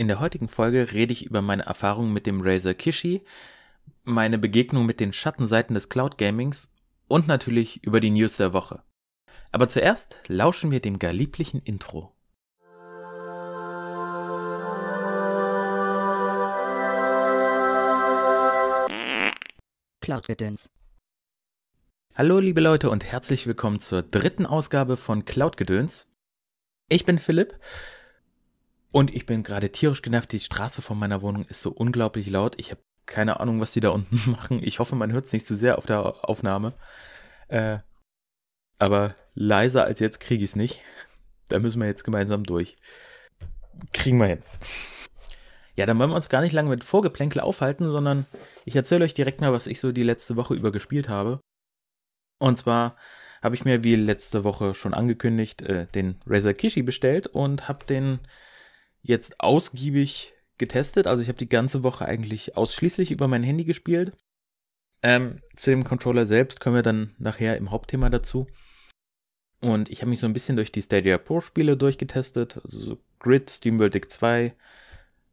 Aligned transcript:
In 0.00 0.06
der 0.06 0.20
heutigen 0.20 0.46
Folge 0.46 0.92
rede 0.92 1.12
ich 1.12 1.26
über 1.26 1.42
meine 1.42 1.64
Erfahrungen 1.64 2.12
mit 2.12 2.24
dem 2.24 2.40
Razer 2.40 2.72
Kishi, 2.72 3.24
meine 4.04 4.38
Begegnung 4.38 4.86
mit 4.86 5.00
den 5.00 5.12
Schattenseiten 5.12 5.74
des 5.74 5.88
Cloud 5.88 6.18
Gamings 6.18 6.72
und 7.08 7.26
natürlich 7.26 7.82
über 7.82 7.98
die 7.98 8.10
News 8.10 8.36
der 8.36 8.52
Woche. 8.52 8.84
Aber 9.50 9.68
zuerst 9.68 10.20
lauschen 10.28 10.70
wir 10.70 10.78
dem 10.78 11.00
gar 11.00 11.12
lieblichen 11.12 11.60
Intro. 11.62 12.14
Cloud-Gedöns. 20.00 20.70
Hallo 22.14 22.38
liebe 22.38 22.60
Leute 22.60 22.88
und 22.90 23.04
herzlich 23.04 23.48
willkommen 23.48 23.80
zur 23.80 24.04
dritten 24.04 24.46
Ausgabe 24.46 24.96
von 24.96 25.24
Cloud 25.24 25.56
Gedöns. 25.56 26.06
Ich 26.88 27.04
bin 27.04 27.18
Philipp 27.18 27.58
und 28.90 29.14
ich 29.14 29.26
bin 29.26 29.42
gerade 29.42 29.70
tierisch 29.70 30.02
genervt. 30.02 30.32
Die 30.32 30.40
Straße 30.40 30.82
vor 30.82 30.96
meiner 30.96 31.22
Wohnung 31.22 31.44
ist 31.46 31.62
so 31.62 31.70
unglaublich 31.70 32.28
laut. 32.28 32.54
Ich 32.58 32.70
habe 32.70 32.80
keine 33.06 33.40
Ahnung, 33.40 33.60
was 33.60 33.72
die 33.72 33.80
da 33.80 33.90
unten 33.90 34.30
machen. 34.30 34.60
Ich 34.62 34.78
hoffe, 34.78 34.94
man 34.94 35.12
hört 35.12 35.26
es 35.26 35.32
nicht 35.32 35.46
zu 35.46 35.54
so 35.54 35.60
sehr 35.60 35.78
auf 35.78 35.86
der 35.86 36.28
Aufnahme. 36.28 36.72
Äh, 37.48 37.78
aber 38.78 39.14
leiser 39.34 39.84
als 39.84 40.00
jetzt 40.00 40.20
kriege 40.20 40.44
ich 40.44 40.50
es 40.50 40.56
nicht. 40.56 40.80
Da 41.48 41.58
müssen 41.58 41.80
wir 41.80 41.88
jetzt 41.88 42.04
gemeinsam 42.04 42.44
durch. 42.44 42.76
Kriegen 43.92 44.18
wir 44.18 44.26
hin. 44.26 44.42
Ja, 45.76 45.86
dann 45.86 45.98
wollen 45.98 46.10
wir 46.10 46.16
uns 46.16 46.28
gar 46.28 46.40
nicht 46.40 46.52
lange 46.52 46.70
mit 46.70 46.84
Vorgeplänkel 46.84 47.40
aufhalten, 47.40 47.88
sondern 47.88 48.26
ich 48.64 48.74
erzähle 48.74 49.04
euch 49.04 49.14
direkt 49.14 49.40
mal, 49.40 49.52
was 49.52 49.66
ich 49.66 49.80
so 49.80 49.92
die 49.92 50.02
letzte 50.02 50.36
Woche 50.36 50.54
über 50.54 50.72
gespielt 50.72 51.08
habe. 51.08 51.40
Und 52.38 52.58
zwar 52.58 52.96
habe 53.42 53.54
ich 53.54 53.64
mir, 53.64 53.84
wie 53.84 53.94
letzte 53.94 54.44
Woche 54.44 54.74
schon 54.74 54.94
angekündigt, 54.94 55.62
äh, 55.62 55.86
den 55.86 56.20
Razer 56.26 56.54
Kishi 56.54 56.82
bestellt 56.82 57.28
und 57.28 57.68
habe 57.68 57.84
den 57.84 58.18
jetzt 59.02 59.40
ausgiebig 59.40 60.34
getestet. 60.58 61.06
Also 61.06 61.22
ich 61.22 61.28
habe 61.28 61.38
die 61.38 61.48
ganze 61.48 61.82
Woche 61.82 62.06
eigentlich 62.06 62.56
ausschließlich 62.56 63.10
über 63.10 63.28
mein 63.28 63.42
Handy 63.42 63.64
gespielt. 63.64 64.12
Ähm, 65.02 65.40
zu 65.54 65.70
dem 65.70 65.84
Controller 65.84 66.26
selbst 66.26 66.60
kommen 66.60 66.76
wir 66.76 66.82
dann 66.82 67.14
nachher 67.18 67.56
im 67.56 67.70
Hauptthema 67.70 68.10
dazu. 68.10 68.48
Und 69.60 69.88
ich 69.88 70.00
habe 70.00 70.10
mich 70.10 70.20
so 70.20 70.26
ein 70.26 70.32
bisschen 70.32 70.56
durch 70.56 70.72
die 70.72 70.82
Stadia 70.82 71.18
Pro 71.18 71.40
Spiele 71.40 71.76
durchgetestet. 71.76 72.60
Also 72.64 72.80
so 72.80 72.98
Grid, 73.18 73.50
SteamWorld 73.50 73.94
Dig 73.94 74.10
2, 74.10 74.54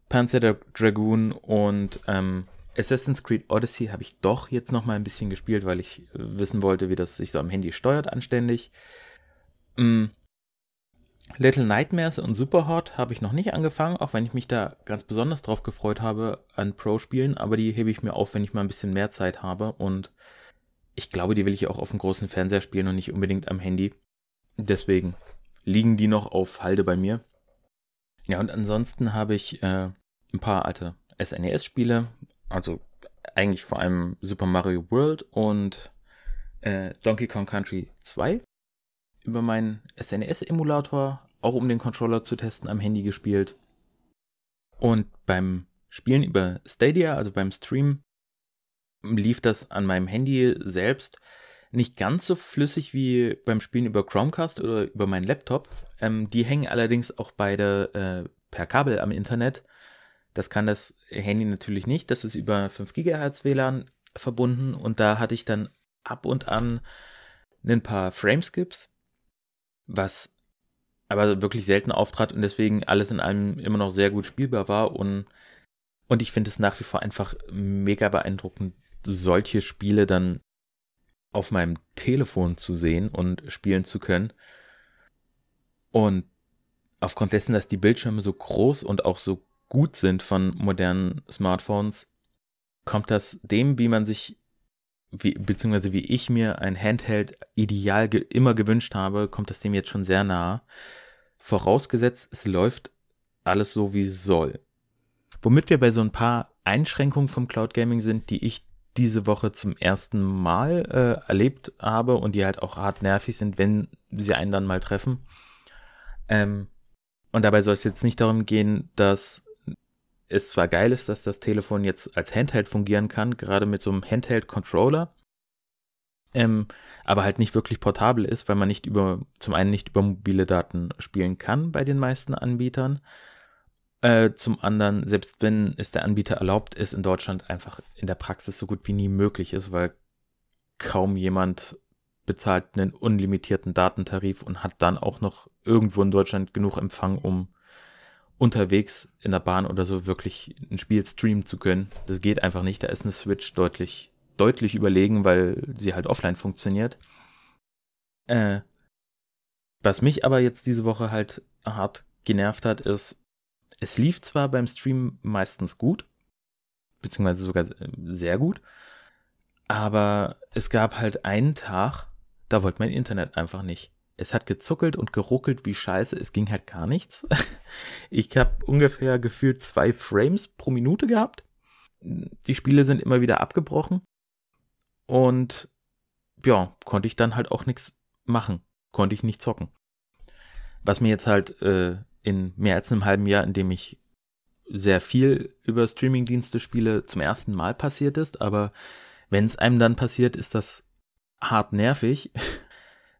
Panzer 0.09 0.39
Dragoon 0.39 1.31
und 1.31 1.99
ähm, 2.07 2.47
Assassin's 2.77 3.23
Creed 3.23 3.45
Odyssey 3.49 3.87
habe 3.87 4.03
ich 4.03 4.19
doch 4.19 4.51
jetzt 4.51 4.71
noch 4.71 4.85
mal 4.85 4.95
ein 4.95 5.03
bisschen 5.03 5.29
gespielt, 5.29 5.65
weil 5.65 5.79
ich 5.79 5.99
äh, 5.99 6.05
wissen 6.13 6.61
wollte, 6.61 6.89
wie 6.89 6.95
das 6.95 7.17
sich 7.17 7.31
so 7.31 7.39
am 7.39 7.49
Handy 7.49 7.71
steuert 7.71 8.11
anständig. 8.11 8.71
Mm. 9.77 10.05
Little 11.37 11.65
Nightmares 11.65 12.19
und 12.19 12.35
Superhot 12.35 12.97
habe 12.97 13.11
ich 13.11 13.21
noch 13.21 13.31
nicht 13.31 13.53
angefangen, 13.53 13.97
auch 13.97 14.13
wenn 14.13 14.25
ich 14.25 14.33
mich 14.33 14.47
da 14.47 14.77
ganz 14.85 15.03
besonders 15.03 15.41
drauf 15.41 15.63
gefreut 15.63 16.01
habe 16.01 16.45
an 16.55 16.75
Pro-Spielen, 16.75 17.35
aber 17.35 17.57
die 17.57 17.71
hebe 17.71 17.89
ich 17.89 18.03
mir 18.03 18.13
auf, 18.13 18.33
wenn 18.33 18.43
ich 18.43 18.53
mal 18.53 18.61
ein 18.61 18.67
bisschen 18.67 18.93
mehr 18.93 19.09
Zeit 19.09 19.41
habe 19.41 19.73
und 19.73 20.11
ich 20.93 21.09
glaube, 21.09 21.35
die 21.35 21.45
will 21.45 21.53
ich 21.53 21.67
auch 21.67 21.77
auf 21.77 21.89
dem 21.89 21.99
großen 21.99 22.29
Fernseher 22.29 22.61
spielen 22.61 22.87
und 22.87 22.95
nicht 22.95 23.11
unbedingt 23.11 23.49
am 23.49 23.59
Handy. 23.59 23.93
Deswegen 24.55 25.15
liegen 25.65 25.97
die 25.97 26.07
noch 26.07 26.31
auf 26.31 26.63
Halde 26.63 26.85
bei 26.85 26.95
mir. 26.95 27.19
Ja, 28.27 28.39
und 28.39 28.49
ansonsten 28.49 29.13
habe 29.13 29.35
ich 29.35 29.61
äh, 29.61 29.89
ein 30.33 30.39
paar 30.39 30.65
alte 30.65 30.95
SNES-Spiele, 31.21 32.07
also 32.47 32.79
eigentlich 33.35 33.65
vor 33.65 33.79
allem 33.79 34.15
Super 34.21 34.45
Mario 34.45 34.89
World 34.89 35.23
und 35.31 35.91
äh, 36.61 36.93
Donkey 37.03 37.27
Kong 37.27 37.45
Country 37.45 37.89
2 38.03 38.41
über 39.25 39.41
meinen 39.41 39.81
SNES-Emulator, 40.01 41.21
auch 41.41 41.53
um 41.53 41.67
den 41.67 41.79
Controller 41.79 42.23
zu 42.23 42.35
testen, 42.35 42.69
am 42.69 42.79
Handy 42.79 43.03
gespielt. 43.03 43.55
Und 44.77 45.07
beim 45.25 45.67
Spielen 45.89 46.23
über 46.23 46.59
Stadia, 46.65 47.15
also 47.15 47.31
beim 47.31 47.51
Stream, 47.51 48.01
lief 49.03 49.41
das 49.41 49.71
an 49.71 49.85
meinem 49.85 50.07
Handy 50.07 50.55
selbst 50.59 51.17
nicht 51.75 51.97
ganz 51.97 52.25
so 52.25 52.35
flüssig 52.35 52.93
wie 52.93 53.35
beim 53.45 53.61
Spielen 53.61 53.85
über 53.85 54.05
Chromecast 54.05 54.59
oder 54.59 54.83
über 54.83 55.07
meinen 55.07 55.25
Laptop. 55.25 55.69
Ähm, 55.99 56.29
die 56.29 56.45
hängen 56.45 56.67
allerdings 56.67 57.17
auch 57.17 57.31
beide 57.31 58.25
äh, 58.25 58.29
per 58.49 58.65
Kabel 58.65 58.99
am 58.99 59.11
Internet. 59.11 59.63
Das 60.33 60.49
kann 60.49 60.65
das 60.65 60.95
Handy 61.09 61.45
natürlich 61.45 61.87
nicht. 61.87 62.09
Das 62.11 62.23
ist 62.23 62.35
über 62.35 62.69
5 62.69 62.93
GHz 62.93 63.43
WLAN 63.43 63.91
verbunden 64.15 64.73
und 64.73 64.99
da 64.99 65.19
hatte 65.19 65.35
ich 65.35 65.45
dann 65.45 65.69
ab 66.03 66.25
und 66.25 66.47
an 66.47 66.81
ein 67.65 67.81
paar 67.81 68.11
Frameskips, 68.11 68.89
was 69.87 70.29
aber 71.07 71.41
wirklich 71.41 71.65
selten 71.65 71.91
auftrat 71.91 72.33
und 72.33 72.41
deswegen 72.41 72.83
alles 72.83 73.11
in 73.11 73.19
allem 73.19 73.59
immer 73.59 73.77
noch 73.77 73.91
sehr 73.91 74.09
gut 74.09 74.25
spielbar 74.25 74.67
war 74.67 74.95
und 74.95 75.25
und 76.07 76.21
ich 76.21 76.31
finde 76.31 76.49
es 76.49 76.59
nach 76.59 76.79
wie 76.79 76.83
vor 76.83 77.01
einfach 77.01 77.33
mega 77.51 78.09
beeindruckend, 78.09 78.75
solche 79.03 79.61
Spiele 79.61 80.05
dann 80.05 80.39
auf 81.31 81.51
meinem 81.51 81.75
Telefon 81.95 82.57
zu 82.57 82.75
sehen 82.75 83.09
und 83.09 83.43
spielen 83.47 83.85
zu 83.85 83.99
können. 83.99 84.31
Und 85.91 86.25
aufgrund 86.99 87.33
dessen, 87.33 87.53
dass 87.53 87.67
die 87.67 87.77
Bildschirme 87.77 88.21
so 88.21 88.31
groß 88.31 88.83
und 88.83 89.05
auch 89.05 89.19
so 89.19 89.45
gut 89.67 89.95
sind 89.95 90.23
von 90.23 90.55
modernen 90.55 91.23
Smartphones, 91.29 92.07
kommt 92.85 93.09
das 93.11 93.39
dem, 93.41 93.79
wie 93.79 93.87
man 93.87 94.05
sich, 94.05 94.37
wie, 95.19 95.33
beziehungsweise 95.33 95.93
wie 95.93 96.05
ich 96.05 96.29
mir 96.29 96.59
ein 96.59 96.81
Handheld 96.81 97.37
ideal 97.55 98.09
ge 98.09 98.21
immer 98.29 98.53
gewünscht 98.53 98.95
habe, 98.95 99.27
kommt 99.27 99.49
das 99.49 99.59
dem 99.59 99.73
jetzt 99.73 99.89
schon 99.89 100.03
sehr 100.03 100.23
nah. 100.23 100.63
Vorausgesetzt, 101.37 102.29
es 102.31 102.45
läuft 102.45 102.91
alles 103.43 103.73
so, 103.73 103.93
wie 103.93 104.01
es 104.01 104.23
soll. 104.23 104.59
Womit 105.41 105.69
wir 105.69 105.79
bei 105.79 105.91
so 105.91 106.01
ein 106.01 106.11
paar 106.11 106.53
Einschränkungen 106.63 107.29
vom 107.29 107.47
Cloud 107.47 107.73
Gaming 107.73 108.01
sind, 108.01 108.29
die 108.29 108.43
ich 108.43 108.65
diese 108.97 109.27
Woche 109.27 109.51
zum 109.51 109.75
ersten 109.77 110.23
Mal 110.23 110.85
äh, 110.89 111.27
erlebt 111.29 111.73
habe 111.79 112.15
und 112.15 112.33
die 112.33 112.45
halt 112.45 112.61
auch 112.61 112.77
hart 112.77 113.01
nervig 113.01 113.37
sind, 113.37 113.57
wenn 113.57 113.89
sie 114.09 114.33
einen 114.33 114.51
dann 114.51 114.65
mal 114.65 114.79
treffen. 114.79 115.19
Ähm, 116.27 116.67
und 117.31 117.43
dabei 117.43 117.61
soll 117.61 117.73
es 117.73 117.83
jetzt 117.83 118.03
nicht 118.03 118.21
darum 118.21 118.45
gehen, 118.45 118.89
dass 118.95 119.43
es 120.27 120.49
zwar 120.49 120.67
geil 120.67 120.91
ist, 120.91 121.09
dass 121.09 121.23
das 121.23 121.39
Telefon 121.39 121.83
jetzt 121.83 122.15
als 122.17 122.35
Handheld 122.35 122.67
fungieren 122.67 123.07
kann, 123.07 123.37
gerade 123.37 123.65
mit 123.65 123.81
so 123.81 123.91
einem 123.91 124.03
Handheld-Controller, 124.03 125.13
ähm, 126.33 126.67
aber 127.05 127.23
halt 127.23 127.39
nicht 127.39 127.55
wirklich 127.55 127.79
portabel 127.79 128.25
ist, 128.25 128.49
weil 128.49 128.55
man 128.55 128.67
nicht 128.67 128.85
über, 128.85 129.21
zum 129.39 129.53
einen 129.53 129.69
nicht 129.69 129.89
über 129.89 130.01
mobile 130.01 130.45
Daten 130.45 130.89
spielen 130.99 131.37
kann 131.37 131.71
bei 131.71 131.83
den 131.83 131.97
meisten 131.97 132.33
Anbietern 132.33 133.01
äh, 134.01 134.33
zum 134.35 134.61
anderen, 134.61 135.07
selbst 135.07 135.37
wenn 135.41 135.73
es 135.77 135.91
der 135.91 136.03
Anbieter 136.03 136.35
erlaubt 136.35 136.75
ist, 136.75 136.93
in 136.93 137.03
Deutschland 137.03 137.49
einfach 137.49 137.79
in 137.95 138.07
der 138.07 138.15
Praxis 138.15 138.57
so 138.57 138.67
gut 138.67 138.81
wie 138.83 138.93
nie 138.93 139.09
möglich 139.09 139.53
ist, 139.53 139.71
weil 139.71 139.95
kaum 140.77 141.15
jemand 141.15 141.77
bezahlt 142.25 142.77
einen 142.77 142.91
unlimitierten 142.91 143.73
Datentarif 143.73 144.43
und 144.43 144.63
hat 144.63 144.73
dann 144.79 144.97
auch 144.97 145.21
noch 145.21 145.49
irgendwo 145.63 146.01
in 146.01 146.11
Deutschland 146.11 146.53
genug 146.53 146.77
Empfang, 146.77 147.17
um 147.17 147.47
unterwegs 148.37 149.09
in 149.21 149.31
der 149.31 149.39
Bahn 149.39 149.65
oder 149.65 149.85
so 149.85 150.05
wirklich 150.05 150.55
ein 150.69 150.77
Spiel 150.77 151.05
streamen 151.05 151.45
zu 151.45 151.57
können. 151.57 151.89
Das 152.05 152.21
geht 152.21 152.43
einfach 152.43 152.63
nicht. 152.63 152.83
Da 152.83 152.87
ist 152.87 153.03
eine 153.03 153.11
Switch 153.11 153.53
deutlich, 153.53 154.11
deutlich 154.37 154.75
überlegen, 154.75 155.23
weil 155.23 155.73
sie 155.77 155.93
halt 155.93 156.07
offline 156.07 156.35
funktioniert. 156.35 156.97
Äh, 158.27 158.61
was 159.81 160.01
mich 160.01 160.25
aber 160.25 160.39
jetzt 160.39 160.65
diese 160.65 160.83
Woche 160.83 161.11
halt 161.11 161.43
hart 161.65 162.05
genervt 162.23 162.65
hat, 162.65 162.81
ist, 162.81 163.21
es 163.79 163.97
lief 163.97 164.21
zwar 164.21 164.49
beim 164.49 164.67
Stream 164.67 165.19
meistens 165.21 165.77
gut, 165.77 166.07
beziehungsweise 167.01 167.43
sogar 167.43 167.65
sehr 167.97 168.37
gut, 168.37 168.61
aber 169.67 170.37
es 170.51 170.69
gab 170.69 170.97
halt 170.97 171.25
einen 171.25 171.55
Tag, 171.55 172.07
da 172.49 172.63
wollte 172.63 172.79
mein 172.79 172.89
Internet 172.89 173.37
einfach 173.37 173.61
nicht. 173.61 173.91
Es 174.17 174.33
hat 174.33 174.45
gezuckelt 174.45 174.95
und 174.95 175.11
geruckelt 175.11 175.65
wie 175.65 175.75
scheiße, 175.75 176.15
es 176.17 176.31
ging 176.31 176.49
halt 176.49 176.67
gar 176.67 176.87
nichts. 176.87 177.25
Ich 178.09 178.37
habe 178.37 178.63
ungefähr 178.65 179.19
gefühlt 179.19 179.59
zwei 179.59 179.91
Frames 179.91 180.47
pro 180.47 180.71
Minute 180.71 181.07
gehabt. 181.07 181.43
Die 181.99 182.55
Spiele 182.55 182.85
sind 182.85 183.01
immer 183.01 183.19
wieder 183.19 183.41
abgebrochen. 183.41 184.01
Und 185.07 185.67
ja, 186.45 186.77
konnte 186.85 187.07
ich 187.07 187.15
dann 187.17 187.35
halt 187.35 187.51
auch 187.51 187.65
nichts 187.65 187.97
machen. 188.23 188.61
Konnte 188.91 189.13
ich 189.13 189.23
nicht 189.23 189.41
zocken. 189.41 189.69
Was 190.83 191.01
mir 191.01 191.09
jetzt 191.09 191.27
halt 191.27 191.61
äh, 191.61 191.97
in 192.21 192.53
mehr 192.55 192.75
als 192.75 192.91
einem 192.91 193.03
halben 193.03 193.25
Jahr, 193.25 193.43
in 193.43 193.53
dem 193.53 193.71
ich 193.71 193.99
sehr 194.67 195.01
viel 195.01 195.55
über 195.63 195.87
Streamingdienste 195.87 196.59
spiele, 196.59 197.05
zum 197.05 197.21
ersten 197.21 197.53
Mal 197.53 197.73
passiert 197.73 198.17
ist. 198.17 198.41
Aber 198.41 198.71
wenn 199.29 199.45
es 199.45 199.57
einem 199.57 199.79
dann 199.79 199.95
passiert, 199.95 200.35
ist 200.35 200.55
das 200.55 200.83
hart 201.41 201.73
nervig, 201.73 202.31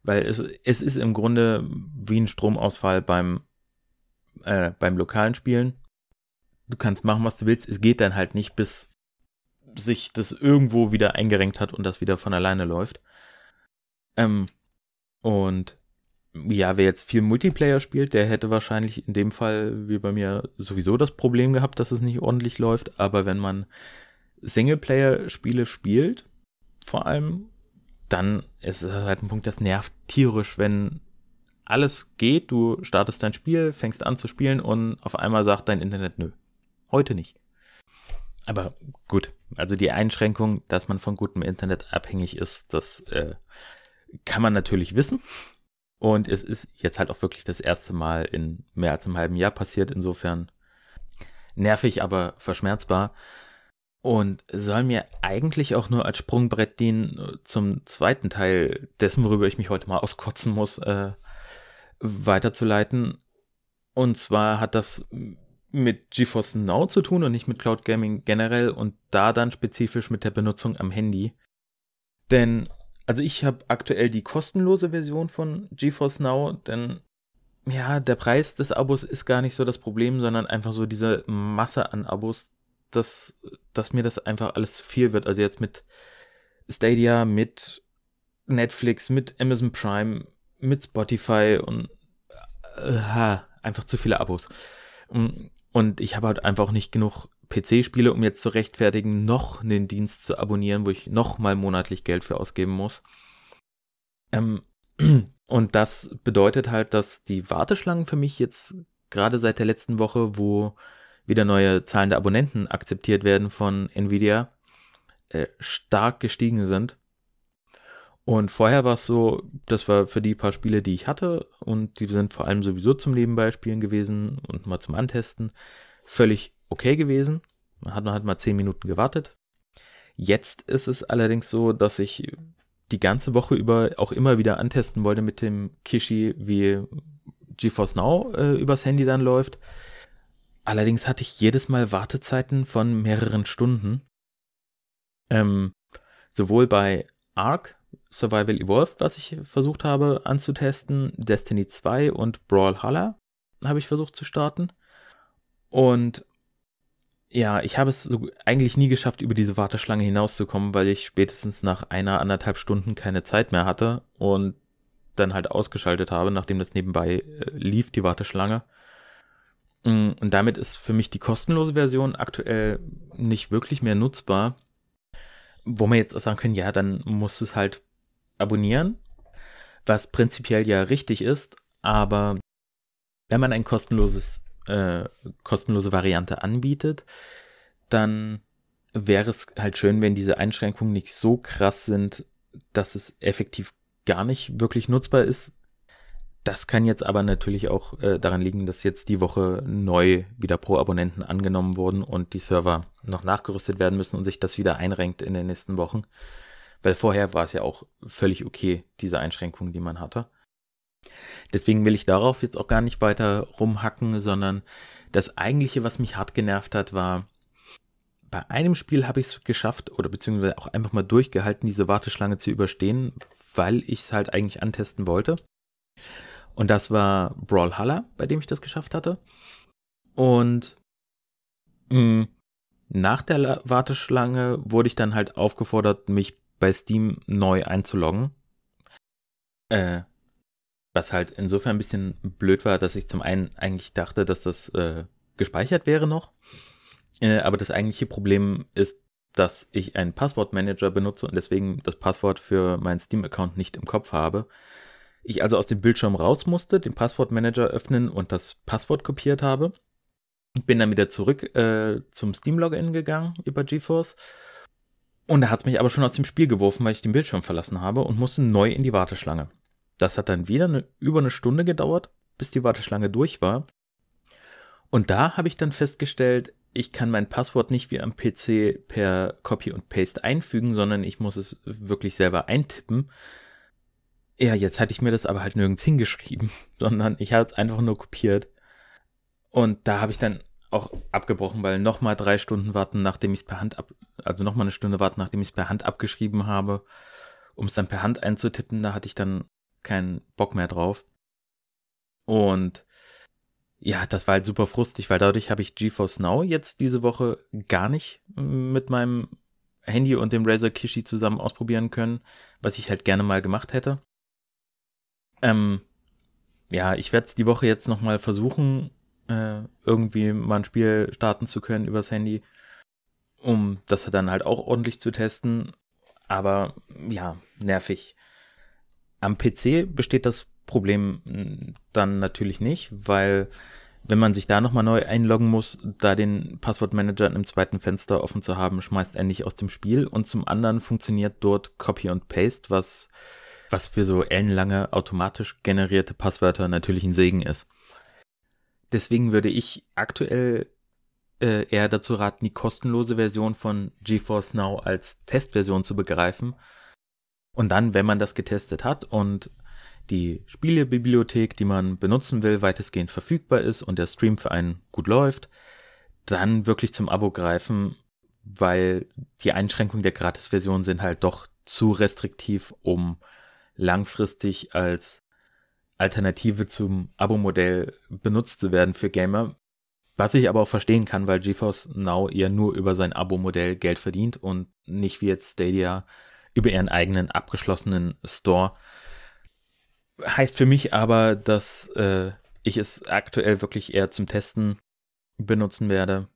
weil 0.06 0.26
es, 0.26 0.40
es 0.40 0.82
ist 0.82 0.98
im 0.98 1.14
Grunde 1.14 1.68
wie 1.96 2.20
ein 2.20 2.28
Stromausfall 2.28 3.02
beim, 3.02 3.42
äh, 4.44 4.72
beim 4.80 4.98
lokalen 4.98 5.36
Spielen. 5.36 5.74
Du 6.68 6.78
kannst 6.78 7.04
machen, 7.04 7.24
was 7.24 7.38
du 7.38 7.46
willst. 7.46 7.68
Es 7.70 7.82
geht 7.82 8.02
dann 8.02 8.16
halt 8.16 8.36
nicht, 8.36 8.56
bis 8.56 8.90
sich 9.78 10.14
das 10.14 10.32
irgendwo 10.32 10.92
wieder 10.92 11.16
eingerenkt 11.16 11.60
hat 11.60 11.74
und 11.74 11.84
das 11.84 12.02
wieder 12.02 12.18
von 12.18 12.34
alleine 12.34 12.66
läuft. 12.66 13.02
Ähm, 14.16 14.48
und 15.22 15.78
ja, 16.34 16.78
wer 16.78 16.86
jetzt 16.86 17.04
viel 17.04 17.22
Multiplayer 17.22 17.80
spielt, 17.80 18.14
der 18.14 18.28
hätte 18.28 18.50
wahrscheinlich 18.50 19.08
in 19.08 19.14
dem 19.14 19.32
Fall 19.32 19.88
wie 19.88 20.00
bei 20.00 20.12
mir 20.12 20.50
sowieso 20.58 20.98
das 20.98 21.12
Problem 21.12 21.54
gehabt, 21.54 21.80
dass 21.80 21.92
es 21.92 22.02
nicht 22.02 22.20
ordentlich 22.20 22.60
läuft. 22.60 23.00
Aber 23.00 23.26
wenn 23.26 23.40
man 23.40 23.66
Singleplayer-Spiele 24.42 25.66
spielt, 25.66 26.26
vor 26.86 27.06
allem, 27.06 27.50
dann 28.16 28.44
ist 28.62 28.82
es 28.82 28.94
halt 28.94 29.22
ein 29.22 29.28
Punkt, 29.28 29.46
das 29.46 29.60
nervt 29.60 29.92
tierisch, 30.08 30.58
wenn 30.58 31.02
alles 31.66 32.16
geht, 32.16 32.50
du 32.50 32.82
startest 32.82 33.22
dein 33.22 33.34
Spiel, 33.34 33.74
fängst 33.74 34.06
an 34.06 34.16
zu 34.16 34.30
spielen 34.30 34.62
und 34.62 34.98
auf 35.04 35.20
einmal 35.20 35.44
sagt 35.44 35.68
dein 35.68 35.82
Internet, 35.82 36.18
nö, 36.18 36.32
heute 36.92 37.14
nicht. 37.14 37.36
Aber 38.46 38.74
gut, 39.10 39.34
also 39.58 39.76
die 39.76 39.92
Einschränkung, 39.92 40.64
dass 40.70 40.88
man 40.88 41.00
von 41.00 41.18
gutem 41.18 41.42
Internet 41.42 41.92
abhängig 41.92 42.38
ist, 42.38 42.74
das 42.74 43.02
äh, 43.10 43.36
kann 44.24 44.42
man 44.42 44.54
natürlich 44.54 44.96
wissen. 44.96 45.22
Und 46.00 46.30
es 46.30 46.42
ist 46.42 46.70
jetzt 46.76 47.00
halt 47.00 47.10
auch 47.10 47.22
wirklich 47.22 47.44
das 47.44 47.60
erste 47.60 47.92
Mal 47.92 48.24
in 48.24 48.64
mehr 48.76 48.92
als 48.94 49.06
einem 49.06 49.18
halben 49.18 49.36
Jahr 49.36 49.52
passiert. 49.52 49.92
Insofern 49.92 50.52
nervig, 51.56 52.02
aber 52.02 52.36
verschmerzbar. 52.38 53.14
Und 54.06 54.44
soll 54.54 54.84
mir 54.84 55.08
eigentlich 55.24 55.74
auch 55.74 55.90
nur 55.90 56.06
als 56.06 56.20
Sprungbrett 56.20 56.80
dienen 56.80 57.40
zum 57.44 57.84
zweiten 57.88 58.30
Teil 58.30 58.88
dessen, 59.00 59.24
worüber 59.24 59.48
ich 59.48 59.58
mich 59.58 59.72
heute 59.72 59.90
mal 59.90 59.98
auskotzen 59.98 60.54
muss, 60.54 60.78
äh, 60.78 61.14
weiterzuleiten. 62.00 63.18
Und 63.96 64.16
zwar 64.16 64.60
hat 64.60 64.76
das 64.76 65.08
mit 65.72 66.12
GeForce 66.12 66.54
Now 66.54 66.86
zu 66.86 67.02
tun 67.02 67.24
und 67.24 67.32
nicht 67.32 67.48
mit 67.48 67.58
Cloud 67.58 67.84
Gaming 67.84 68.24
generell 68.26 68.70
und 68.70 68.94
da 69.10 69.34
dann 69.34 69.52
spezifisch 69.52 70.12
mit 70.12 70.24
der 70.24 70.30
Benutzung 70.30 70.78
am 70.78 70.92
Handy. 70.92 71.34
Denn, 72.30 72.70
also 73.08 73.24
ich 73.24 73.44
habe 73.44 73.66
aktuell 73.70 74.12
die 74.12 74.22
kostenlose 74.22 74.92
Version 74.92 75.30
von 75.30 75.68
GeForce 75.72 76.20
Now, 76.20 76.52
denn 76.68 77.00
ja, 77.68 78.00
der 78.00 78.14
Preis 78.14 78.54
des 78.54 78.72
Abos 78.72 79.04
ist 79.04 79.26
gar 79.26 79.42
nicht 79.42 79.56
so 79.56 79.66
das 79.66 79.80
Problem, 79.80 80.22
sondern 80.22 80.46
einfach 80.46 80.74
so 80.74 80.86
diese 80.86 81.24
Masse 81.26 81.92
an 81.92 82.06
Abos, 82.06 82.52
dass, 82.96 83.38
dass 83.74 83.94
mir 83.94 84.04
das 84.04 84.20
einfach 84.20 84.56
alles 84.56 84.78
zu 84.78 84.84
viel 84.84 85.14
wird. 85.14 85.28
Also 85.28 85.42
jetzt 85.42 85.62
mit 85.62 85.84
Stadia, 86.70 87.26
mit 87.26 87.84
Netflix, 88.48 89.10
mit 89.10 89.36
Amazon 89.40 89.72
Prime, 89.72 90.26
mit 90.60 90.84
Spotify 90.84 91.60
und 91.64 91.90
äh, 92.78 93.38
einfach 93.62 93.84
zu 93.86 93.98
viele 93.98 94.20
Abos. 94.20 94.50
Und 95.08 96.02
ich 96.02 96.16
habe 96.16 96.28
halt 96.28 96.46
einfach 96.46 96.66
auch 96.66 96.72
nicht 96.72 96.92
genug 96.92 97.28
PC-Spiele, 97.50 98.12
um 98.12 98.24
jetzt 98.24 98.42
zu 98.42 98.50
rechtfertigen, 98.50 99.26
noch 99.26 99.62
einen 99.62 99.88
Dienst 99.88 100.26
zu 100.26 100.38
abonnieren, 100.38 100.86
wo 100.86 100.90
ich 100.90 101.08
noch 101.08 101.38
mal 101.38 101.56
monatlich 101.56 102.04
Geld 102.04 102.24
für 102.24 102.40
ausgeben 102.40 102.72
muss. 102.72 103.04
Ähm, 104.32 104.64
und 105.46 105.76
das 105.76 106.18
bedeutet 106.24 106.70
halt, 106.72 106.94
dass 106.94 107.24
die 107.24 107.50
Warteschlangen 107.50 108.06
für 108.06 108.16
mich 108.16 108.40
jetzt 108.40 108.76
gerade 109.10 109.40
seit 109.40 109.60
der 109.60 109.66
letzten 109.66 110.00
Woche, 110.00 110.38
wo 110.38 110.76
wieder 111.26 111.46
neue 111.46 111.86
zahlende 111.86 112.18
Abonnenten 112.18 112.68
akzeptiert 112.68 113.24
werden 113.24 113.50
von 113.50 113.90
Nvidia, 113.94 114.52
äh, 115.30 115.48
stark 115.60 116.20
gestiegen 116.20 116.66
sind. 116.66 116.98
Und 118.26 118.50
vorher 118.50 118.84
war 118.84 118.96
es 118.96 119.06
so, 119.06 119.44
das 119.68 119.88
war 119.88 120.08
für 120.08 120.22
die 120.22 120.34
paar 120.34 120.52
Spiele, 120.52 120.82
die 120.82 120.96
ich 120.96 121.08
hatte, 121.08 121.48
und 121.60 122.00
die 122.00 122.08
sind 122.08 122.34
vor 122.34 122.48
allem 122.48 122.64
sowieso 122.64 122.96
zum 122.96 123.14
Nebenbeispielen 123.14 123.80
gewesen 123.80 124.40
und 124.48 124.66
mal 124.66 124.80
zum 124.80 124.96
Antesten, 124.96 125.52
völlig 126.06 126.54
okay 126.70 126.96
gewesen. 126.96 127.42
Man 127.82 127.94
hat 127.94 128.06
halt 128.06 128.24
mal 128.24 128.40
zehn 128.40 128.56
Minuten 128.56 128.88
gewartet. 128.88 129.38
Jetzt 130.16 130.64
ist 130.64 130.88
es 130.88 131.04
allerdings 131.04 131.50
so, 131.50 131.72
dass 131.72 132.00
ich 132.00 132.32
die 132.92 133.00
ganze 133.00 133.34
Woche 133.34 133.56
über 133.56 133.92
auch 133.98 134.12
immer 134.12 134.38
wieder 134.38 134.60
antesten 134.60 135.04
wollte 135.04 135.22
mit 135.22 135.42
dem 135.42 135.72
Kishi, 135.84 136.34
wie 136.38 136.82
GeForce 137.58 137.96
Now 137.96 138.34
äh, 138.36 138.56
übers 138.56 138.86
Handy 138.86 139.06
dann 139.06 139.22
läuft. 139.22 139.60
Allerdings 140.66 141.08
hatte 141.08 141.22
ich 141.22 141.40
jedes 141.40 141.70
Mal 141.70 141.92
Wartezeiten 141.92 142.66
von 142.66 143.02
mehreren 143.02 143.46
Stunden. 143.46 144.02
Ähm, 145.30 145.74
sowohl 146.32 146.68
bei 146.68 147.08
Arc 147.36 147.76
Survival 148.12 148.60
Evolved, 148.60 149.00
was 149.00 149.18
ich 149.18 149.38
versucht 149.44 149.84
habe 149.84 150.22
anzutesten, 150.26 151.14
Destiny 151.16 151.68
2 151.68 152.12
und 152.12 152.48
Brawlhalla 152.48 153.18
habe 153.64 153.80
ich 153.80 153.88
versucht 153.88 154.16
zu 154.16 154.26
starten. 154.26 154.72
Und 155.70 156.26
ja, 157.30 157.62
ich 157.62 157.78
habe 157.78 157.90
es 157.90 158.04
so 158.04 158.30
eigentlich 158.46 158.78
nie 158.78 158.88
geschafft, 158.88 159.22
über 159.22 159.34
diese 159.34 159.58
Warteschlange 159.58 160.04
hinauszukommen, 160.04 160.74
weil 160.74 160.88
ich 160.88 161.06
spätestens 161.06 161.64
nach 161.64 161.84
einer, 161.90 162.22
anderthalb 162.22 162.58
Stunden 162.58 162.96
keine 162.96 163.24
Zeit 163.24 163.52
mehr 163.52 163.66
hatte 163.66 164.04
und 164.18 164.56
dann 165.16 165.34
halt 165.34 165.52
ausgeschaltet 165.52 166.12
habe, 166.12 166.32
nachdem 166.32 166.60
das 166.60 166.74
nebenbei 166.74 167.16
äh, 167.18 167.52
lief, 167.52 167.92
die 167.92 168.04
Warteschlange. 168.04 168.64
Mm, 169.86 170.12
und 170.20 170.34
damit 170.34 170.58
ist 170.58 170.78
für 170.78 170.94
mich 170.94 171.10
die 171.10 171.20
kostenlose 171.20 171.74
Version 171.74 172.16
aktuell 172.16 172.80
nicht 173.16 173.52
wirklich 173.52 173.82
mehr 173.82 173.96
nutzbar. 173.96 174.58
Wo 175.64 175.88
man 175.88 175.98
jetzt 175.98 176.16
auch 176.16 176.20
sagen 176.20 176.38
können, 176.38 176.56
ja, 176.56 176.72
dann 176.72 177.02
muss 177.06 177.42
es 177.42 177.56
halt 177.56 177.82
abonnieren, 178.38 178.98
was 179.86 180.12
prinzipiell 180.12 180.68
ja 180.68 180.84
richtig 180.84 181.22
ist, 181.22 181.56
aber 181.82 182.38
wenn 183.30 183.42
man 183.42 183.54
ein 183.54 183.64
kostenloses, 183.64 184.42
äh, 184.68 185.06
kostenlose 185.44 185.92
Variante 185.92 186.44
anbietet, 186.44 187.06
dann 187.90 188.42
wäre 188.94 189.30
es 189.30 189.48
halt 189.58 189.78
schön, 189.78 190.02
wenn 190.02 190.16
diese 190.16 190.38
Einschränkungen 190.38 190.94
nicht 190.94 191.14
so 191.14 191.38
krass 191.38 191.86
sind, 191.86 192.26
dass 192.74 192.96
es 192.96 193.16
effektiv 193.20 193.74
gar 194.06 194.24
nicht 194.24 194.60
wirklich 194.60 194.88
nutzbar 194.88 195.24
ist. 195.24 195.54
Das 196.46 196.68
kann 196.68 196.86
jetzt 196.86 197.04
aber 197.04 197.24
natürlich 197.24 197.70
auch 197.70 198.00
äh, 198.02 198.20
daran 198.20 198.40
liegen, 198.40 198.68
dass 198.68 198.84
jetzt 198.84 199.10
die 199.10 199.20
Woche 199.20 199.64
neu 199.66 200.26
wieder 200.38 200.58
pro 200.58 200.78
Abonnenten 200.78 201.24
angenommen 201.24 201.76
wurden 201.76 202.04
und 202.04 202.34
die 202.34 202.40
Server 202.40 202.86
noch 203.02 203.24
nachgerüstet 203.24 203.80
werden 203.80 203.98
müssen 203.98 204.16
und 204.16 204.26
sich 204.26 204.40
das 204.40 204.60
wieder 204.60 204.76
einrenkt 204.78 205.24
in 205.24 205.34
den 205.34 205.48
nächsten 205.48 205.76
Wochen. 205.76 206.04
Weil 206.84 206.94
vorher 206.94 207.34
war 207.34 207.46
es 207.46 207.54
ja 207.54 207.64
auch 207.64 207.88
völlig 208.06 208.46
okay, 208.46 208.84
diese 209.02 209.18
Einschränkungen, 209.18 209.74
die 209.74 209.80
man 209.80 210.00
hatte. 210.00 210.30
Deswegen 211.52 211.84
will 211.84 211.96
ich 211.96 212.06
darauf 212.06 212.44
jetzt 212.44 212.58
auch 212.58 212.68
gar 212.68 212.82
nicht 212.82 213.02
weiter 213.02 213.48
rumhacken, 213.60 214.20
sondern 214.20 214.62
das 215.12 215.40
eigentliche, 215.40 215.84
was 215.84 215.98
mich 215.98 216.16
hart 216.16 216.36
genervt 216.36 216.76
hat, 216.76 216.94
war, 216.94 217.26
bei 218.30 218.48
einem 218.52 218.76
Spiel 218.76 219.08
habe 219.08 219.20
ich 219.20 219.28
es 219.28 219.44
geschafft 219.44 219.92
oder 219.92 220.10
beziehungsweise 220.10 220.60
auch 220.60 220.68
einfach 220.68 220.94
mal 220.94 221.02
durchgehalten, 221.02 221.66
diese 221.66 221.88
Warteschlange 221.88 222.38
zu 222.38 222.52
überstehen, 222.52 223.14
weil 223.56 223.82
ich 223.88 224.02
es 224.02 224.14
halt 224.14 224.32
eigentlich 224.32 224.62
antesten 224.62 225.08
wollte. 225.08 225.38
Und 226.56 226.70
das 226.70 226.92
war 226.92 227.36
Brawlhalla, 227.36 228.06
bei 228.18 228.26
dem 228.26 228.40
ich 228.40 228.48
das 228.48 228.62
geschafft 228.62 228.94
hatte. 228.94 229.18
Und 230.16 230.78
mh, 231.92 232.00
mm, 232.00 232.28
nach 232.90 233.22
der 233.22 233.62
Warteschlange 233.66 234.60
wurde 234.64 234.88
ich 234.88 234.96
dann 234.96 235.16
halt 235.16 235.38
aufgefordert, 235.38 236.10
mich 236.10 236.38
bei 236.60 236.72
Steam 236.72 237.20
neu 237.28 237.64
einzuloggen. 237.64 238.32
Äh, 239.70 240.04
was 240.94 241.12
halt 241.12 241.32
insofern 241.32 241.76
ein 241.76 241.80
bisschen 241.80 242.16
blöd 242.22 242.64
war, 242.64 242.78
dass 242.78 242.96
ich 242.96 243.10
zum 243.10 243.22
einen 243.22 243.52
eigentlich 243.58 243.94
dachte, 243.94 244.24
dass 244.24 244.42
das 244.42 244.70
äh, 244.70 245.04
gespeichert 245.36 245.86
wäre 245.86 246.08
noch. 246.08 246.32
Äh, 247.20 247.40
aber 247.40 247.58
das 247.58 247.72
eigentliche 247.72 248.06
Problem 248.06 248.66
ist, 248.76 248.96
dass 249.34 249.68
ich 249.72 249.98
einen 249.98 250.14
Passwortmanager 250.14 250.92
benutze 250.92 251.28
und 251.28 251.36
deswegen 251.36 251.82
das 251.84 251.98
Passwort 251.98 252.40
für 252.40 252.78
meinen 252.78 253.00
Steam-Account 253.00 253.58
nicht 253.58 253.76
im 253.76 253.86
Kopf 253.86 254.14
habe. 254.14 254.48
Ich 255.26 255.44
also 255.44 255.58
aus 255.58 255.68
dem 255.68 255.82
Bildschirm 255.82 256.16
raus 256.16 256.46
musste, 256.46 256.80
den 256.80 256.94
Passwortmanager 256.94 257.68
öffnen 257.68 258.10
und 258.10 258.32
das 258.32 258.56
Passwort 258.66 259.04
kopiert 259.04 259.42
habe. 259.42 259.74
Bin 260.66 260.80
dann 260.80 260.92
wieder 260.92 261.10
zurück 261.10 261.56
äh, 261.56 262.02
zum 262.12 262.34
Steam-Login 262.34 262.94
gegangen 262.94 263.34
über 263.44 263.64
GeForce 263.64 264.16
und 265.28 265.42
er 265.42 265.50
hat 265.50 265.66
mich 265.66 265.80
aber 265.80 265.90
schon 265.90 266.04
aus 266.04 266.14
dem 266.14 266.26
Spiel 266.26 266.48
geworfen, 266.48 266.86
weil 266.86 266.92
ich 266.92 267.02
den 267.02 267.12
Bildschirm 267.12 267.42
verlassen 267.42 267.82
habe 267.82 268.02
und 268.02 268.20
musste 268.20 268.42
neu 268.42 268.70
in 268.70 268.84
die 268.84 268.94
Warteschlange. 268.94 269.50
Das 269.98 270.18
hat 270.18 270.30
dann 270.30 270.48
wieder 270.48 270.66
eine, 270.66 270.88
über 271.00 271.20
eine 271.20 271.32
Stunde 271.32 271.66
gedauert, 271.66 272.12
bis 272.38 272.52
die 272.52 272.64
Warteschlange 272.64 273.10
durch 273.10 273.42
war. 273.42 273.66
Und 274.90 275.10
da 275.10 275.36
habe 275.36 275.48
ich 275.48 275.58
dann 275.58 275.72
festgestellt, 275.72 276.54
ich 276.74 276.92
kann 276.92 277.10
mein 277.10 277.28
Passwort 277.28 277.72
nicht 277.72 277.90
wie 277.90 278.02
am 278.02 278.16
PC 278.16 278.88
per 278.88 279.38
Copy 279.44 279.72
und 279.72 279.90
Paste 279.90 280.24
einfügen, 280.24 280.76
sondern 280.76 281.04
ich 281.04 281.20
muss 281.20 281.38
es 281.38 281.60
wirklich 281.64 282.16
selber 282.16 282.48
eintippen. 282.50 283.10
Ja, 284.38 284.54
jetzt 284.54 284.80
hatte 284.80 284.92
ich 284.92 285.02
mir 285.02 285.12
das 285.12 285.26
aber 285.26 285.42
halt 285.42 285.56
nirgends 285.56 285.84
hingeschrieben, 285.84 286.52
sondern 286.80 287.16
ich 287.20 287.34
habe 287.34 287.46
es 287.46 287.54
einfach 287.54 287.82
nur 287.82 287.98
kopiert. 287.98 288.50
Und 289.50 289.88
da 289.88 290.02
habe 290.02 290.12
ich 290.12 290.18
dann 290.18 290.44
auch 290.72 290.92
abgebrochen, 291.12 291.64
weil 291.64 291.80
nochmal 291.80 292.18
drei 292.18 292.38
Stunden 292.38 292.74
warten, 292.74 293.02
nachdem 293.02 293.34
ich 293.34 293.42
es 293.42 293.46
per 293.46 293.62
Hand 293.62 293.80
ab, 293.80 293.94
also 294.24 294.44
nochmal 294.44 294.66
eine 294.66 294.74
Stunde 294.74 295.00
warten, 295.00 295.22
nachdem 295.22 295.42
ich 295.42 295.50
es 295.50 295.54
per 295.54 295.70
Hand 295.70 295.86
abgeschrieben 295.86 296.46
habe, 296.48 296.84
um 297.56 297.68
es 297.68 297.74
dann 297.74 297.88
per 297.88 298.04
Hand 298.04 298.24
einzutippen, 298.24 298.84
da 298.84 298.94
hatte 298.94 299.08
ich 299.08 299.16
dann 299.16 299.46
keinen 299.84 300.22
Bock 300.36 300.56
mehr 300.56 300.68
drauf. 300.68 301.06
Und 302.26 302.86
ja, 303.80 304.06
das 304.06 304.28
war 304.28 304.34
halt 304.34 304.46
super 304.46 304.68
frustig, 304.68 305.10
weil 305.10 305.20
dadurch 305.20 305.52
habe 305.52 305.62
ich 305.62 305.76
GeForce 305.76 306.20
Now 306.20 306.44
jetzt 306.44 306.80
diese 306.82 307.04
Woche 307.04 307.38
gar 307.68 307.88
nicht 307.88 308.22
mit 308.36 308.90
meinem 308.90 309.30
Handy 309.82 310.16
und 310.16 310.34
dem 310.34 310.46
Razer 310.46 310.72
Kishi 310.72 311.04
zusammen 311.04 311.40
ausprobieren 311.40 311.92
können, 311.92 312.20
was 312.62 312.78
ich 312.80 312.90
halt 312.90 313.06
gerne 313.06 313.24
mal 313.24 313.42
gemacht 313.42 313.74
hätte. 313.74 314.02
Ähm, 315.42 315.82
ja, 316.72 316.96
ich 316.96 317.14
werde 317.14 317.28
es 317.28 317.36
die 317.36 317.46
Woche 317.46 317.68
jetzt 317.68 317.88
nochmal 317.88 318.20
versuchen, 318.20 318.92
äh, 319.28 319.62
irgendwie 319.86 320.34
mal 320.34 320.58
ein 320.58 320.66
Spiel 320.66 321.10
starten 321.14 321.46
zu 321.46 321.62
können 321.62 321.88
übers 321.88 322.12
Handy, 322.12 322.42
um 323.42 323.80
das 323.88 324.06
dann 324.06 324.32
halt 324.32 324.46
auch 324.46 324.60
ordentlich 324.60 325.00
zu 325.00 325.12
testen. 325.12 325.72
Aber 326.28 326.76
ja, 327.08 327.38
nervig. 327.60 328.16
Am 329.20 329.38
PC 329.38 329.88
besteht 329.88 330.26
das 330.26 330.48
Problem 330.66 331.22
hm, 331.26 331.76
dann 331.94 332.20
natürlich 332.20 332.60
nicht, 332.60 332.90
weil 332.92 333.50
wenn 334.08 334.20
man 334.20 334.34
sich 334.34 334.46
da 334.46 334.62
nochmal 334.62 334.84
neu 334.84 335.04
einloggen 335.04 335.48
muss, 335.48 335.80
da 335.84 336.16
den 336.16 336.60
Passwortmanager 336.60 337.28
im 337.28 337.46
zweiten 337.46 337.80
Fenster 337.80 338.24
offen 338.24 338.42
zu 338.42 338.56
haben, 338.56 338.82
schmeißt 338.82 339.16
er 339.16 339.24
nicht 339.24 339.46
aus 339.46 339.56
dem 339.56 339.70
Spiel. 339.70 340.06
Und 340.06 340.28
zum 340.28 340.48
anderen 340.48 340.80
funktioniert 340.80 341.38
dort 341.40 341.80
Copy 341.80 342.10
und 342.10 342.28
Paste, 342.28 342.70
was, 342.70 343.10
was 343.70 343.88
für 343.88 344.04
so 344.04 344.24
ellenlange 344.24 344.94
automatisch 344.94 345.58
generierte 345.64 346.14
Passwörter 346.14 346.68
natürlich 346.68 347.04
ein 347.04 347.14
Segen 347.14 347.42
ist. 347.42 347.68
Deswegen 348.92 349.32
würde 349.32 349.50
ich 349.50 349.86
aktuell 349.96 350.68
äh, 351.42 351.68
eher 351.70 351.90
dazu 351.90 352.16
raten, 352.16 352.46
die 352.46 352.54
kostenlose 352.54 353.16
Version 353.16 353.56
von 353.56 353.92
GeForce 354.04 354.54
Now 354.54 354.78
als 354.78 355.18
Testversion 355.26 355.84
zu 355.84 355.96
begreifen. 355.96 356.56
Und 357.54 357.70
dann, 357.70 357.94
wenn 357.94 358.06
man 358.06 358.20
das 358.20 358.36
getestet 358.36 358.84
hat 358.84 359.06
und 359.06 359.50
die 360.10 360.44
Spielebibliothek, 360.46 361.58
die 361.58 361.66
man 361.66 361.98
benutzen 361.98 362.44
will, 362.44 362.62
weitestgehend 362.62 363.12
verfügbar 363.12 363.62
ist 363.62 363.82
und 363.82 363.98
der 363.98 364.08
Stream 364.08 364.38
für 364.38 364.52
einen 364.52 364.82
gut 364.92 365.08
läuft, 365.08 365.50
dann 366.26 366.68
wirklich 366.68 366.94
zum 366.94 367.10
Abo 367.10 367.32
greifen, 367.32 367.96
weil 368.44 369.08
die 369.42 369.52
Einschränkungen 369.52 370.04
der 370.04 370.12
Gratis-Version 370.12 370.84
sind 370.84 371.02
halt 371.02 371.24
doch 371.24 371.48
zu 371.66 371.92
restriktiv, 371.92 372.74
um 372.84 373.18
langfristig 373.76 374.74
als 374.74 375.24
Alternative 375.98 376.68
zum 376.68 377.14
Abo-Modell 377.18 377.94
benutzt 378.10 378.60
zu 378.60 378.72
werden 378.72 378.94
für 378.94 379.10
Gamer. 379.10 379.56
Was 380.18 380.34
ich 380.34 380.48
aber 380.48 380.62
auch 380.62 380.68
verstehen 380.68 381.06
kann, 381.06 381.28
weil 381.28 381.40
GeForce 381.40 381.90
Now 381.94 382.30
eher 382.30 382.50
nur 382.50 382.74
über 382.76 382.96
sein 382.96 383.14
Abo-Modell 383.14 383.76
Geld 383.76 384.00
verdient 384.00 384.38
und 384.38 384.68
nicht 384.86 385.22
wie 385.22 385.28
jetzt 385.28 385.54
Stadia 385.54 386.06
über 386.54 386.70
ihren 386.70 386.90
eigenen 386.90 387.32
abgeschlossenen 387.32 388.18
Store 388.24 388.74
Heißt 390.24 390.58
für 390.58 390.66
mich 390.66 390.94
aber, 390.94 391.36
dass 391.36 391.88
äh, 391.90 392.32
ich 392.64 392.78
es 392.78 393.06
aktuell 393.08 393.62
wirklich 393.62 393.94
eher 393.94 394.12
zum 394.12 394.28
Testen 394.28 394.80
benutzen 395.38 395.90
werde, 395.90 396.30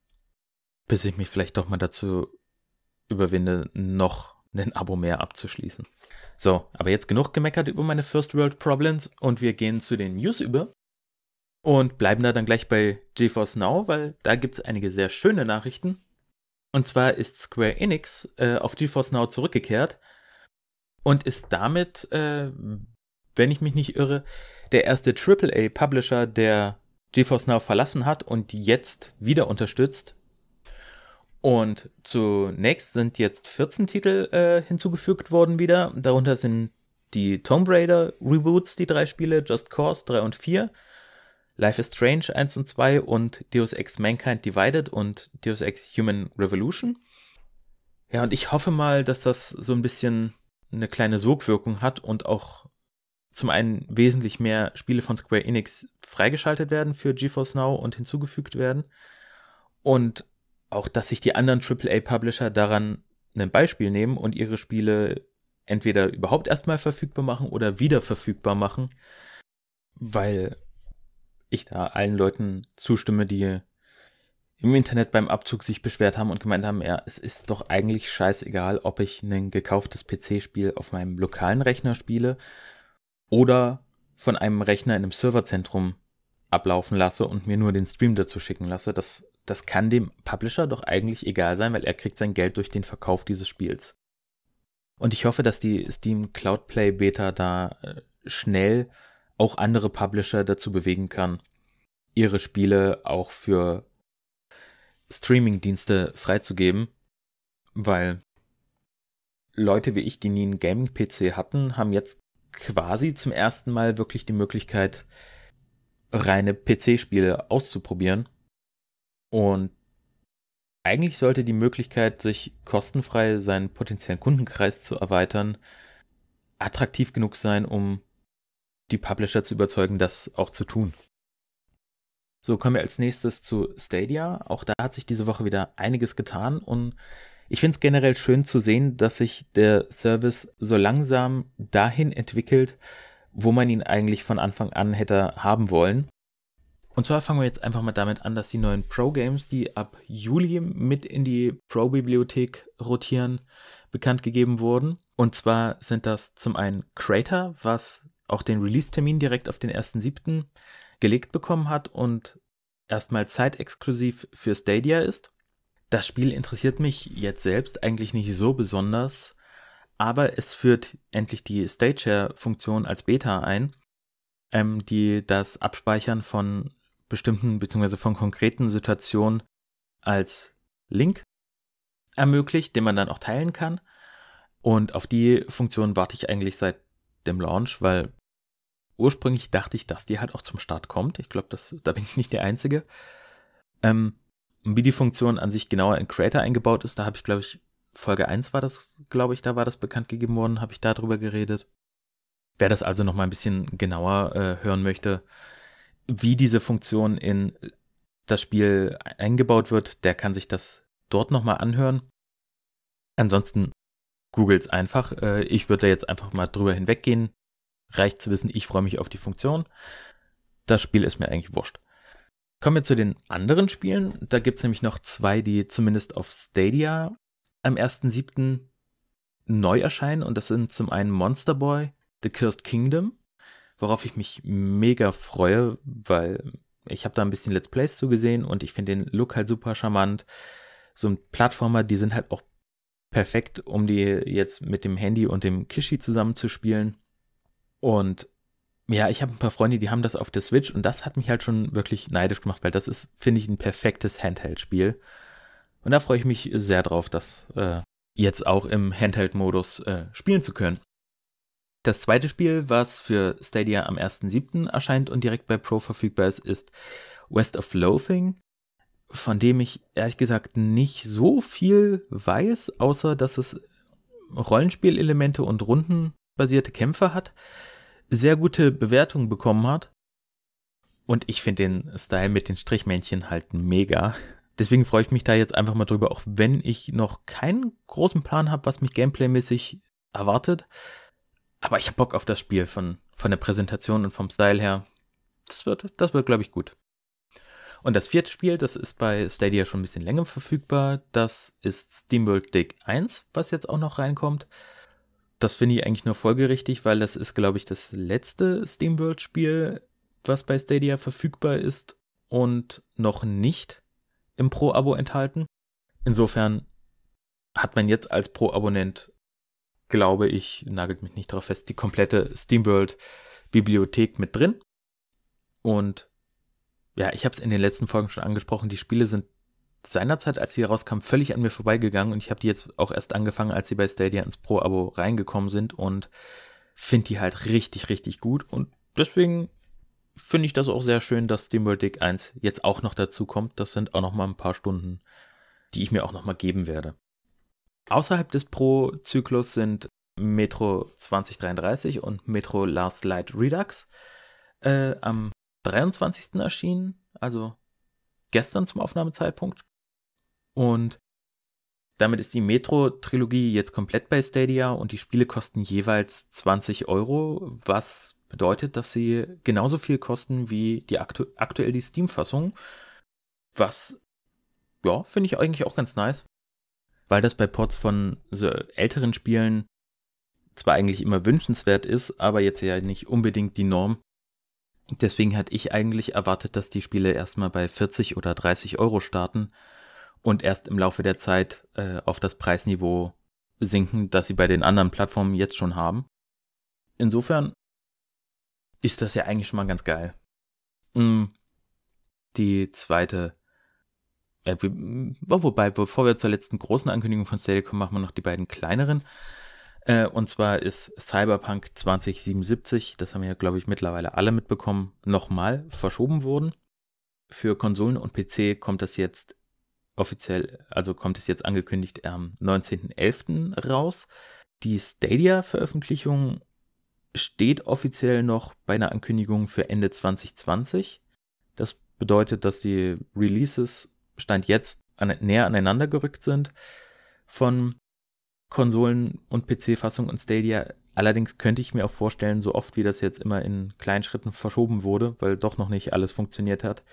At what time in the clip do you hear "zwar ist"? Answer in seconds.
16.88-17.40, 410.30-410.94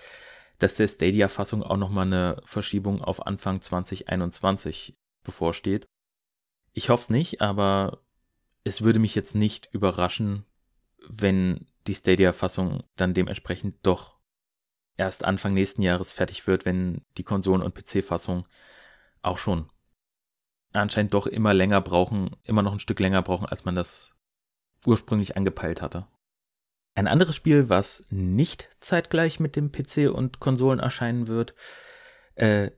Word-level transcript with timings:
dass 0.59 0.75
der 0.75 0.87
Stadia-Fassung 0.87 1.63
auch 1.63 1.77
nochmal 1.77 2.05
eine 2.05 2.41
Verschiebung 2.45 3.01
auf 3.01 3.25
Anfang 3.25 3.61
2021 3.61 4.95
bevorsteht. 5.23 5.87
Ich 6.73 6.89
hoffe 6.89 7.01
es 7.01 7.09
nicht, 7.09 7.41
aber 7.41 8.01
es 8.63 8.81
würde 8.81 8.99
mich 8.99 9.15
jetzt 9.15 9.35
nicht 9.35 9.69
überraschen, 9.73 10.45
wenn 11.09 11.65
die 11.87 11.95
Stadia-Fassung 11.95 12.83
dann 12.95 13.13
dementsprechend 13.13 13.77
doch 13.83 14.16
erst 14.97 15.23
Anfang 15.23 15.53
nächsten 15.53 15.81
Jahres 15.81 16.11
fertig 16.11 16.47
wird, 16.47 16.65
wenn 16.65 17.01
die 17.17 17.23
Konsolen- 17.23 17.61
und 17.61 17.75
PC-Fassung 17.75 18.45
auch 19.21 19.37
schon 19.37 19.69
anscheinend 20.73 21.13
doch 21.13 21.27
immer 21.27 21.53
länger 21.53 21.81
brauchen, 21.81 22.35
immer 22.43 22.61
noch 22.61 22.73
ein 22.73 22.79
Stück 22.79 22.99
länger 22.99 23.21
brauchen, 23.21 23.47
als 23.47 23.65
man 23.65 23.75
das 23.75 24.15
ursprünglich 24.85 25.37
angepeilt 25.37 25.81
hatte. 25.81 26.07
Ein 26.95 27.07
anderes 27.07 27.35
Spiel, 27.35 27.69
was 27.69 28.05
nicht 28.09 28.69
zeitgleich 28.79 29.39
mit 29.39 29.55
dem 29.55 29.71
PC 29.71 30.09
und 30.11 30.39
Konsolen 30.39 30.79
erscheinen 30.79 31.27
wird, 31.27 31.53
äh, 32.35 32.71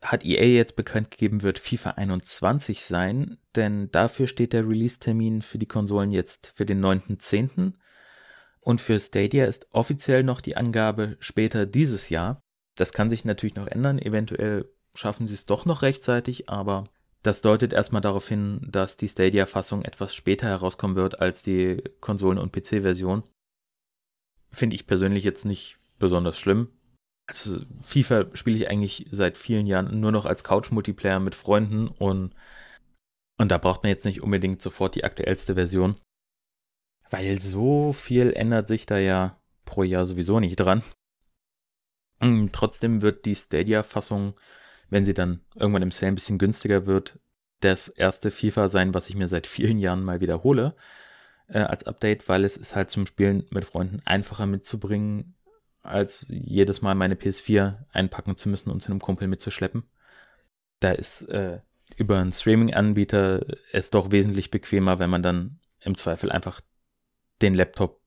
hat 0.00 0.24
EA 0.24 0.44
jetzt 0.44 0.76
bekannt 0.76 1.10
gegeben, 1.10 1.42
wird 1.42 1.58
FIFA 1.58 1.90
21 1.90 2.84
sein, 2.84 3.38
denn 3.54 3.90
dafür 3.90 4.28
steht 4.28 4.52
der 4.52 4.68
Release-Termin 4.68 5.42
für 5.42 5.58
die 5.58 5.66
Konsolen 5.66 6.10
jetzt 6.10 6.52
für 6.54 6.66
den 6.66 6.84
9.10. 6.84 7.74
Und 8.66 8.80
für 8.80 8.98
Stadia 8.98 9.44
ist 9.44 9.68
offiziell 9.70 10.24
noch 10.24 10.40
die 10.40 10.56
Angabe 10.56 11.16
später 11.20 11.66
dieses 11.66 12.08
Jahr. 12.08 12.40
Das 12.74 12.92
kann 12.92 13.08
sich 13.08 13.24
natürlich 13.24 13.54
noch 13.54 13.68
ändern. 13.68 14.00
Eventuell 14.00 14.68
schaffen 14.96 15.28
sie 15.28 15.34
es 15.34 15.46
doch 15.46 15.66
noch 15.66 15.82
rechtzeitig, 15.82 16.48
aber 16.48 16.82
das 17.22 17.42
deutet 17.42 17.72
erstmal 17.72 18.02
darauf 18.02 18.26
hin, 18.26 18.66
dass 18.68 18.96
die 18.96 19.06
Stadia-Fassung 19.06 19.82
etwas 19.82 20.16
später 20.16 20.48
herauskommen 20.48 20.96
wird 20.96 21.20
als 21.20 21.44
die 21.44 21.80
Konsolen- 22.00 22.40
und 22.40 22.52
PC-Version. 22.52 23.22
Finde 24.50 24.74
ich 24.74 24.88
persönlich 24.88 25.22
jetzt 25.22 25.44
nicht 25.44 25.78
besonders 26.00 26.36
schlimm. 26.36 26.72
Also 27.28 27.60
FIFA 27.82 28.34
spiele 28.34 28.56
ich 28.56 28.68
eigentlich 28.68 29.06
seit 29.12 29.38
vielen 29.38 29.66
Jahren 29.66 30.00
nur 30.00 30.10
noch 30.10 30.26
als 30.26 30.42
Couch-Multiplayer 30.42 31.20
mit 31.20 31.36
Freunden 31.36 31.86
und, 31.86 32.34
und 33.38 33.48
da 33.48 33.58
braucht 33.58 33.84
man 33.84 33.90
jetzt 33.90 34.06
nicht 34.06 34.22
unbedingt 34.22 34.60
sofort 34.60 34.96
die 34.96 35.04
aktuellste 35.04 35.54
Version. 35.54 35.94
Weil 37.10 37.40
so 37.40 37.92
viel 37.92 38.32
ändert 38.32 38.68
sich 38.68 38.86
da 38.86 38.98
ja 38.98 39.38
pro 39.64 39.82
Jahr 39.82 40.06
sowieso 40.06 40.40
nicht 40.40 40.56
dran. 40.56 40.82
Und 42.20 42.52
trotzdem 42.52 43.02
wird 43.02 43.24
die 43.26 43.34
Stadia-Fassung, 43.34 44.34
wenn 44.88 45.04
sie 45.04 45.14
dann 45.14 45.40
irgendwann 45.54 45.82
im 45.82 45.90
Sale 45.90 46.08
ein 46.08 46.14
bisschen 46.14 46.38
günstiger 46.38 46.86
wird, 46.86 47.18
das 47.60 47.88
erste 47.88 48.30
FIFA 48.30 48.68
sein, 48.68 48.94
was 48.94 49.08
ich 49.08 49.16
mir 49.16 49.28
seit 49.28 49.46
vielen 49.46 49.78
Jahren 49.78 50.02
mal 50.02 50.20
wiederhole 50.20 50.74
äh, 51.48 51.58
als 51.58 51.84
Update, 51.84 52.28
weil 52.28 52.44
es 52.44 52.56
ist 52.56 52.74
halt 52.74 52.90
zum 52.90 53.06
Spielen 53.06 53.46
mit 53.50 53.64
Freunden 53.64 54.02
einfacher 54.04 54.46
mitzubringen, 54.46 55.34
als 55.82 56.26
jedes 56.28 56.82
Mal 56.82 56.94
meine 56.94 57.14
PS4 57.14 57.84
einpacken 57.92 58.36
zu 58.36 58.48
müssen 58.48 58.70
und 58.70 58.82
zu 58.82 58.90
einem 58.90 59.00
Kumpel 59.00 59.28
mitzuschleppen. 59.28 59.84
Da 60.80 60.92
ist 60.92 61.22
äh, 61.22 61.60
über 61.96 62.18
einen 62.18 62.32
Streaming-Anbieter 62.32 63.46
es 63.72 63.90
doch 63.90 64.10
wesentlich 64.10 64.50
bequemer, 64.50 64.98
wenn 64.98 65.10
man 65.10 65.22
dann 65.22 65.60
im 65.80 65.96
Zweifel 65.96 66.30
einfach 66.32 66.60
den 67.42 67.54
Laptop 67.54 68.00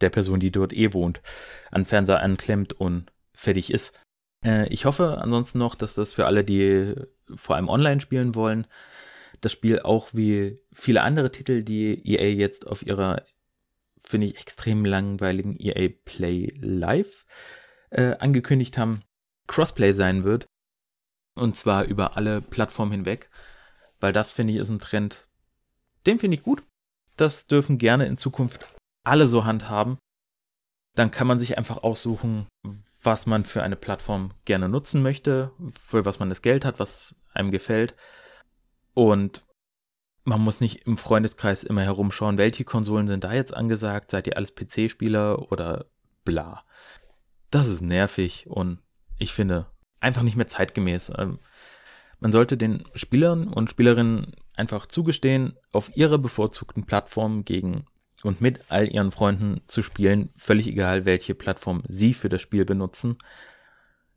der 0.00 0.10
Person, 0.10 0.40
die 0.40 0.50
dort 0.50 0.72
eh 0.72 0.92
wohnt, 0.92 1.22
an 1.70 1.86
Fernseher 1.86 2.20
anklemmt 2.20 2.72
und 2.72 3.12
fertig 3.34 3.72
ist. 3.72 3.98
Äh, 4.44 4.68
ich 4.68 4.84
hoffe 4.84 5.18
ansonsten 5.18 5.58
noch, 5.58 5.74
dass 5.74 5.94
das 5.94 6.12
für 6.12 6.26
alle, 6.26 6.44
die 6.44 6.94
vor 7.34 7.56
allem 7.56 7.68
online 7.68 8.00
spielen 8.00 8.34
wollen, 8.34 8.66
das 9.40 9.52
Spiel 9.52 9.80
auch 9.80 10.10
wie 10.12 10.60
viele 10.72 11.02
andere 11.02 11.30
Titel, 11.30 11.62
die 11.62 12.00
EA 12.04 12.28
jetzt 12.34 12.66
auf 12.66 12.84
ihrer, 12.86 13.24
finde 14.02 14.28
ich, 14.28 14.38
extrem 14.38 14.84
langweiligen 14.84 15.56
EA 15.58 15.88
Play 16.04 16.48
Live 16.60 17.26
äh, 17.90 18.14
angekündigt 18.18 18.78
haben, 18.78 19.02
Crossplay 19.46 19.92
sein 19.92 20.24
wird. 20.24 20.46
Und 21.34 21.56
zwar 21.56 21.84
über 21.84 22.16
alle 22.16 22.40
Plattformen 22.40 22.92
hinweg. 22.92 23.30
Weil 24.00 24.12
das, 24.12 24.32
finde 24.32 24.52
ich, 24.52 24.58
ist 24.58 24.68
ein 24.68 24.78
Trend, 24.78 25.28
den 26.06 26.18
finde 26.18 26.36
ich 26.36 26.42
gut. 26.42 26.62
Das 27.16 27.46
dürfen 27.46 27.78
gerne 27.78 28.06
in 28.06 28.16
Zukunft 28.16 28.66
alle 29.04 29.28
so 29.28 29.44
handhaben. 29.44 29.98
Dann 30.94 31.10
kann 31.10 31.26
man 31.26 31.38
sich 31.38 31.58
einfach 31.58 31.82
aussuchen, 31.82 32.46
was 33.02 33.26
man 33.26 33.44
für 33.44 33.62
eine 33.62 33.76
Plattform 33.76 34.32
gerne 34.44 34.68
nutzen 34.68 35.02
möchte, 35.02 35.50
für 35.82 36.04
was 36.04 36.18
man 36.18 36.28
das 36.28 36.42
Geld 36.42 36.64
hat, 36.64 36.78
was 36.78 37.16
einem 37.34 37.50
gefällt. 37.50 37.94
Und 38.94 39.44
man 40.24 40.40
muss 40.40 40.60
nicht 40.60 40.86
im 40.86 40.96
Freundeskreis 40.96 41.64
immer 41.64 41.82
herumschauen, 41.82 42.38
welche 42.38 42.64
Konsolen 42.64 43.06
sind 43.06 43.24
da 43.24 43.32
jetzt 43.32 43.54
angesagt, 43.54 44.10
seid 44.10 44.26
ihr 44.26 44.36
alles 44.36 44.54
PC-Spieler 44.54 45.50
oder 45.50 45.86
bla. 46.24 46.64
Das 47.50 47.68
ist 47.68 47.80
nervig 47.80 48.46
und 48.48 48.78
ich 49.18 49.32
finde 49.32 49.66
einfach 50.00 50.22
nicht 50.22 50.36
mehr 50.36 50.46
zeitgemäß. 50.46 51.12
Man 52.22 52.30
sollte 52.30 52.56
den 52.56 52.84
Spielern 52.94 53.48
und 53.48 53.68
Spielerinnen 53.68 54.28
einfach 54.54 54.86
zugestehen, 54.86 55.58
auf 55.72 55.96
ihrer 55.96 56.18
bevorzugten 56.18 56.86
Plattform 56.86 57.44
gegen 57.44 57.84
und 58.22 58.40
mit 58.40 58.60
all 58.68 58.86
ihren 58.86 59.10
Freunden 59.10 59.60
zu 59.66 59.82
spielen, 59.82 60.30
völlig 60.36 60.68
egal, 60.68 61.04
welche 61.04 61.34
Plattform 61.34 61.82
sie 61.88 62.14
für 62.14 62.28
das 62.28 62.40
Spiel 62.40 62.64
benutzen, 62.64 63.18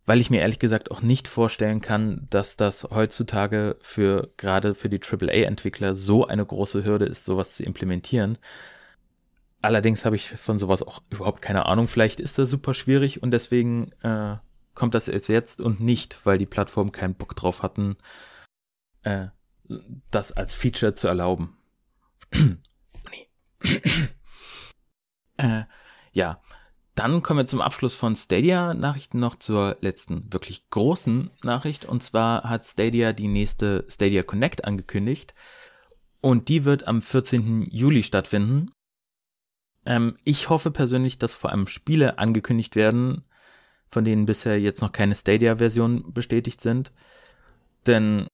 weil 0.05 0.21
ich 0.21 0.29
mir 0.29 0.41
ehrlich 0.41 0.59
gesagt 0.59 0.91
auch 0.91 1.01
nicht 1.01 1.27
vorstellen 1.27 1.81
kann, 1.81 2.27
dass 2.29 2.57
das 2.57 2.83
heutzutage 2.83 3.75
für 3.81 4.29
gerade 4.37 4.75
für 4.75 4.87
die 4.87 5.01
AAA-Entwickler 5.01 5.95
so 5.95 6.27
eine 6.27 6.45
große 6.45 6.85
Hürde 6.85 7.05
ist, 7.05 7.25
sowas 7.25 7.55
zu 7.55 7.63
implementieren. 7.63 8.37
Allerdings 9.63 10.05
habe 10.05 10.15
ich 10.15 10.29
von 10.29 10.59
sowas 10.59 10.83
auch 10.83 11.01
überhaupt 11.09 11.41
keine 11.41 11.65
Ahnung. 11.65 11.87
Vielleicht 11.87 12.19
ist 12.19 12.37
das 12.37 12.51
super 12.51 12.75
schwierig 12.75 13.23
und 13.23 13.31
deswegen 13.31 13.93
äh, 14.03 14.35
kommt 14.75 14.93
das 14.93 15.07
erst 15.07 15.29
jetzt 15.29 15.61
und 15.61 15.79
nicht, 15.79 16.19
weil 16.25 16.37
die 16.37 16.45
Plattformen 16.45 16.91
keinen 16.91 17.15
Bock 17.15 17.35
drauf 17.35 17.63
hatten, 17.63 17.97
äh, 19.03 19.27
das 20.11 20.31
als 20.31 20.53
Feature 20.53 20.93
zu 20.93 21.07
erlauben. 21.07 21.57
äh, 25.37 25.63
ja, 26.11 26.41
dann 26.95 27.21
kommen 27.21 27.39
wir 27.39 27.47
zum 27.47 27.61
Abschluss 27.61 27.93
von 27.93 28.15
Stadia-Nachrichten 28.15 29.19
noch 29.19 29.35
zur 29.35 29.77
letzten 29.81 30.31
wirklich 30.31 30.69
großen 30.69 31.29
Nachricht. 31.43 31.83
Und 31.83 32.03
zwar 32.03 32.43
hat 32.43 32.65
Stadia 32.65 33.11
die 33.11 33.27
nächste 33.27 33.85
Stadia 33.89 34.23
Connect 34.23 34.63
angekündigt. 34.63 35.33
Und 36.21 36.47
die 36.47 36.63
wird 36.63 36.87
am 36.87 37.01
14. 37.01 37.63
Juli 37.69 38.03
stattfinden. 38.03 38.71
Ähm, 39.85 40.15
ich 40.23 40.49
hoffe 40.49 40.71
persönlich, 40.71 41.17
dass 41.17 41.35
vor 41.35 41.51
allem 41.51 41.67
Spiele 41.67 42.17
angekündigt 42.17 42.77
werden, 42.77 43.25
von 43.91 44.05
denen 44.05 44.25
bisher 44.25 44.59
jetzt 44.59 44.81
noch 44.81 44.91
keine 44.91 45.15
Stadia-Version 45.15 46.13
bestätigt 46.13 46.61
sind. 46.61 46.91
Denn 47.87 48.27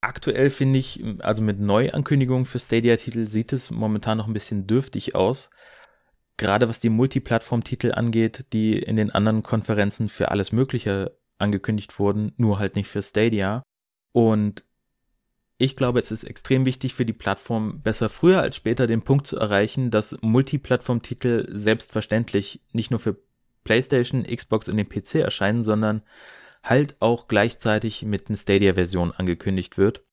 aktuell 0.00 0.50
finde 0.50 0.78
ich, 0.78 1.02
also 1.20 1.42
mit 1.42 1.60
Neuankündigungen 1.60 2.46
für 2.46 2.58
Stadia-Titel 2.58 3.26
sieht 3.26 3.52
es 3.52 3.70
momentan 3.70 4.18
noch 4.18 4.26
ein 4.26 4.32
bisschen 4.32 4.66
dürftig 4.66 5.14
aus. 5.14 5.50
Gerade 6.36 6.68
was 6.68 6.80
die 6.80 6.90
Multiplattform-Titel 6.90 7.92
angeht, 7.92 8.46
die 8.52 8.78
in 8.78 8.96
den 8.96 9.10
anderen 9.10 9.42
Konferenzen 9.42 10.08
für 10.08 10.30
alles 10.30 10.52
Mögliche 10.52 11.16
angekündigt 11.38 11.98
wurden, 11.98 12.32
nur 12.36 12.58
halt 12.58 12.76
nicht 12.76 12.88
für 12.88 13.02
Stadia. 13.02 13.62
Und 14.12 14.64
ich 15.58 15.76
glaube, 15.76 15.98
es 15.98 16.10
ist 16.10 16.24
extrem 16.24 16.66
wichtig 16.66 16.94
für 16.94 17.06
die 17.06 17.14
Plattform, 17.14 17.80
besser 17.80 18.10
früher 18.10 18.42
als 18.42 18.56
später 18.56 18.86
den 18.86 19.02
Punkt 19.02 19.26
zu 19.26 19.38
erreichen, 19.38 19.90
dass 19.90 20.16
Multiplattform-Titel 20.20 21.48
selbstverständlich 21.50 22.60
nicht 22.72 22.90
nur 22.90 23.00
für 23.00 23.16
PlayStation, 23.66 24.22
Xbox 24.22 24.70
und 24.70 24.78
den 24.78 24.88
PC 24.88 25.16
erscheinen, 25.16 25.62
sondern 25.62 26.02
halt 26.62 26.96
auch 27.00 27.28
gleichzeitig 27.28 28.02
mit 28.02 28.28
einer 28.28 28.38
Stadia-Version 28.38 29.12
angekündigt 29.12 29.76
wird. 29.76 30.04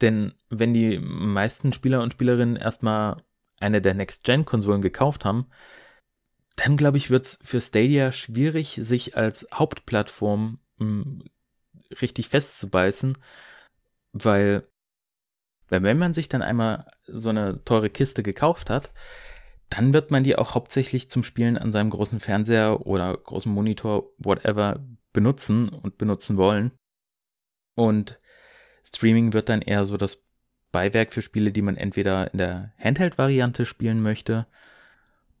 Denn 0.00 0.34
wenn 0.48 0.72
die 0.72 0.98
meisten 1.00 1.72
Spieler 1.72 2.02
und 2.02 2.12
Spielerinnen 2.12 2.56
erstmal 2.56 3.16
eine 3.58 3.80
der 3.80 3.94
Next-Gen-Konsolen 3.94 4.82
gekauft 4.82 5.24
haben, 5.24 5.46
dann 6.56 6.76
glaube 6.76 6.98
ich, 6.98 7.10
wird 7.10 7.24
es 7.24 7.38
für 7.42 7.60
Stadia 7.60 8.12
schwierig, 8.12 8.78
sich 8.80 9.16
als 9.16 9.46
Hauptplattform 9.52 10.60
mh, 10.78 10.86
hm, 10.86 11.24
richtig 12.00 12.28
festzubeißen, 12.28 13.18
weil, 14.12 14.66
weil 15.68 15.82
wenn 15.82 15.98
man 15.98 16.14
sich 16.14 16.28
dann 16.28 16.42
einmal 16.42 16.86
so 17.06 17.30
eine 17.30 17.64
teure 17.64 17.90
Kiste 17.90 18.22
gekauft 18.22 18.70
hat, 18.70 18.92
dann 19.76 19.92
wird 19.92 20.10
man 20.10 20.22
die 20.22 20.36
auch 20.36 20.54
hauptsächlich 20.54 21.10
zum 21.10 21.24
Spielen 21.24 21.58
an 21.58 21.72
seinem 21.72 21.90
großen 21.90 22.20
Fernseher 22.20 22.86
oder 22.86 23.16
großen 23.16 23.50
Monitor, 23.50 24.12
whatever, 24.18 24.84
benutzen 25.12 25.68
und 25.68 25.98
benutzen 25.98 26.36
wollen. 26.36 26.70
Und 27.76 28.20
Streaming 28.84 29.32
wird 29.32 29.48
dann 29.48 29.62
eher 29.62 29.84
so 29.84 29.96
das 29.96 30.22
Beiwerk 30.70 31.12
für 31.12 31.22
Spiele, 31.22 31.50
die 31.50 31.62
man 31.62 31.76
entweder 31.76 32.32
in 32.32 32.38
der 32.38 32.72
Handheld-Variante 32.78 33.66
spielen 33.66 34.00
möchte 34.00 34.46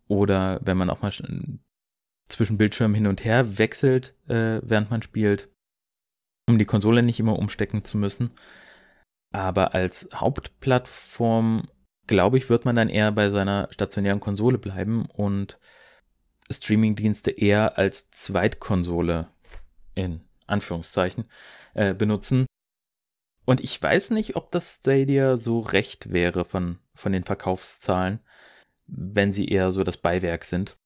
oder 0.08 0.60
wenn 0.64 0.76
man 0.76 0.90
auch 0.90 1.02
mal 1.02 1.12
zwischen 2.28 2.58
Bildschirmen 2.58 2.94
hin 2.94 3.06
und 3.06 3.24
her 3.24 3.58
wechselt, 3.58 4.14
äh, 4.28 4.60
während 4.62 4.90
man 4.90 5.02
spielt, 5.02 5.48
um 6.48 6.58
die 6.58 6.64
Konsole 6.64 7.02
nicht 7.02 7.20
immer 7.20 7.38
umstecken 7.38 7.84
zu 7.84 7.98
müssen. 7.98 8.30
Aber 9.32 9.74
als 9.74 10.08
Hauptplattform, 10.12 11.68
glaube 12.06 12.38
ich, 12.38 12.48
wird 12.48 12.64
man 12.64 12.76
dann 12.76 12.88
eher 12.88 13.12
bei 13.12 13.30
seiner 13.30 13.68
stationären 13.70 14.20
Konsole 14.20 14.58
bleiben 14.58 15.06
und 15.06 15.58
Streamingdienste 16.50 17.30
eher 17.30 17.78
als 17.78 18.10
Zweitkonsole 18.10 19.28
in 19.94 20.20
Anführungszeichen 20.46 21.24
äh, 21.74 21.94
benutzen. 21.94 22.46
Und 23.44 23.60
ich 23.60 23.82
weiß 23.82 24.10
nicht, 24.10 24.36
ob 24.36 24.50
das 24.50 24.78
Stadia 24.80 25.36
so 25.36 25.60
recht 25.60 26.12
wäre 26.12 26.44
von, 26.44 26.78
von 26.94 27.12
den 27.12 27.24
Verkaufszahlen, 27.24 28.20
wenn 28.86 29.32
sie 29.32 29.48
eher 29.48 29.70
so 29.72 29.84
das 29.84 29.96
Beiwerk 29.96 30.44
sind. 30.44 30.76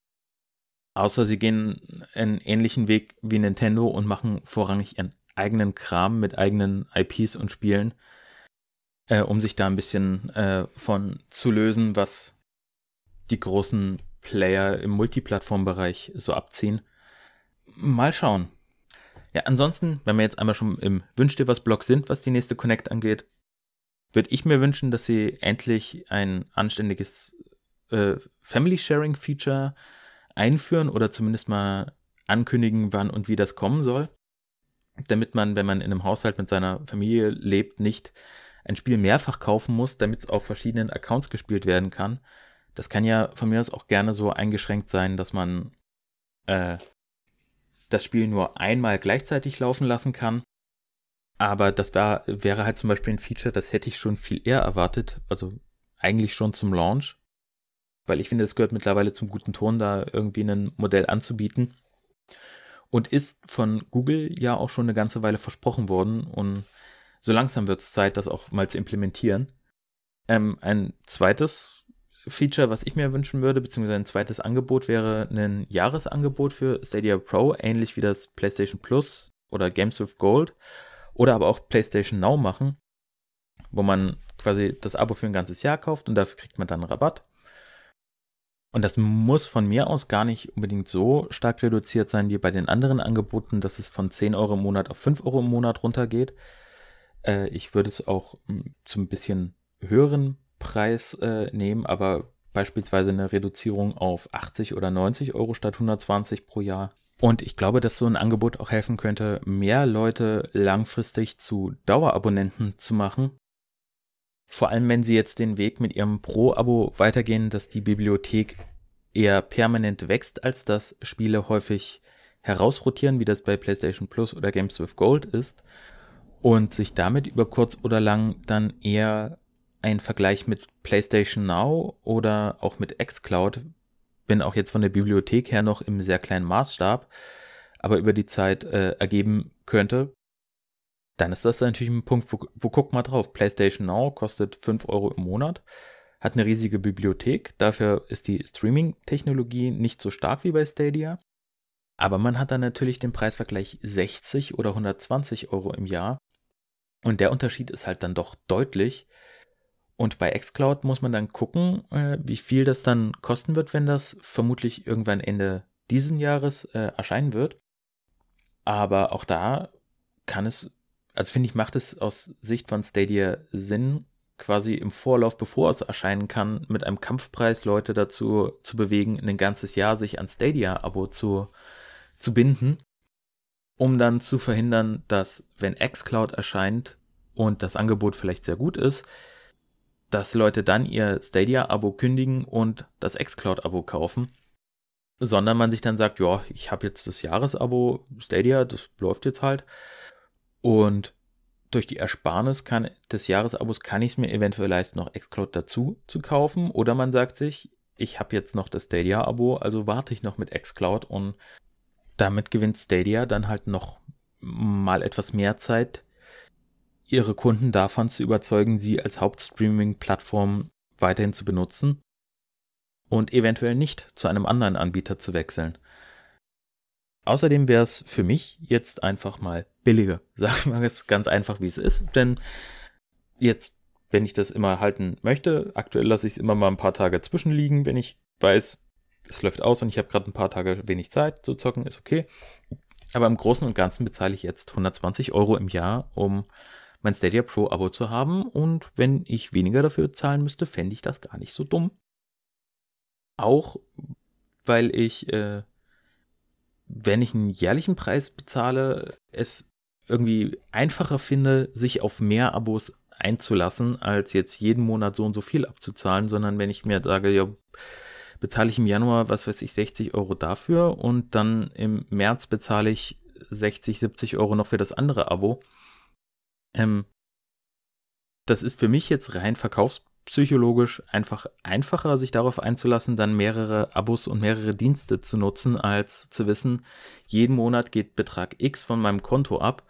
Außer 0.95 1.27
sie 1.27 1.39
gehen 1.39 1.81
einen 2.15 2.39
ähnlichen 2.39 2.89
Weg 2.89 3.17
wie 3.23 3.39
Nintendo 3.39 3.87
und 3.87 4.07
machen 4.07 4.41
vorrangig 4.45 4.99
ihren 4.99 5.15
eigenen 5.37 5.75
Kram 5.75 6.19
mit 6.19 6.37
eigenen 6.37 6.87
IPs 6.95 7.37
und 7.37 7.53
Spielen, 7.53 7.95
äh, 9.09 9.21
um 9.21 9.41
sich 9.41 9.57
da 9.57 9.67
ein 9.67 9.77
bisschen 9.77 10.31
äh, 10.31 10.67
von 10.77 11.21
zu 11.31 11.51
lösen, 11.51 11.97
was 11.97 12.37
die 13.31 13.41
großen 13.41 13.99
Player 14.21 14.79
im 14.79 14.91
Multiplattform-Bereich 14.91 16.13
so 16.15 16.35
abziehen. 16.35 16.83
Mal 17.75 18.13
schauen. 18.13 18.49
Ja, 19.35 19.43
ansonsten, 19.45 20.01
wenn 20.05 20.17
wir 20.17 20.23
jetzt 20.23 20.39
einmal 20.39 20.55
schon 20.55 20.79
im 20.79 21.03
Wünsch 21.17 21.37
dir 21.37 21.49
was 21.49 21.61
Blog 21.61 21.85
sind, 21.85 22.09
was 22.09 22.23
die 22.23 22.31
nächste 22.31 22.57
Connect 22.57 22.91
angeht, 22.91 23.27
würde 24.13 24.31
ich 24.31 24.45
mir 24.45 24.61
wünschen, 24.61 24.91
dass 24.91 25.07
sie 25.07 25.37
endlich 25.41 26.07
ein 26.09 26.47
anständiges 26.53 27.37
äh, 27.91 28.17
Family 28.41 28.79
Sharing 28.79 29.15
Feature 29.15 29.75
einführen 30.35 30.89
oder 30.89 31.11
zumindest 31.11 31.49
mal 31.49 31.93
ankündigen, 32.27 32.93
wann 32.93 33.11
und 33.11 33.29
wie 33.29 33.37
das 33.37 33.55
kommen 33.55 33.83
soll. 33.83 34.09
Damit 35.09 35.35
man, 35.35 35.57
wenn 35.57 35.67
man 35.67 35.81
in 35.81 35.93
einem 35.93 36.05
Haushalt 36.05 36.39
mit 36.39 36.49
seiner 36.49 36.81
Familie 36.87 37.29
lebt, 37.29 37.81
nicht 37.81 38.13
ein 38.69 38.77
Spiel 38.77 38.99
mehrfach 38.99 39.41
kaufen 39.41 39.75
muss, 39.75 39.97
damit 39.99 40.21
es 40.21 40.29
auf 40.29 40.45
verschiedenen 40.47 40.91
Accounts 40.91 41.31
gespielt 41.31 41.67
werden 41.67 41.91
kann. 41.91 42.21
Das 42.75 42.89
kann 42.89 43.03
ja 43.03 43.31
von 43.35 43.49
mir 43.49 43.61
aus 43.61 43.71
auch 43.71 43.89
gerne 43.89 44.13
so 44.15 44.31
eingeschränkt 44.31 44.89
sein, 44.91 45.17
dass 45.17 45.33
man 45.33 45.73
äh, 46.47 46.79
das 47.89 48.05
Spiel 48.05 48.29
nur 48.29 48.61
einmal 48.61 48.99
gleichzeitig 48.99 49.59
laufen 49.59 49.87
lassen 49.87 50.13
kann. 50.13 50.43
Aber 51.39 51.73
das 51.73 51.95
wär, 51.95 52.25
wäre 52.27 52.65
halt 52.65 52.77
zum 52.77 52.89
Beispiel 52.89 53.15
ein 53.15 53.19
Feature, 53.19 53.53
das 53.53 53.73
hätte 53.73 53.89
ich 53.89 53.99
schon 53.99 54.17
viel 54.17 54.41
eher 54.47 54.61
erwartet, 54.61 55.21
also 55.29 55.53
eigentlich 55.99 56.35
schon 56.35 56.53
zum 56.53 56.75
Launch. 56.75 57.17
weil 58.07 58.21
ich 58.21 58.29
finde, 58.29 58.45
es 58.45 58.55
gehört 58.55 58.73
mittlerweile 58.73 59.13
zum 59.13 59.29
guten 59.29 59.53
Ton, 59.53 59.79
da 59.79 60.05
irgendwie 60.13 60.43
ein 60.43 60.73
Modell 60.77 61.07
anzubieten. 61.07 61.75
Und 62.91 63.09
ist 63.09 63.39
von 63.47 63.85
Google 63.91 64.35
ja 64.39 64.55
auch 64.57 64.71
schon 64.71 64.87
eine 64.87 64.95
ganze 64.95 65.23
Weile 65.23 65.39
versprochen 65.39 65.89
worden. 65.89 66.25
Und 66.25 66.65
so 67.21 67.33
langsam 67.33 67.67
wird 67.69 67.81
es 67.81 67.93
Zeit, 67.93 68.17
das 68.17 68.29
auch 68.29 68.51
mal 68.51 68.69
zu 68.69 68.79
implementieren. 68.79 69.53
Ähm, 70.29 70.59
ein 70.61 70.93
zweites 71.07 71.85
Feature, 72.27 72.71
was 72.71 72.85
ich 72.85 72.97
mir 72.97 73.13
wünschen 73.13 73.43
würde, 73.43 73.61
beziehungsweise 73.61 73.97
ein 73.97 74.05
zweites 74.05 74.41
Angebot 74.41 74.89
wäre 74.89 75.29
ein 75.31 75.67
Jahresangebot 75.69 76.53
für 76.53 76.81
Stadia 76.85 77.19
Pro, 77.19 77.55
ähnlich 77.59 77.97
wie 77.97 78.01
das 78.01 78.27
PlayStation 78.29 78.81
Plus 78.81 79.33
oder 79.51 79.71
Games 79.71 80.01
with 80.01 80.19
Gold 80.19 80.55
oder 81.15 81.35
aber 81.35 81.49
auch 81.49 81.69
PlayStation 81.69 82.21
Now 82.21 82.37
machen, 82.37 82.77
wo 83.71 83.83
man 83.83 84.17
quasi 84.37 84.77
das 84.81 84.95
Abo 84.95 85.15
für 85.15 85.27
ein 85.27 85.33
ganzes 85.33 85.63
Jahr 85.63 85.79
kauft 85.79 86.09
und 86.09 86.15
dafür 86.15 86.37
kriegt 86.37 86.59
man 86.59 86.69
dann 86.69 86.85
Rabatt. 86.85 87.25
Und 88.71 88.83
das 88.83 88.97
muss 88.97 89.47
von 89.47 89.67
mir 89.67 89.89
aus 89.89 90.09
gar 90.09 90.25
nicht 90.25 90.55
unbedingt 90.55 90.89
so 90.89 91.27
stark 91.31 91.63
reduziert 91.63 92.11
sein 92.11 92.29
wie 92.29 92.39
bei 92.39 92.51
den 92.51 92.69
anderen 92.69 93.01
Angeboten, 93.01 93.61
dass 93.61 93.79
es 93.79 93.89
von 93.89 94.11
10 94.11 94.35
Euro 94.35 94.55
im 94.55 94.61
Monat 94.61 94.91
auf 94.91 94.99
5 94.99 95.25
Euro 95.25 95.41
im 95.41 95.47
Monat 95.47 95.83
runtergeht. 95.83 96.35
Äh, 97.29 97.49
ich 97.49 97.75
würde 97.75 97.91
es 97.91 98.09
auch 98.09 98.39
hm, 98.47 98.75
zum 98.85 99.07
bisschen 99.07 99.55
höheren 99.81 100.39
Preis 100.59 101.15
äh, 101.15 101.51
nehmen, 101.53 101.87
aber 101.87 102.33
beispielsweise 102.53 103.11
eine 103.11 103.31
Reduzierung 103.31 103.97
auf 103.97 104.29
80 104.33 104.75
oder 104.75 104.91
90 104.91 105.35
Euro 105.35 105.55
statt 105.55 105.75
120 105.75 106.47
pro 106.47 106.61
Jahr. 106.61 106.93
Und 107.21 107.43
ich 107.43 107.57
glaube, 107.57 107.81
dass 107.81 107.99
so 107.99 108.07
ein 108.07 108.17
Angebot 108.17 108.61
auch 108.61 108.71
helfen 108.71 108.97
könnte, 108.97 109.41
mehr 109.45 109.87
Leute 109.87 110.49
langfristig 110.53 111.39
zu 111.39 111.75
Dauerabonnenten 111.85 112.75
zu 112.79 112.95
machen. 112.95 113.33
Vor 114.51 114.71
allem, 114.71 114.89
wenn 114.89 115.03
sie 115.03 115.15
jetzt 115.15 115.41
den 115.41 115.59
Weg 115.59 115.79
mit 115.79 115.95
ihrem 115.95 116.23
Pro-Abo 116.23 116.95
weitergehen, 116.97 117.51
dass 117.51 117.69
die 117.69 117.83
Bibliothek 117.83 118.57
eher 119.13 119.43
permanent 119.43 120.09
wächst, 120.09 120.45
als 120.45 120.65
dass 120.65 120.97
Spiele 121.03 121.49
häufig 121.49 122.01
herausrotieren, 122.41 123.19
wie 123.19 123.25
das 123.25 123.43
bei 123.43 123.57
PlayStation 123.57 124.09
Plus 124.09 124.35
oder 124.35 124.53
Games 124.53 124.79
with 124.81 124.97
Gold 124.97 125.27
ist, 125.27 125.63
und 126.43 126.75
sich 126.75 126.95
damit 126.95 127.27
über 127.27 127.47
kurz 127.47 127.79
oder 127.83 128.01
lang 128.01 128.37
dann 128.47 128.75
eher 128.83 129.39
ein 129.83 130.01
Vergleich 130.01 130.47
mit 130.47 130.67
PlayStation 130.83 131.47
Now 131.47 131.97
oder 132.03 132.57
auch 132.61 132.79
mit 132.79 132.99
xCloud, 132.99 133.63
bin 134.27 134.43
auch 134.43 134.57
jetzt 134.57 134.71
von 134.71 134.83
der 134.83 134.89
Bibliothek 134.89 135.53
her 135.53 135.63
noch 135.63 135.83
im 135.83 136.01
sehr 136.01 136.19
kleinen 136.19 136.47
Maßstab, 136.47 137.09
aber 137.79 137.99
über 137.99 138.13
die 138.13 138.27
Zeit 138.27 138.65
äh, 138.65 138.93
ergeben 138.93 139.53
könnte, 139.67 140.13
dann 141.17 141.33
ist 141.33 141.45
das 141.45 141.61
natürlich 141.61 141.93
ein 141.93 142.05
Punkt, 142.05 142.33
wo, 142.33 142.39
wo 142.55 142.71
guck 142.71 142.93
mal 142.93 143.03
drauf. 143.03 143.33
PlayStation 143.33 143.87
Now 143.87 144.11
kostet 144.11 144.59
5 144.63 144.89
Euro 144.89 145.13
im 145.13 145.25
Monat, 145.25 145.63
hat 146.21 146.35
eine 146.35 146.47
riesige 146.47 146.79
Bibliothek, 146.79 147.57
dafür 147.59 148.05
ist 148.09 148.29
die 148.29 148.45
Streaming-Technologie 148.47 149.71
nicht 149.71 150.01
so 150.01 150.11
stark 150.11 150.45
wie 150.45 150.53
bei 150.53 150.65
Stadia. 150.65 151.19
Aber 151.97 152.19
man 152.19 152.39
hat 152.39 152.53
dann 152.53 152.61
natürlich 152.61 153.01
den 153.01 153.13
Preisvergleich 153.13 153.79
60 153.83 154.57
oder 154.57 154.71
120 154.71 155.53
Euro 155.53 155.75
im 155.75 155.87
Jahr. 155.87 156.19
Und 157.03 157.21
der 157.21 157.31
Unterschied 157.31 157.71
ist 157.71 157.87
halt 157.87 158.03
dann 158.03 158.15
doch 158.15 158.35
deutlich. 158.47 159.07
Und 159.97 160.19
bei 160.19 160.31
xCloud 160.31 160.85
muss 160.85 161.03
man 161.03 161.13
dann 161.13 161.29
gucken, 161.29 161.85
äh, 161.91 162.19
wie 162.23 162.37
viel 162.37 162.65
das 162.65 162.83
dann 162.83 163.13
kosten 163.21 163.57
wird, 163.57 163.75
wenn 163.75 163.87
das 163.87 164.17
vermutlich 164.21 164.87
irgendwann 164.87 165.21
Ende 165.21 165.65
diesen 165.91 166.19
Jahres 166.19 166.65
äh, 166.67 166.93
erscheinen 166.97 167.33
wird. 167.33 167.59
Aber 168.65 169.13
auch 169.13 169.25
da 169.25 169.71
kann 170.27 170.47
es, 170.47 170.71
also 171.15 171.33
finde 171.33 171.49
ich, 171.49 171.55
macht 171.55 171.75
es 171.75 171.99
aus 171.99 172.33
Sicht 172.41 172.69
von 172.69 172.85
Stadia 172.85 173.39
Sinn, 173.51 174.07
quasi 174.37 174.75
im 174.75 174.91
Vorlauf, 174.91 175.37
bevor 175.37 175.71
es 175.71 175.81
erscheinen 175.81 176.29
kann, 176.29 176.65
mit 176.69 176.85
einem 176.85 177.01
Kampfpreis 177.01 177.65
Leute 177.65 177.93
dazu 177.93 178.53
zu 178.63 178.77
bewegen, 178.77 179.19
ein 179.21 179.37
ganzes 179.37 179.75
Jahr 179.75 179.97
sich 179.97 180.21
an 180.21 180.29
Stadia-Abo 180.29 181.09
zu, 181.09 181.49
zu 182.19 182.33
binden, 182.33 182.79
um 183.79 183.97
dann 183.97 184.21
zu 184.21 184.39
verhindern, 184.39 185.03
dass, 185.09 185.45
wenn 185.57 185.77
xCloud 185.77 186.33
erscheint 186.33 186.99
und 187.35 187.63
das 187.63 187.77
Angebot 187.77 188.17
vielleicht 188.17 188.45
sehr 188.45 188.57
gut 188.57 188.77
ist, 188.77 189.07
dass 190.11 190.35
Leute 190.35 190.63
dann 190.63 190.85
ihr 190.85 191.21
Stadia-Abo 191.23 191.93
kündigen 191.93 192.45
und 192.45 192.87
das 192.99 193.15
xCloud-Abo 193.17 193.83
kaufen, 193.83 194.33
sondern 195.21 195.57
man 195.57 195.71
sich 195.71 195.81
dann 195.81 195.97
sagt, 195.97 196.19
ja, 196.19 196.45
ich 196.49 196.71
habe 196.71 196.87
jetzt 196.87 197.07
das 197.07 197.23
Jahresabo 197.23 198.05
Stadia, 198.19 198.65
das 198.65 198.91
läuft 198.99 199.25
jetzt 199.25 199.43
halt. 199.43 199.65
Und 200.61 201.15
durch 201.71 201.87
die 201.87 201.99
Ersparnis 201.99 202.65
kann, 202.65 202.91
des 203.13 203.29
Jahresabos 203.29 203.81
kann 203.81 204.03
ich 204.03 204.13
es 204.13 204.19
mir 204.19 204.33
eventuell 204.33 204.69
leisten, 204.69 204.99
noch 204.99 205.13
xCloud 205.13 205.55
dazu 205.55 206.01
zu 206.07 206.21
kaufen. 206.21 206.71
Oder 206.71 206.95
man 206.95 207.13
sagt 207.13 207.37
sich, 207.37 207.71
ich 207.95 208.19
habe 208.19 208.35
jetzt 208.35 208.57
noch 208.57 208.69
das 208.69 208.85
Stadia-Abo, 208.85 209.57
also 209.57 209.87
warte 209.87 210.15
ich 210.15 210.23
noch 210.23 210.39
mit 210.39 210.51
xCloud 210.51 211.05
und 211.05 211.35
damit 212.19 212.51
gewinnt 212.51 212.79
Stadia 212.79 213.27
dann 213.27 213.49
halt 213.49 213.67
noch 213.67 214.01
mal 214.41 215.03
etwas 215.03 215.33
mehr 215.33 215.57
Zeit, 215.57 216.05
ihre 217.07 217.35
Kunden 217.35 217.73
davon 217.73 218.11
zu 218.11 218.23
überzeugen, 218.23 218.79
sie 218.79 219.01
als 219.03 219.21
Hauptstreaming-Plattform 219.21 220.71
weiterhin 220.99 221.33
zu 221.33 221.45
benutzen 221.45 222.03
und 223.09 223.33
eventuell 223.33 223.75
nicht 223.75 224.09
zu 224.15 224.29
einem 224.29 224.47
anderen 224.47 224.77
Anbieter 224.77 225.19
zu 225.19 225.33
wechseln. 225.33 225.79
Außerdem 227.25 227.69
wäre 227.69 227.83
es 227.83 228.05
für 228.07 228.23
mich 228.23 228.59
jetzt 228.61 229.03
einfach 229.03 229.39
mal 229.39 229.67
billiger. 229.85 230.21
Sagen 230.35 230.73
wir 230.73 230.83
es 230.83 231.07
ganz 231.07 231.29
einfach, 231.29 231.61
wie 231.61 231.67
es 231.67 231.79
ist. 231.79 232.07
Denn 232.15 232.41
jetzt, 233.39 233.79
wenn 234.11 234.25
ich 234.25 234.33
das 234.33 234.51
immer 234.51 234.81
halten 234.81 235.19
möchte, 235.23 235.73
aktuell 235.75 236.07
lasse 236.07 236.27
ich 236.27 236.35
es 236.35 236.39
immer 236.39 236.55
mal 236.55 236.69
ein 236.69 236.77
paar 236.77 236.95
Tage 236.95 237.21
zwischenliegen, 237.21 237.87
wenn 237.87 237.97
ich 237.97 238.19
weiß, 238.41 238.79
es 239.29 239.43
läuft 239.43 239.63
aus 239.63 239.83
und 239.83 239.89
ich 239.89 239.99
habe 239.99 240.09
gerade 240.09 240.31
ein 240.31 240.35
paar 240.35 240.51
Tage 240.51 240.83
wenig 240.87 241.11
Zeit 241.11 241.45
zu 241.45 241.55
zocken, 241.55 241.87
ist 241.87 241.99
okay. 241.99 242.27
Aber 243.13 243.27
im 243.27 243.37
Großen 243.37 243.67
und 243.67 243.75
Ganzen 243.75 244.05
bezahle 244.05 244.35
ich 244.35 244.43
jetzt 244.43 244.71
120 244.71 245.33
Euro 245.33 245.57
im 245.57 245.69
Jahr, 245.69 246.11
um 246.15 246.45
mein 247.01 247.15
Stadia 247.15 247.43
Pro 247.43 247.71
Abo 247.71 247.91
zu 247.91 248.11
haben 248.11 248.43
und 248.43 248.91
wenn 248.97 249.25
ich 249.27 249.53
weniger 249.53 249.83
dafür 249.83 250.13
zahlen 250.13 250.43
müsste, 250.43 250.67
fände 250.67 250.93
ich 250.95 251.03
das 251.03 251.21
gar 251.21 251.39
nicht 251.39 251.53
so 251.53 251.65
dumm. 251.65 251.93
Auch 253.37 253.77
weil 254.65 254.95
ich, 254.95 255.33
äh, 255.33 255.63
wenn 256.87 257.23
ich 257.23 257.35
einen 257.35 257.51
jährlichen 257.51 257.97
Preis 257.97 258.31
bezahle, 258.31 259.19
es 259.31 259.71
irgendwie 260.09 260.59
einfacher 260.73 261.19
finde, 261.19 261.71
sich 261.75 262.03
auf 262.03 262.21
mehr 262.21 262.55
Abos 262.55 262.93
einzulassen, 263.11 264.01
als 264.01 264.33
jetzt 264.33 264.61
jeden 264.61 264.85
Monat 264.85 265.17
so 265.17 265.25
und 265.25 265.35
so 265.35 265.41
viel 265.41 265.67
abzuzahlen, 265.67 266.29
sondern 266.29 266.59
wenn 266.59 266.71
ich 266.71 266.85
mir 266.85 267.03
sage, 267.03 267.31
ja, 267.31 267.49
bezahle 268.41 268.71
ich 268.71 268.79
im 268.79 268.87
Januar, 268.87 269.29
was 269.29 269.47
weiß 269.47 269.63
ich, 269.63 269.73
60 269.73 270.15
Euro 270.15 270.35
dafür 270.35 270.99
und 270.99 271.35
dann 271.35 271.71
im 271.75 272.07
März 272.11 272.47
bezahle 272.47 272.91
ich 272.91 273.19
60, 273.51 273.99
70 273.99 274.37
Euro 274.37 274.55
noch 274.55 274.67
für 274.67 274.79
das 274.79 274.93
andere 274.93 275.31
Abo, 275.31 275.61
ähm, 276.75 277.05
das 278.47 278.63
ist 278.63 278.79
für 278.79 278.89
mich 278.89 279.11
jetzt 279.11 279.35
rein 279.35 279.57
verkaufspsychologisch 279.57 281.03
einfach 281.09 281.47
einfacher, 281.63 282.17
sich 282.17 282.31
darauf 282.31 282.59
einzulassen, 282.59 283.17
dann 283.17 283.37
mehrere 283.37 283.95
Abos 283.95 284.27
und 284.27 284.41
mehrere 284.41 284.75
Dienste 284.75 285.21
zu 285.21 285.37
nutzen, 285.37 285.77
als 285.77 286.31
zu 286.31 286.47
wissen, 286.47 286.85
jeden 287.27 287.57
Monat 287.57 287.93
geht 287.93 288.17
Betrag 288.17 288.57
X 288.59 288.85
von 288.85 289.01
meinem 289.01 289.23
Konto 289.23 289.59
ab. 289.59 289.83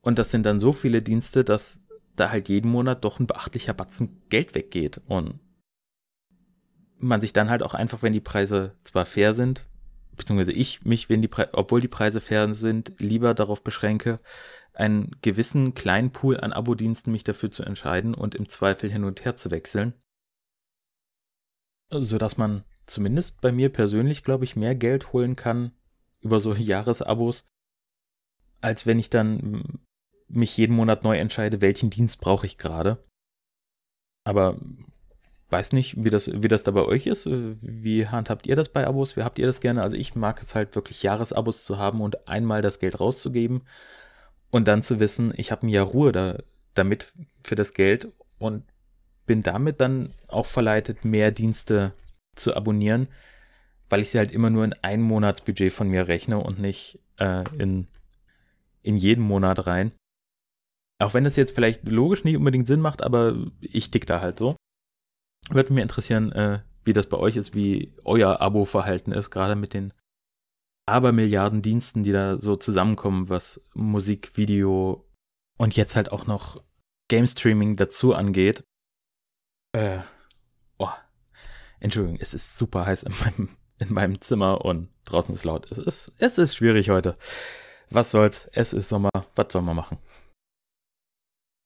Und 0.00 0.18
das 0.18 0.30
sind 0.30 0.44
dann 0.44 0.60
so 0.60 0.72
viele 0.72 1.02
Dienste, 1.02 1.44
dass 1.44 1.80
da 2.16 2.30
halt 2.30 2.48
jeden 2.48 2.70
Monat 2.70 3.04
doch 3.04 3.20
ein 3.20 3.26
beachtlicher 3.26 3.74
Batzen 3.74 4.22
Geld 4.28 4.54
weggeht. 4.54 5.00
Und 5.06 5.38
man 7.04 7.20
sich 7.20 7.32
dann 7.32 7.50
halt 7.50 7.62
auch 7.62 7.74
einfach, 7.74 8.02
wenn 8.02 8.12
die 8.12 8.20
Preise 8.20 8.72
zwar 8.84 9.06
fair 9.06 9.34
sind, 9.34 9.66
beziehungsweise 10.16 10.52
ich 10.52 10.84
mich, 10.84 11.08
wenn 11.08 11.22
die 11.22 11.28
Pre 11.28 11.48
obwohl 11.52 11.80
die 11.80 11.88
Preise 11.88 12.20
fair 12.20 12.52
sind, 12.54 12.94
lieber 12.98 13.34
darauf 13.34 13.62
beschränke, 13.62 14.20
einen 14.72 15.16
gewissen 15.22 15.74
kleinen 15.74 16.10
Pool 16.10 16.38
an 16.38 16.52
Abo-Diensten 16.52 17.12
mich 17.12 17.24
dafür 17.24 17.50
zu 17.50 17.62
entscheiden 17.62 18.14
und 18.14 18.34
im 18.34 18.48
Zweifel 18.48 18.90
hin 18.90 19.04
und 19.04 19.24
her 19.24 19.36
zu 19.36 19.50
wechseln. 19.50 19.94
Sodass 21.90 22.36
man 22.36 22.64
zumindest 22.86 23.40
bei 23.40 23.52
mir 23.52 23.70
persönlich, 23.70 24.22
glaube 24.22 24.44
ich, 24.44 24.56
mehr 24.56 24.74
Geld 24.74 25.12
holen 25.12 25.36
kann 25.36 25.72
über 26.20 26.40
so 26.40 26.54
Jahresabos, 26.54 27.46
als 28.60 28.86
wenn 28.86 28.98
ich 28.98 29.10
dann 29.10 29.84
mich 30.26 30.56
jeden 30.56 30.74
Monat 30.74 31.04
neu 31.04 31.18
entscheide, 31.18 31.60
welchen 31.60 31.90
Dienst 31.90 32.20
brauche 32.20 32.46
ich 32.46 32.58
gerade. 32.58 33.04
Aber 34.26 34.58
weiß 35.54 35.70
nicht, 35.70 36.02
wie 36.02 36.10
das, 36.10 36.28
wie 36.42 36.48
das 36.48 36.64
da 36.64 36.72
bei 36.72 36.82
euch 36.82 37.06
ist. 37.06 37.28
Wie 37.30 38.08
handhabt 38.08 38.44
ihr 38.48 38.56
das 38.56 38.68
bei 38.70 38.84
Abos? 38.84 39.16
Wie 39.16 39.22
habt 39.22 39.38
ihr 39.38 39.46
das 39.46 39.60
gerne? 39.60 39.82
Also 39.82 39.96
ich 39.96 40.16
mag 40.16 40.42
es 40.42 40.56
halt 40.56 40.74
wirklich 40.74 41.04
Jahresabos 41.04 41.64
zu 41.64 41.78
haben 41.78 42.00
und 42.00 42.26
einmal 42.26 42.60
das 42.60 42.80
Geld 42.80 42.98
rauszugeben 42.98 43.62
und 44.50 44.66
dann 44.66 44.82
zu 44.82 44.98
wissen, 44.98 45.32
ich 45.36 45.52
habe 45.52 45.64
ein 45.64 45.68
Jahr 45.68 45.86
Ruhe 45.86 46.10
da, 46.10 46.42
damit 46.74 47.12
für 47.44 47.54
das 47.54 47.72
Geld 47.72 48.08
und 48.38 48.64
bin 49.26 49.44
damit 49.44 49.80
dann 49.80 50.12
auch 50.26 50.46
verleitet, 50.46 51.04
mehr 51.04 51.30
Dienste 51.30 51.92
zu 52.34 52.56
abonnieren, 52.56 53.06
weil 53.88 54.00
ich 54.00 54.10
sie 54.10 54.18
halt 54.18 54.32
immer 54.32 54.50
nur 54.50 54.64
in 54.64 54.72
ein 54.82 55.02
Monatsbudget 55.02 55.72
von 55.72 55.88
mir 55.88 56.08
rechne 56.08 56.38
und 56.38 56.58
nicht 56.58 56.98
äh, 57.18 57.44
in, 57.58 57.86
in 58.82 58.96
jeden 58.96 59.22
Monat 59.22 59.68
rein. 59.68 59.92
Auch 60.98 61.14
wenn 61.14 61.22
das 61.22 61.36
jetzt 61.36 61.54
vielleicht 61.54 61.88
logisch 61.88 62.24
nicht 62.24 62.36
unbedingt 62.36 62.66
Sinn 62.66 62.80
macht, 62.80 63.04
aber 63.04 63.36
ich 63.60 63.90
dick 63.90 64.04
da 64.06 64.20
halt 64.20 64.36
so. 64.36 64.56
Würde 65.50 65.72
mich 65.72 65.82
interessieren, 65.82 66.32
äh, 66.32 66.60
wie 66.84 66.92
das 66.92 67.06
bei 67.06 67.16
euch 67.16 67.36
ist, 67.36 67.54
wie 67.54 67.94
euer 68.04 68.40
Abo-Verhalten 68.40 69.12
ist, 69.12 69.30
gerade 69.30 69.56
mit 69.56 69.74
den 69.74 69.92
Abermilliarden 70.86 71.62
Diensten, 71.62 72.02
die 72.02 72.12
da 72.12 72.38
so 72.38 72.56
zusammenkommen, 72.56 73.28
was 73.28 73.60
Musik, 73.74 74.36
Video 74.36 75.08
und 75.56 75.76
jetzt 75.76 75.96
halt 75.96 76.12
auch 76.12 76.26
noch 76.26 76.62
Game 77.08 77.26
Streaming 77.26 77.76
dazu 77.76 78.14
angeht. 78.14 78.64
Äh, 79.72 80.00
oh, 80.78 80.90
Entschuldigung, 81.80 82.18
es 82.20 82.34
ist 82.34 82.58
super 82.58 82.86
heiß 82.86 83.04
in 83.04 83.14
meinem, 83.20 83.56
in 83.78 83.92
meinem 83.92 84.20
Zimmer 84.20 84.64
und 84.64 84.90
draußen 85.04 85.34
ist 85.34 85.44
laut. 85.44 85.70
Es 85.70 85.78
ist, 85.78 86.12
es 86.18 86.38
ist 86.38 86.56
schwierig 86.56 86.90
heute. 86.90 87.16
Was 87.90 88.10
soll's? 88.10 88.48
Es 88.52 88.72
ist 88.72 88.88
Sommer. 88.88 89.10
Was 89.34 89.52
soll 89.52 89.62
man 89.62 89.76
machen? 89.76 89.98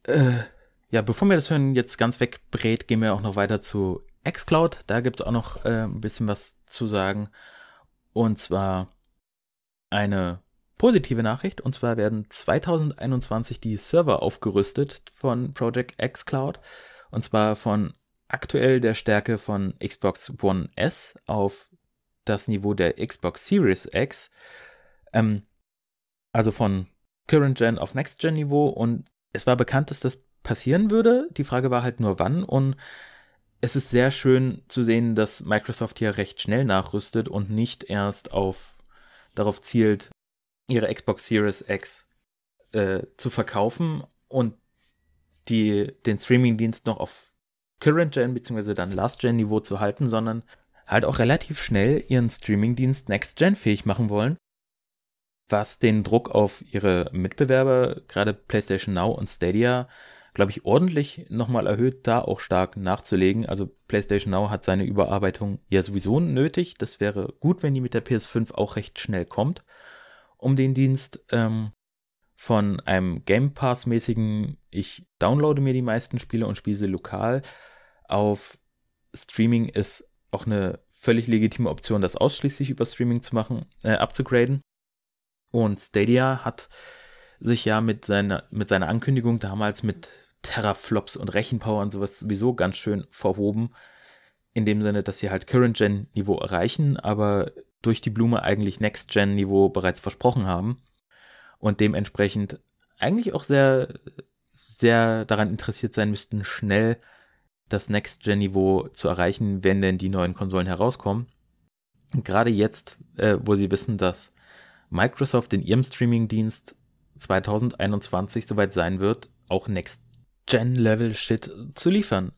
Äh, 0.04 0.44
ja, 0.90 1.02
bevor 1.02 1.28
wir 1.28 1.36
das 1.36 1.50
Hören 1.50 1.74
jetzt 1.74 1.98
ganz 1.98 2.20
wegbrät, 2.20 2.88
gehen 2.88 3.02
wir 3.02 3.14
auch 3.14 3.20
noch 3.20 3.36
weiter 3.36 3.60
zu 3.60 4.02
xCloud. 4.24 4.80
Da 4.86 5.00
gibt 5.00 5.20
es 5.20 5.26
auch 5.26 5.32
noch 5.32 5.64
äh, 5.64 5.84
ein 5.84 6.00
bisschen 6.00 6.28
was 6.28 6.56
zu 6.66 6.86
sagen. 6.86 7.28
Und 8.12 8.38
zwar 8.38 8.88
eine 9.90 10.42
positive 10.78 11.22
Nachricht. 11.22 11.60
Und 11.60 11.74
zwar 11.74 11.96
werden 11.96 12.26
2021 12.28 13.60
die 13.60 13.76
Server 13.76 14.22
aufgerüstet 14.22 15.02
von 15.14 15.52
Project 15.52 15.98
xCloud. 15.98 16.60
Und 17.10 17.22
zwar 17.22 17.56
von 17.56 17.92
aktuell 18.28 18.80
der 18.80 18.94
Stärke 18.94 19.38
von 19.38 19.74
Xbox 19.78 20.32
One 20.42 20.70
S 20.76 21.18
auf 21.26 21.68
das 22.24 22.48
Niveau 22.48 22.74
der 22.74 22.94
Xbox 22.94 23.46
Series 23.46 23.88
X. 23.92 24.30
Ähm, 25.12 25.42
also 26.32 26.52
von 26.52 26.86
Current 27.26 27.58
Gen 27.58 27.78
auf 27.78 27.94
Next 27.94 28.20
Gen 28.20 28.34
Niveau. 28.34 28.68
Und 28.68 29.10
es 29.32 29.46
war 29.46 29.56
bekannt, 29.56 29.90
dass 29.90 30.00
das 30.00 30.22
passieren 30.48 30.90
würde. 30.90 31.28
Die 31.36 31.44
Frage 31.44 31.70
war 31.70 31.82
halt 31.82 32.00
nur 32.00 32.18
wann. 32.18 32.42
Und 32.42 32.74
es 33.60 33.76
ist 33.76 33.90
sehr 33.90 34.10
schön 34.10 34.62
zu 34.68 34.82
sehen, 34.82 35.14
dass 35.14 35.44
Microsoft 35.44 35.98
hier 35.98 36.16
recht 36.16 36.40
schnell 36.40 36.64
nachrüstet 36.64 37.28
und 37.28 37.50
nicht 37.50 37.84
erst 37.84 38.32
auf 38.32 38.74
darauf 39.34 39.60
zielt, 39.60 40.10
ihre 40.66 40.92
Xbox 40.92 41.26
Series 41.26 41.62
X 41.68 42.06
äh, 42.72 43.02
zu 43.18 43.28
verkaufen 43.28 44.02
und 44.28 44.54
die, 45.48 45.92
den 46.06 46.18
Streaming-Dienst 46.18 46.86
noch 46.86 46.96
auf 46.96 47.34
Current 47.80 48.14
Gen 48.14 48.32
bzw. 48.32 48.72
dann 48.72 48.90
Last 48.90 49.20
Gen 49.20 49.36
Niveau 49.36 49.60
zu 49.60 49.80
halten, 49.80 50.06
sondern 50.06 50.44
halt 50.86 51.04
auch 51.04 51.18
relativ 51.18 51.62
schnell 51.62 52.02
ihren 52.08 52.30
Streaming-Dienst 52.30 53.10
Next 53.10 53.36
Gen 53.36 53.54
fähig 53.54 53.84
machen 53.84 54.08
wollen, 54.08 54.38
was 55.50 55.78
den 55.78 56.04
Druck 56.04 56.30
auf 56.30 56.64
ihre 56.72 57.10
Mitbewerber, 57.12 58.00
gerade 58.08 58.32
PlayStation 58.32 58.94
Now 58.94 59.10
und 59.10 59.28
Stadia, 59.28 59.88
glaube 60.38 60.52
ich, 60.52 60.64
ordentlich 60.64 61.26
nochmal 61.30 61.66
erhöht, 61.66 62.06
da 62.06 62.20
auch 62.20 62.38
stark 62.38 62.76
nachzulegen. 62.76 63.44
Also 63.44 63.66
PlayStation 63.88 64.30
Now 64.30 64.50
hat 64.50 64.64
seine 64.64 64.84
Überarbeitung 64.84 65.58
ja 65.68 65.82
sowieso 65.82 66.20
nötig. 66.20 66.74
Das 66.78 67.00
wäre 67.00 67.34
gut, 67.40 67.64
wenn 67.64 67.74
die 67.74 67.80
mit 67.80 67.92
der 67.92 68.04
PS5 68.04 68.54
auch 68.54 68.76
recht 68.76 69.00
schnell 69.00 69.24
kommt, 69.24 69.64
um 70.36 70.54
den 70.54 70.74
Dienst 70.74 71.24
ähm, 71.32 71.72
von 72.36 72.78
einem 72.78 73.24
Game 73.24 73.52
Pass-mäßigen, 73.52 74.58
ich 74.70 75.08
downloade 75.18 75.60
mir 75.60 75.72
die 75.72 75.82
meisten 75.82 76.20
Spiele 76.20 76.46
und 76.46 76.54
spiele 76.54 76.76
sie 76.76 76.86
lokal, 76.86 77.42
auf 78.04 78.58
Streaming 79.12 79.68
ist 79.68 80.08
auch 80.30 80.46
eine 80.46 80.78
völlig 80.92 81.26
legitime 81.26 81.68
Option, 81.68 82.00
das 82.00 82.14
ausschließlich 82.14 82.70
über 82.70 82.86
Streaming 82.86 83.22
zu 83.22 83.34
machen, 83.34 83.66
äh, 83.82 83.94
abzugraden. 83.94 84.60
Und 85.50 85.80
Stadia 85.80 86.44
hat 86.44 86.68
sich 87.40 87.64
ja 87.64 87.80
mit 87.80 88.04
seiner, 88.04 88.44
mit 88.52 88.68
seiner 88.68 88.88
Ankündigung 88.88 89.40
damals 89.40 89.82
mit 89.82 90.08
Terraflops 90.42 91.16
und 91.16 91.34
Rechenpower 91.34 91.82
und 91.82 91.92
sowas 91.92 92.18
sowieso 92.18 92.54
ganz 92.54 92.76
schön 92.76 93.06
verhoben. 93.10 93.74
In 94.52 94.66
dem 94.66 94.82
Sinne, 94.82 95.02
dass 95.02 95.18
sie 95.18 95.30
halt 95.30 95.46
Current-Gen-Niveau 95.46 96.38
erreichen, 96.38 96.96
aber 96.96 97.52
durch 97.82 98.00
die 98.00 98.10
Blume 98.10 98.42
eigentlich 98.42 98.80
Next-Gen-Niveau 98.80 99.68
bereits 99.68 100.00
versprochen 100.00 100.46
haben. 100.46 100.82
Und 101.58 101.80
dementsprechend 101.80 102.60
eigentlich 102.98 103.34
auch 103.34 103.42
sehr, 103.42 103.94
sehr 104.52 105.24
daran 105.24 105.50
interessiert 105.50 105.94
sein 105.94 106.10
müssten, 106.10 106.44
schnell 106.44 106.98
das 107.68 107.90
Next-Gen-Niveau 107.90 108.88
zu 108.88 109.08
erreichen, 109.08 109.62
wenn 109.62 109.82
denn 109.82 109.98
die 109.98 110.08
neuen 110.08 110.34
Konsolen 110.34 110.66
herauskommen. 110.66 111.26
Und 112.14 112.24
gerade 112.24 112.50
jetzt, 112.50 112.98
äh, 113.16 113.36
wo 113.42 113.54
sie 113.54 113.70
wissen, 113.70 113.98
dass 113.98 114.32
Microsoft 114.90 115.52
in 115.52 115.62
ihrem 115.62 115.84
Streaming-Dienst 115.84 116.74
2021 117.18 118.46
soweit 118.46 118.72
sein 118.72 119.00
wird, 119.00 119.28
auch 119.48 119.68
Next-Gen-Level-Shit 120.48 121.50
zu 121.74 121.90
liefern. 121.90 122.32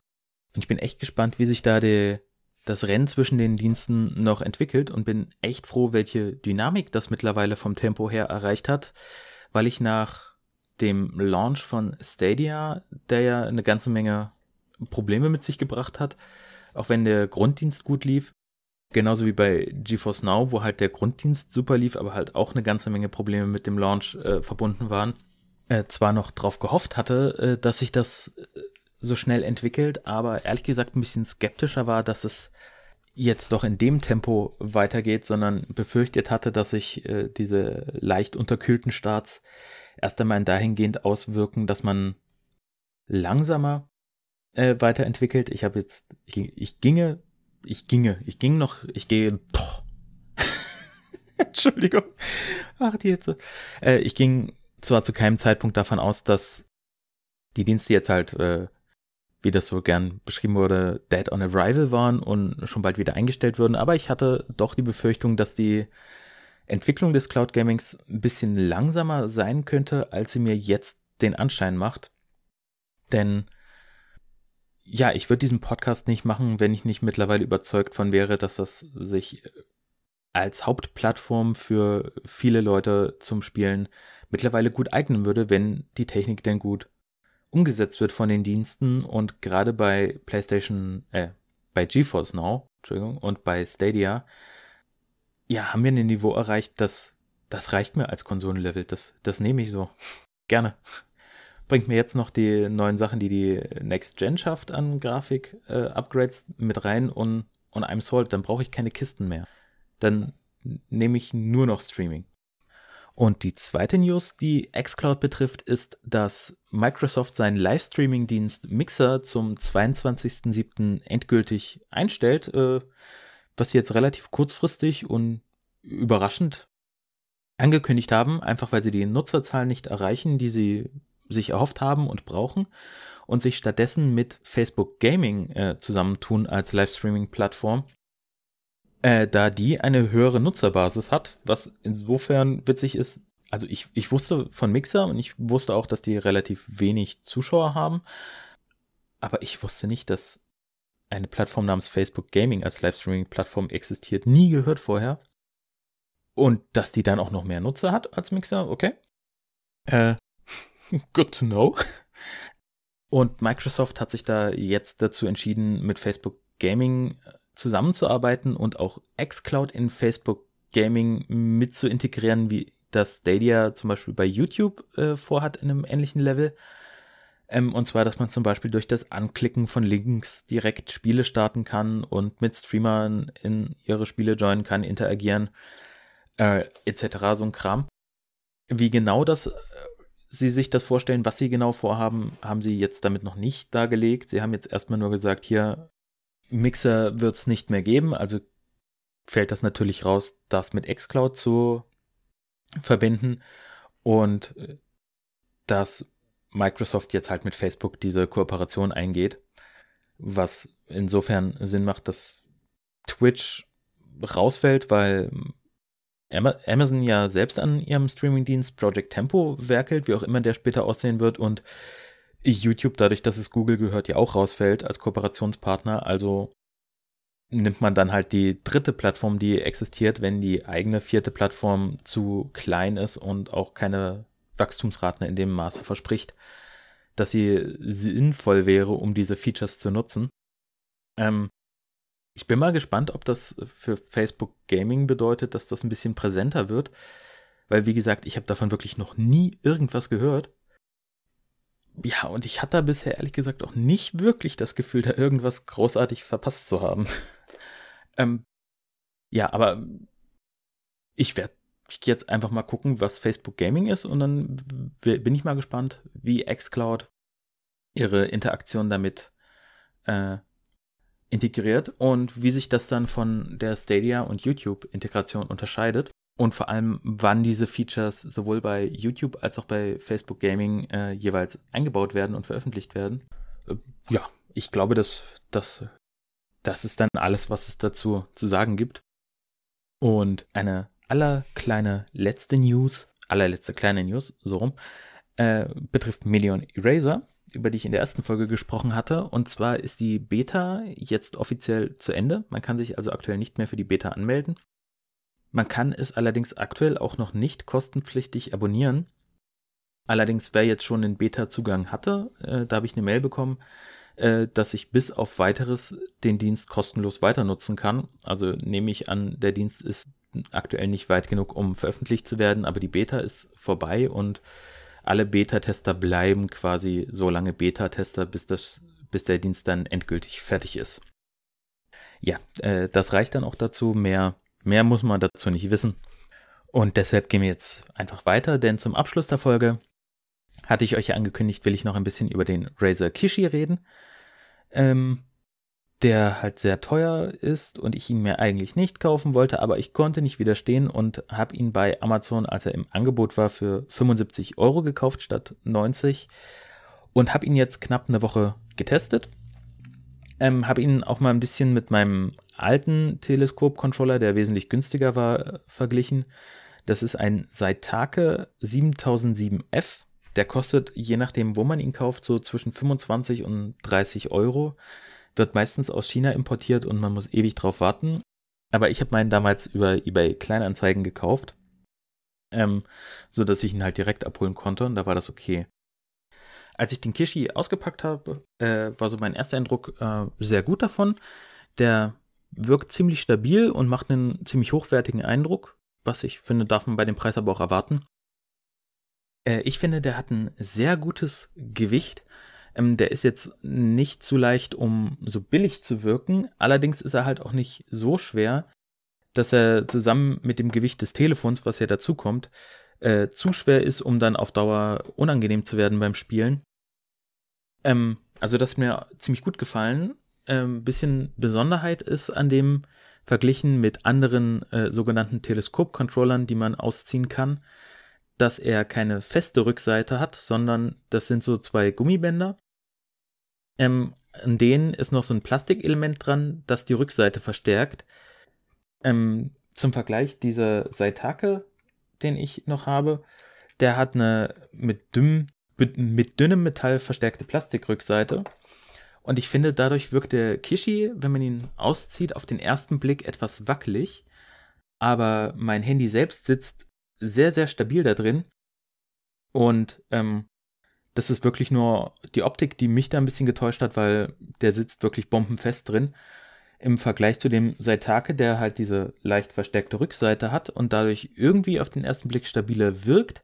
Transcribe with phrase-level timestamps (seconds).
[0.54, 2.18] Und ich bin echt gespannt, wie sich da die,
[2.64, 7.56] das Rennen zwischen den Diensten noch entwickelt und bin echt froh, welche Dynamik das mittlerweile
[7.56, 8.92] vom Tempo her erreicht hat,
[9.52, 10.34] weil ich nach
[10.80, 14.32] dem Launch von Stadia, der ja eine ganze Menge
[14.90, 16.16] Probleme mit sich gebracht hat,
[16.74, 18.32] auch wenn der Grunddienst gut lief,
[18.92, 22.64] Genauso wie bei GeForce Now, wo halt der Grunddienst super lief, aber halt auch eine
[22.64, 25.14] ganze Menge Probleme mit dem Launch äh, verbunden waren.
[25.70, 28.60] Äh, zwar noch drauf gehofft hatte, äh, dass sich das äh,
[28.98, 32.50] so schnell entwickelt, aber ehrlich gesagt ein bisschen skeptischer war, dass es
[33.14, 38.90] jetzt doch in dem Tempo weitergeht, sondern befürchtet hatte, dass sich äh, diese leicht unterkühlten
[38.90, 39.42] Starts
[39.96, 42.16] erst einmal dahingehend auswirken, dass man
[43.06, 43.88] langsamer
[44.54, 45.50] äh, weiterentwickelt.
[45.50, 47.22] Ich habe jetzt, ich, ich ginge
[47.64, 49.38] ich ginge, ich ging noch, ich gehe.
[51.36, 52.04] Entschuldigung.
[52.78, 53.30] Ach, die jetzt.
[53.80, 56.64] Äh, ich ging zwar zu keinem Zeitpunkt davon aus, dass
[57.56, 58.68] die Dienste jetzt halt, äh,
[59.42, 63.58] wie das so gern beschrieben wurde, dead on arrival waren und schon bald wieder eingestellt
[63.58, 65.86] würden, aber ich hatte doch die Befürchtung, dass die
[66.66, 71.76] Entwicklung des Cloud Gamings ein bisschen langsamer sein könnte, als sie mir jetzt den Anschein
[71.76, 72.12] macht.
[73.12, 73.46] Denn
[74.84, 78.56] ja, ich würde diesen Podcast nicht machen, wenn ich nicht mittlerweile überzeugt von wäre, dass
[78.56, 79.42] das sich
[80.32, 83.88] als Hauptplattform für viele Leute zum Spielen
[84.30, 86.88] mittlerweile gut eignen würde, wenn die Technik denn gut
[87.50, 91.28] umgesetzt wird von den Diensten und gerade bei PlayStation, äh,
[91.74, 94.24] bei GeForce Now, Entschuldigung, und bei Stadia,
[95.48, 97.16] ja, haben wir ein Niveau erreicht, das,
[97.48, 98.84] das reicht mir als Konsolenlevel.
[98.84, 99.90] Das, das nehme ich so.
[100.46, 100.76] Gerne
[101.70, 106.64] bringt mir jetzt noch die neuen Sachen, die die Next Gen schafft an Grafik-Upgrades äh,
[106.64, 108.32] mit rein und, und I'm sold.
[108.32, 109.46] Dann brauche ich keine Kisten mehr.
[110.00, 110.32] Dann
[110.62, 112.24] nehme ich nur noch Streaming.
[113.14, 121.02] Und die zweite News, die xCloud betrifft, ist, dass Microsoft seinen Livestreaming-Dienst Mixer zum 22.07.
[121.04, 122.80] endgültig einstellt, äh,
[123.56, 125.42] was sie jetzt relativ kurzfristig und
[125.82, 126.68] überraschend
[127.58, 130.90] angekündigt haben, einfach weil sie die Nutzerzahlen nicht erreichen, die sie
[131.28, 132.66] sich erhofft haben und brauchen
[133.26, 137.84] und sich stattdessen mit Facebook Gaming äh, zusammentun als Livestreaming-Plattform,
[139.02, 143.22] äh, da die eine höhere Nutzerbasis hat, was insofern witzig ist.
[143.50, 147.74] Also ich, ich wusste von Mixer und ich wusste auch, dass die relativ wenig Zuschauer
[147.74, 148.02] haben,
[149.20, 150.40] aber ich wusste nicht, dass
[151.10, 155.20] eine Plattform namens Facebook Gaming als Livestreaming-Plattform existiert, nie gehört vorher.
[156.34, 158.94] Und dass die dann auch noch mehr Nutzer hat als Mixer, okay.
[159.86, 160.14] Äh,
[161.12, 161.76] good to know.
[163.10, 169.00] Und Microsoft hat sich da jetzt dazu entschieden, mit Facebook Gaming äh, zusammenzuarbeiten und auch
[169.22, 175.16] xCloud in Facebook Gaming mit zu integrieren, wie das Stadia zum Beispiel bei YouTube äh,
[175.16, 176.54] vorhat in einem ähnlichen Level.
[177.48, 181.64] Ähm, und zwar, dass man zum Beispiel durch das Anklicken von Links direkt Spiele starten
[181.64, 185.50] kann und mit Streamern in ihre Spiele joinen kann, interagieren,
[186.36, 187.34] äh, etc.
[187.34, 187.88] So ein Kram.
[188.68, 189.52] Wie genau das äh,
[190.32, 194.30] Sie sich das vorstellen, was Sie genau vorhaben, haben Sie jetzt damit noch nicht dargelegt.
[194.30, 195.90] Sie haben jetzt erstmal nur gesagt, hier
[196.50, 198.40] Mixer wird es nicht mehr geben, also
[199.26, 201.84] fällt das natürlich raus, das mit xCloud zu
[202.82, 203.42] verbinden.
[204.02, 204.78] Und äh,
[205.66, 206.06] dass
[206.52, 209.38] Microsoft jetzt halt mit Facebook diese Kooperation eingeht,
[210.18, 212.42] was insofern Sinn macht, dass
[213.06, 213.68] Twitch
[214.22, 215.30] rausfällt, weil
[216.30, 221.20] Amazon ja selbst an ihrem Streamingdienst Project Tempo werkelt, wie auch immer der später aussehen
[221.20, 221.38] wird.
[221.38, 221.62] Und
[222.42, 226.06] YouTube, dadurch, dass es Google gehört, ja auch rausfällt als Kooperationspartner.
[226.06, 226.52] Also
[227.50, 232.50] nimmt man dann halt die dritte Plattform, die existiert, wenn die eigene vierte Plattform zu
[232.52, 234.24] klein ist und auch keine
[234.56, 236.34] Wachstumsraten in dem Maße verspricht,
[237.16, 240.30] dass sie sinnvoll wäre, um diese Features zu nutzen.
[241.18, 241.50] Ähm,
[242.34, 246.68] ich bin mal gespannt, ob das für Facebook Gaming bedeutet, dass das ein bisschen präsenter
[246.68, 246.90] wird,
[247.68, 250.50] weil wie gesagt, ich habe davon wirklich noch nie irgendwas gehört.
[252.02, 256.24] Ja, und ich hatte bisher ehrlich gesagt auch nicht wirklich das Gefühl, da irgendwas großartig
[256.24, 257.06] verpasst zu haben.
[258.16, 258.44] ähm,
[259.30, 259.86] ja, aber
[261.14, 261.54] ich werde
[262.04, 264.56] jetzt einfach mal gucken, was Facebook Gaming ist und dann
[265.00, 267.10] bin ich mal gespannt, wie xCloud
[267.94, 269.32] ihre Interaktion damit
[270.04, 270.38] äh,
[271.28, 276.10] integriert und wie sich das dann von der Stadia und YouTube-Integration unterscheidet
[276.40, 281.12] und vor allem, wann diese Features sowohl bei YouTube als auch bei Facebook Gaming äh,
[281.12, 283.28] jeweils eingebaut werden und veröffentlicht werden.
[283.68, 283.74] Äh,
[284.08, 285.84] ja, ich glaube, dass das,
[286.62, 289.02] das ist dann alles, was es dazu zu sagen gibt.
[290.00, 294.72] Und eine allerkleine letzte News, allerletzte kleine News, so rum,
[295.36, 299.24] äh, betrifft Million Eraser über die ich in der ersten Folge gesprochen hatte.
[299.24, 302.44] Und zwar ist die Beta jetzt offiziell zu Ende.
[302.48, 304.54] Man kann sich also aktuell nicht mehr für die Beta anmelden.
[305.52, 309.06] Man kann es allerdings aktuell auch noch nicht kostenpflichtig abonnieren.
[310.06, 313.58] Allerdings, wer jetzt schon den Beta-Zugang hatte, äh, da habe ich eine Mail bekommen,
[314.16, 318.08] äh, dass ich bis auf weiteres den Dienst kostenlos weiter nutzen kann.
[318.24, 320.08] Also nehme ich an, der Dienst ist
[320.52, 324.42] aktuell nicht weit genug, um veröffentlicht zu werden, aber die Beta ist vorbei und
[325.02, 328.46] alle Beta-Tester bleiben quasi so lange Beta-Tester, bis,
[329.10, 331.00] bis der Dienst dann endgültig fertig ist.
[332.20, 333.94] Ja, äh, das reicht dann auch dazu.
[333.94, 335.96] Mehr, mehr muss man dazu nicht wissen.
[336.66, 339.78] Und deshalb gehen wir jetzt einfach weiter, denn zum Abschluss der Folge
[340.66, 343.80] hatte ich euch ja angekündigt, will ich noch ein bisschen über den Razer Kishi reden.
[344.70, 345.24] Ähm,
[346.02, 349.92] der halt sehr teuer ist und ich ihn mir eigentlich nicht kaufen wollte, aber ich
[349.92, 354.56] konnte nicht widerstehen und habe ihn bei Amazon, als er im Angebot war, für 75
[354.56, 356.28] Euro gekauft statt 90
[357.12, 359.28] und habe ihn jetzt knapp eine Woche getestet.
[360.38, 362.32] Ähm, habe ihn auch mal ein bisschen mit meinem
[362.62, 366.24] alten Teleskop-Controller, der wesentlich günstiger war, verglichen.
[366.86, 370.00] Das ist ein Saitake 7007F.
[370.36, 374.76] Der kostet, je nachdem, wo man ihn kauft, so zwischen 25 und 30 Euro
[375.36, 378.22] wird meistens aus China importiert und man muss ewig drauf warten.
[378.72, 381.56] Aber ich habe meinen damals über eBay Kleinanzeigen gekauft,
[382.52, 382.84] ähm,
[383.32, 385.66] so dass ich ihn halt direkt abholen konnte und da war das okay.
[386.74, 390.82] Als ich den Kishi ausgepackt habe, äh, war so mein erster Eindruck äh, sehr gut
[390.82, 391.16] davon.
[391.78, 392.14] Der
[392.52, 397.04] wirkt ziemlich stabil und macht einen ziemlich hochwertigen Eindruck, was ich finde, darf man bei
[397.04, 398.04] dem Preis aber auch erwarten.
[399.44, 402.22] Äh, ich finde, der hat ein sehr gutes Gewicht.
[402.74, 406.48] Ähm, der ist jetzt nicht zu leicht, um so billig zu wirken.
[406.58, 408.68] Allerdings ist er halt auch nicht so schwer,
[409.34, 412.50] dass er zusammen mit dem Gewicht des Telefons, was ja dazu kommt,
[413.00, 416.62] äh, zu schwer ist, um dann auf Dauer unangenehm zu werden beim Spielen.
[417.84, 420.14] Ähm, also das hat mir ziemlich gut gefallen.
[420.46, 422.82] Ähm, bisschen Besonderheit ist an dem
[423.26, 427.60] verglichen mit anderen äh, sogenannten Teleskop-Controllern, die man ausziehen kann,
[428.38, 432.58] dass er keine feste Rückseite hat, sondern das sind so zwei Gummibänder.
[433.78, 438.04] Ähm, an denen ist noch so ein Plastikelement dran, das die Rückseite verstärkt.
[439.02, 441.64] Ähm, zum Vergleich, dieser Saitake,
[442.22, 443.22] den ich noch habe,
[443.80, 448.44] der hat eine mit, dünn, mit dünnem Metall verstärkte Plastikrückseite.
[449.22, 453.26] Und ich finde, dadurch wirkt der Kishi, wenn man ihn auszieht, auf den ersten Blick
[453.26, 454.24] etwas wackelig.
[454.98, 456.86] Aber mein Handy selbst sitzt
[457.18, 458.44] sehr, sehr stabil da drin.
[459.52, 460.46] Und ähm,
[461.14, 464.72] das ist wirklich nur die Optik, die mich da ein bisschen getäuscht hat, weil der
[464.72, 466.14] sitzt wirklich bombenfest drin.
[466.78, 471.80] Im Vergleich zu dem Seitake, der halt diese leicht verstärkte Rückseite hat und dadurch irgendwie
[471.80, 473.42] auf den ersten Blick stabiler wirkt,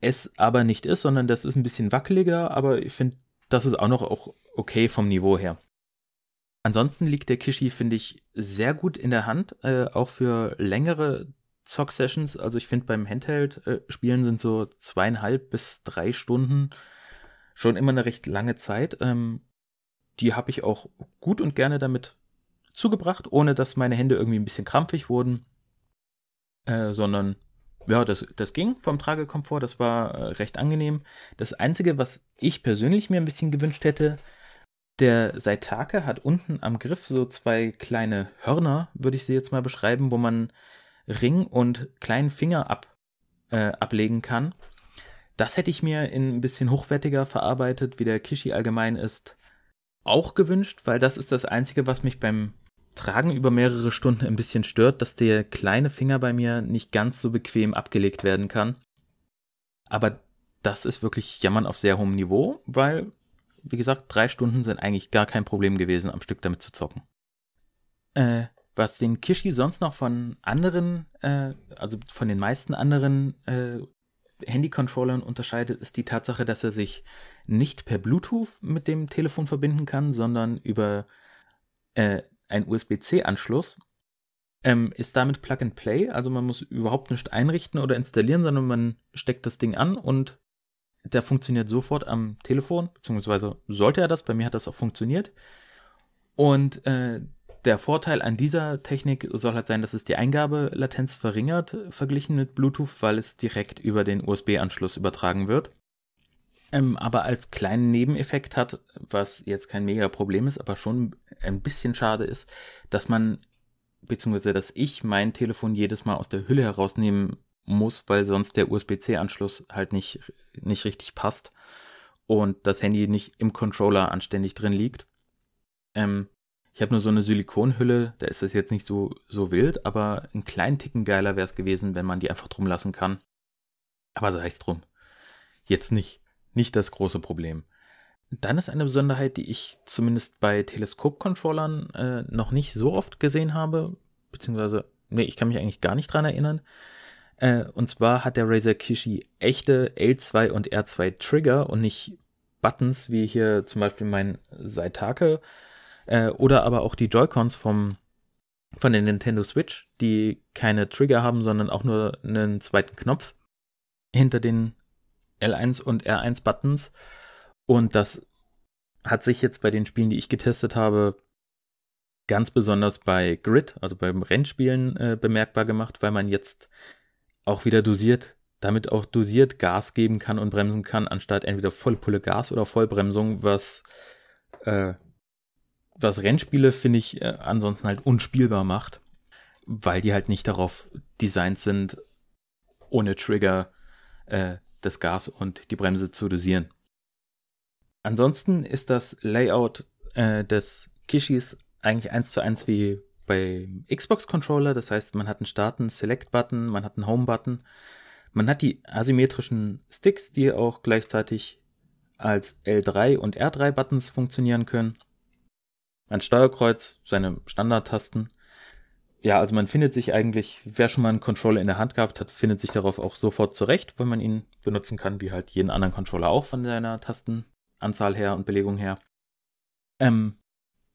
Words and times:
es 0.00 0.30
aber 0.36 0.64
nicht 0.64 0.84
ist, 0.84 1.02
sondern 1.02 1.28
das 1.28 1.44
ist 1.44 1.54
ein 1.54 1.62
bisschen 1.62 1.92
wackeliger, 1.92 2.50
aber 2.50 2.82
ich 2.82 2.92
finde, 2.92 3.16
das 3.52 3.66
ist 3.66 3.78
auch 3.78 3.88
noch 3.88 4.02
auch 4.02 4.34
okay 4.54 4.88
vom 4.88 5.08
Niveau 5.08 5.38
her. 5.38 5.58
Ansonsten 6.62 7.06
liegt 7.06 7.28
der 7.28 7.38
Kishi, 7.38 7.70
finde 7.70 7.96
ich, 7.96 8.22
sehr 8.34 8.72
gut 8.72 8.96
in 8.96 9.10
der 9.10 9.26
Hand, 9.26 9.56
äh, 9.62 9.86
auch 9.86 10.08
für 10.08 10.54
längere 10.58 11.32
Zock-Sessions. 11.64 12.36
Also 12.36 12.58
ich 12.58 12.66
finde 12.66 12.86
beim 12.86 13.08
Handheld-Spielen 13.08 14.24
sind 14.24 14.40
so 14.40 14.66
zweieinhalb 14.66 15.50
bis 15.50 15.82
drei 15.82 16.12
Stunden 16.12 16.70
schon 17.54 17.76
immer 17.76 17.90
eine 17.90 18.04
recht 18.04 18.26
lange 18.26 18.54
Zeit. 18.54 18.98
Ähm, 19.00 19.42
die 20.20 20.34
habe 20.34 20.50
ich 20.50 20.62
auch 20.62 20.88
gut 21.20 21.40
und 21.40 21.56
gerne 21.56 21.78
damit 21.78 22.16
zugebracht, 22.72 23.30
ohne 23.30 23.54
dass 23.54 23.76
meine 23.76 23.96
Hände 23.96 24.14
irgendwie 24.14 24.38
ein 24.38 24.44
bisschen 24.44 24.64
krampfig 24.64 25.08
wurden, 25.08 25.44
äh, 26.64 26.92
sondern 26.92 27.36
ja, 27.86 28.04
das, 28.04 28.26
das 28.36 28.52
ging 28.52 28.76
vom 28.76 28.98
Tragekomfort, 28.98 29.60
das 29.60 29.78
war 29.78 30.14
äh, 30.14 30.24
recht 30.32 30.58
angenehm. 30.58 31.02
Das 31.36 31.52
Einzige, 31.52 31.98
was 31.98 32.24
ich 32.36 32.62
persönlich 32.62 33.10
mir 33.10 33.18
ein 33.18 33.24
bisschen 33.24 33.50
gewünscht 33.50 33.84
hätte, 33.84 34.16
der 34.98 35.40
Seitake 35.40 36.04
hat 36.04 36.20
unten 36.20 36.58
am 36.60 36.78
Griff 36.78 37.06
so 37.06 37.24
zwei 37.24 37.72
kleine 37.72 38.30
Hörner, 38.42 38.88
würde 38.94 39.16
ich 39.16 39.24
sie 39.24 39.34
jetzt 39.34 39.52
mal 39.52 39.62
beschreiben, 39.62 40.10
wo 40.10 40.18
man 40.18 40.52
Ring 41.08 41.46
und 41.46 41.88
kleinen 42.00 42.30
Finger 42.30 42.70
ab, 42.70 42.86
äh, 43.50 43.72
ablegen 43.80 44.22
kann. 44.22 44.54
Das 45.36 45.56
hätte 45.56 45.70
ich 45.70 45.82
mir 45.82 46.10
in 46.10 46.36
ein 46.36 46.40
bisschen 46.40 46.70
hochwertiger 46.70 47.26
verarbeitet, 47.26 47.98
wie 47.98 48.04
der 48.04 48.20
Kishi 48.20 48.52
allgemein 48.52 48.96
ist, 48.96 49.36
auch 50.04 50.34
gewünscht, 50.34 50.82
weil 50.84 50.98
das 50.98 51.16
ist 51.16 51.32
das 51.32 51.44
Einzige, 51.44 51.86
was 51.86 52.02
mich 52.02 52.20
beim 52.20 52.54
Tragen 52.94 53.32
über 53.32 53.50
mehrere 53.50 53.90
Stunden 53.90 54.26
ein 54.26 54.36
bisschen 54.36 54.64
stört, 54.64 55.02
dass 55.02 55.16
der 55.16 55.44
kleine 55.44 55.90
Finger 55.90 56.18
bei 56.18 56.32
mir 56.32 56.60
nicht 56.62 56.92
ganz 56.92 57.20
so 57.22 57.30
bequem 57.30 57.74
abgelegt 57.74 58.24
werden 58.24 58.48
kann. 58.48 58.76
Aber 59.88 60.20
das 60.62 60.84
ist 60.86 61.02
wirklich 61.02 61.42
Jammern 61.42 61.66
auf 61.66 61.78
sehr 61.78 61.98
hohem 61.98 62.14
Niveau, 62.14 62.62
weil, 62.66 63.12
wie 63.62 63.76
gesagt, 63.76 64.04
drei 64.08 64.28
Stunden 64.28 64.64
sind 64.64 64.78
eigentlich 64.78 65.10
gar 65.10 65.26
kein 65.26 65.44
Problem 65.44 65.78
gewesen, 65.78 66.10
am 66.10 66.22
Stück 66.22 66.42
damit 66.42 66.62
zu 66.62 66.72
zocken. 66.72 67.02
Äh, 68.14 68.44
was 68.74 68.98
den 68.98 69.20
Kishi 69.20 69.52
sonst 69.52 69.80
noch 69.80 69.94
von 69.94 70.36
anderen, 70.42 71.06
äh, 71.20 71.54
also 71.76 71.98
von 72.08 72.28
den 72.28 72.38
meisten 72.38 72.74
anderen 72.74 73.34
äh, 73.46 73.80
Handy-Controllern 74.46 75.22
unterscheidet, 75.22 75.80
ist 75.80 75.96
die 75.96 76.04
Tatsache, 76.04 76.44
dass 76.44 76.64
er 76.64 76.70
sich 76.70 77.04
nicht 77.46 77.84
per 77.84 77.98
Bluetooth 77.98 78.62
mit 78.62 78.88
dem 78.88 79.08
Telefon 79.08 79.46
verbinden 79.46 79.86
kann, 79.86 80.12
sondern 80.12 80.58
über 80.58 81.06
äh, 81.94 82.22
einen 82.52 82.68
USB-C-Anschluss. 82.68 83.80
Ähm, 84.64 84.92
ist 84.96 85.16
damit 85.16 85.42
Plug 85.42 85.56
and 85.60 85.74
Play, 85.74 86.08
also 86.08 86.30
man 86.30 86.44
muss 86.46 86.60
überhaupt 86.60 87.10
nicht 87.10 87.32
einrichten 87.32 87.80
oder 87.80 87.96
installieren, 87.96 88.44
sondern 88.44 88.64
man 88.64 88.96
steckt 89.12 89.44
das 89.44 89.58
Ding 89.58 89.74
an 89.74 89.96
und 89.96 90.38
der 91.04 91.22
funktioniert 91.22 91.68
sofort 91.68 92.06
am 92.06 92.36
Telefon, 92.44 92.88
beziehungsweise 92.94 93.56
sollte 93.66 94.00
er 94.00 94.06
das, 94.06 94.22
bei 94.22 94.34
mir 94.34 94.46
hat 94.46 94.54
das 94.54 94.68
auch 94.68 94.74
funktioniert. 94.74 95.32
Und 96.36 96.86
äh, 96.86 97.22
der 97.64 97.78
Vorteil 97.78 98.22
an 98.22 98.36
dieser 98.36 98.82
Technik 98.82 99.28
soll 99.32 99.54
halt 99.54 99.66
sein, 99.66 99.82
dass 99.82 99.94
es 99.94 100.04
die 100.04 100.16
Eingabelatenz 100.16 101.14
verringert, 101.14 101.76
verglichen 101.90 102.36
mit 102.36 102.54
Bluetooth, 102.54 103.00
weil 103.00 103.18
es 103.18 103.36
direkt 103.36 103.78
über 103.78 104.04
den 104.04 104.26
USB-Anschluss 104.26 104.96
übertragen 104.96 105.48
wird. 105.48 105.70
Ähm, 106.72 106.96
aber 106.96 107.24
als 107.24 107.50
kleinen 107.50 107.90
Nebeneffekt 107.90 108.56
hat, 108.56 108.80
was 108.94 109.42
jetzt 109.44 109.68
kein 109.68 109.84
mega 109.84 110.08
Problem 110.08 110.48
ist, 110.48 110.58
aber 110.58 110.74
schon 110.74 111.14
ein 111.42 111.60
bisschen 111.60 111.94
schade 111.94 112.24
ist, 112.24 112.50
dass 112.88 113.08
man, 113.08 113.38
beziehungsweise 114.00 114.54
dass 114.54 114.72
ich 114.74 115.04
mein 115.04 115.34
Telefon 115.34 115.74
jedes 115.74 116.06
Mal 116.06 116.16
aus 116.16 116.30
der 116.30 116.48
Hülle 116.48 116.62
herausnehmen 116.62 117.36
muss, 117.64 118.04
weil 118.06 118.24
sonst 118.24 118.56
der 118.56 118.70
USB-C-Anschluss 118.72 119.66
halt 119.70 119.92
nicht, 119.92 120.20
nicht 120.54 120.84
richtig 120.86 121.14
passt 121.14 121.52
und 122.26 122.66
das 122.66 122.82
Handy 122.82 123.06
nicht 123.06 123.34
im 123.38 123.52
Controller 123.52 124.10
anständig 124.10 124.54
drin 124.54 124.72
liegt. 124.72 125.06
Ähm, 125.94 126.28
ich 126.72 126.80
habe 126.80 126.92
nur 126.92 127.00
so 127.00 127.10
eine 127.10 127.22
Silikonhülle, 127.22 128.14
da 128.16 128.26
ist 128.26 128.42
es 128.42 128.54
jetzt 128.54 128.72
nicht 128.72 128.86
so, 128.86 129.14
so 129.28 129.52
wild, 129.52 129.84
aber 129.84 130.30
einen 130.32 130.44
kleinen 130.44 130.78
Ticken 130.78 131.04
geiler 131.04 131.36
wäre 131.36 131.44
es 131.44 131.54
gewesen, 131.54 131.94
wenn 131.94 132.06
man 132.06 132.18
die 132.18 132.30
einfach 132.30 132.48
drum 132.48 132.66
lassen 132.66 132.92
kann. 132.92 133.18
Aber 134.14 134.32
sei 134.32 134.46
es 134.46 134.58
drum. 134.58 134.82
Jetzt 135.64 135.92
nicht. 135.92 136.21
Nicht 136.54 136.76
das 136.76 136.90
große 136.90 137.20
Problem. 137.20 137.64
Dann 138.30 138.58
ist 138.58 138.70
eine 138.70 138.84
Besonderheit, 138.84 139.36
die 139.36 139.50
ich 139.50 139.78
zumindest 139.84 140.40
bei 140.40 140.62
Teleskop-Controllern 140.62 141.90
äh, 141.90 142.24
noch 142.28 142.50
nicht 142.50 142.72
so 142.72 142.92
oft 142.92 143.20
gesehen 143.20 143.52
habe, 143.52 143.96
beziehungsweise, 144.30 144.86
nee, 145.10 145.24
ich 145.24 145.36
kann 145.36 145.48
mich 145.48 145.58
eigentlich 145.58 145.82
gar 145.82 145.94
nicht 145.94 146.08
dran 146.08 146.24
erinnern. 146.24 146.62
Äh, 147.36 147.64
und 147.74 147.90
zwar 147.90 148.24
hat 148.24 148.36
der 148.36 148.48
Razer 148.48 148.74
Kishi 148.74 149.26
echte 149.38 149.92
L2 149.96 150.50
und 150.50 150.68
R2 150.72 151.18
Trigger 151.18 151.68
und 151.68 151.80
nicht 151.80 152.18
Buttons, 152.62 153.10
wie 153.10 153.26
hier 153.26 153.66
zum 153.66 153.80
Beispiel 153.80 154.06
mein 154.06 154.38
Saitake 154.50 155.40
äh, 156.06 156.28
oder 156.28 156.64
aber 156.64 156.82
auch 156.82 156.94
die 156.94 157.06
Joy-Cons 157.06 157.54
vom, 157.54 157.96
von 158.78 158.92
der 158.92 159.02
Nintendo 159.02 159.42
Switch, 159.42 159.90
die 160.00 160.42
keine 160.54 160.88
Trigger 160.88 161.22
haben, 161.22 161.44
sondern 161.44 161.68
auch 161.68 161.84
nur 161.84 162.18
einen 162.24 162.60
zweiten 162.60 162.96
Knopf 162.96 163.34
hinter 164.14 164.40
den 164.40 164.74
L1 165.42 165.82
und 165.82 166.06
R1 166.06 166.42
Buttons. 166.42 166.92
Und 167.66 167.94
das 167.94 168.26
hat 169.04 169.22
sich 169.22 169.42
jetzt 169.42 169.62
bei 169.62 169.70
den 169.70 169.86
Spielen, 169.86 170.10
die 170.10 170.18
ich 170.18 170.28
getestet 170.28 170.76
habe, 170.76 171.16
ganz 172.28 172.50
besonders 172.50 172.98
bei 172.98 173.36
Grid, 173.36 173.74
also 173.80 173.96
beim 173.96 174.22
Rennspielen, 174.22 174.96
äh, 174.96 175.18
bemerkbar 175.20 175.64
gemacht, 175.64 176.02
weil 176.02 176.12
man 176.12 176.28
jetzt 176.28 176.68
auch 177.44 177.64
wieder 177.64 177.82
dosiert, 177.82 178.36
damit 178.60 178.92
auch 178.92 179.04
dosiert 179.04 179.58
Gas 179.58 179.94
geben 179.94 180.18
kann 180.18 180.38
und 180.38 180.50
bremsen 180.50 180.84
kann, 180.84 181.08
anstatt 181.08 181.44
entweder 181.44 181.72
Vollpulle 181.72 182.20
Gas 182.20 182.52
oder 182.52 182.64
Vollbremsung, 182.64 183.42
was 183.42 183.82
äh, 184.64 184.94
was 185.94 186.22
Rennspiele, 186.22 186.72
finde 186.72 186.98
ich, 186.98 187.20
äh, 187.20 187.36
ansonsten 187.40 187.86
halt 187.86 188.04
unspielbar 188.06 188.64
macht, 188.64 189.00
weil 189.66 190.00
die 190.00 190.12
halt 190.12 190.28
nicht 190.28 190.48
darauf 190.48 190.90
designt 191.20 191.58
sind, 191.58 191.96
ohne 192.90 193.16
Trigger 193.16 193.72
äh, 194.26 194.56
das 194.82 195.00
Gas 195.00 195.28
und 195.28 195.70
die 195.70 195.76
Bremse 195.76 196.10
zu 196.10 196.28
dosieren. 196.28 196.68
Ansonsten 198.02 198.64
ist 198.64 198.90
das 198.90 199.16
Layout 199.22 199.86
äh, 200.14 200.44
des 200.44 200.90
Kishis 201.08 201.56
eigentlich 201.80 202.12
eins 202.12 202.30
zu 202.30 202.40
eins 202.40 202.66
wie 202.66 203.00
bei 203.26 203.68
Xbox-Controller. 203.94 204.74
Das 204.74 204.90
heißt, 204.90 205.14
man 205.14 205.28
hat 205.28 205.40
einen 205.40 205.46
Start, 205.46 205.80
einen 205.80 205.88
Select-Button, 205.88 206.66
man 206.66 206.84
hat 206.84 206.96
einen 206.96 207.06
Home-Button. 207.06 207.62
Man 208.32 208.48
hat 208.48 208.62
die 208.62 208.82
asymmetrischen 208.84 209.84
Sticks, 209.90 210.32
die 210.32 210.52
auch 210.52 210.82
gleichzeitig 210.82 211.60
als 212.18 212.56
L3 212.64 213.18
und 213.18 213.36
R3-Buttons 213.36 214.10
funktionieren 214.10 214.66
können 214.66 214.96
ein 216.12 216.20
Steuerkreuz, 216.20 217.00
seine 217.04 217.40
Standardtasten. 217.46 218.30
Ja, 219.24 219.38
also 219.38 219.54
man 219.54 219.68
findet 219.68 219.94
sich 219.94 220.12
eigentlich, 220.12 220.60
wer 220.64 220.88
schon 220.88 221.02
mal 221.02 221.08
einen 221.08 221.20
Controller 221.20 221.60
in 221.60 221.68
der 221.68 221.78
Hand 221.78 221.94
gehabt 221.94 222.18
hat, 222.18 222.30
findet 222.30 222.60
sich 222.60 222.70
darauf 222.70 222.98
auch 222.98 223.14
sofort 223.14 223.54
zurecht, 223.54 223.94
weil 223.96 224.06
man 224.06 224.20
ihn 224.20 224.44
benutzen 224.64 224.98
kann, 224.98 225.20
wie 225.20 225.30
halt 225.30 225.50
jeden 225.50 225.70
anderen 225.70 225.94
Controller 225.94 226.28
auch 226.28 226.44
von 226.44 226.64
seiner 226.64 227.00
Tastenanzahl 227.00 228.16
her 228.16 228.34
und 228.34 228.46
Belegung 228.46 228.78
her. 228.78 228.98
Ähm, 230.00 230.38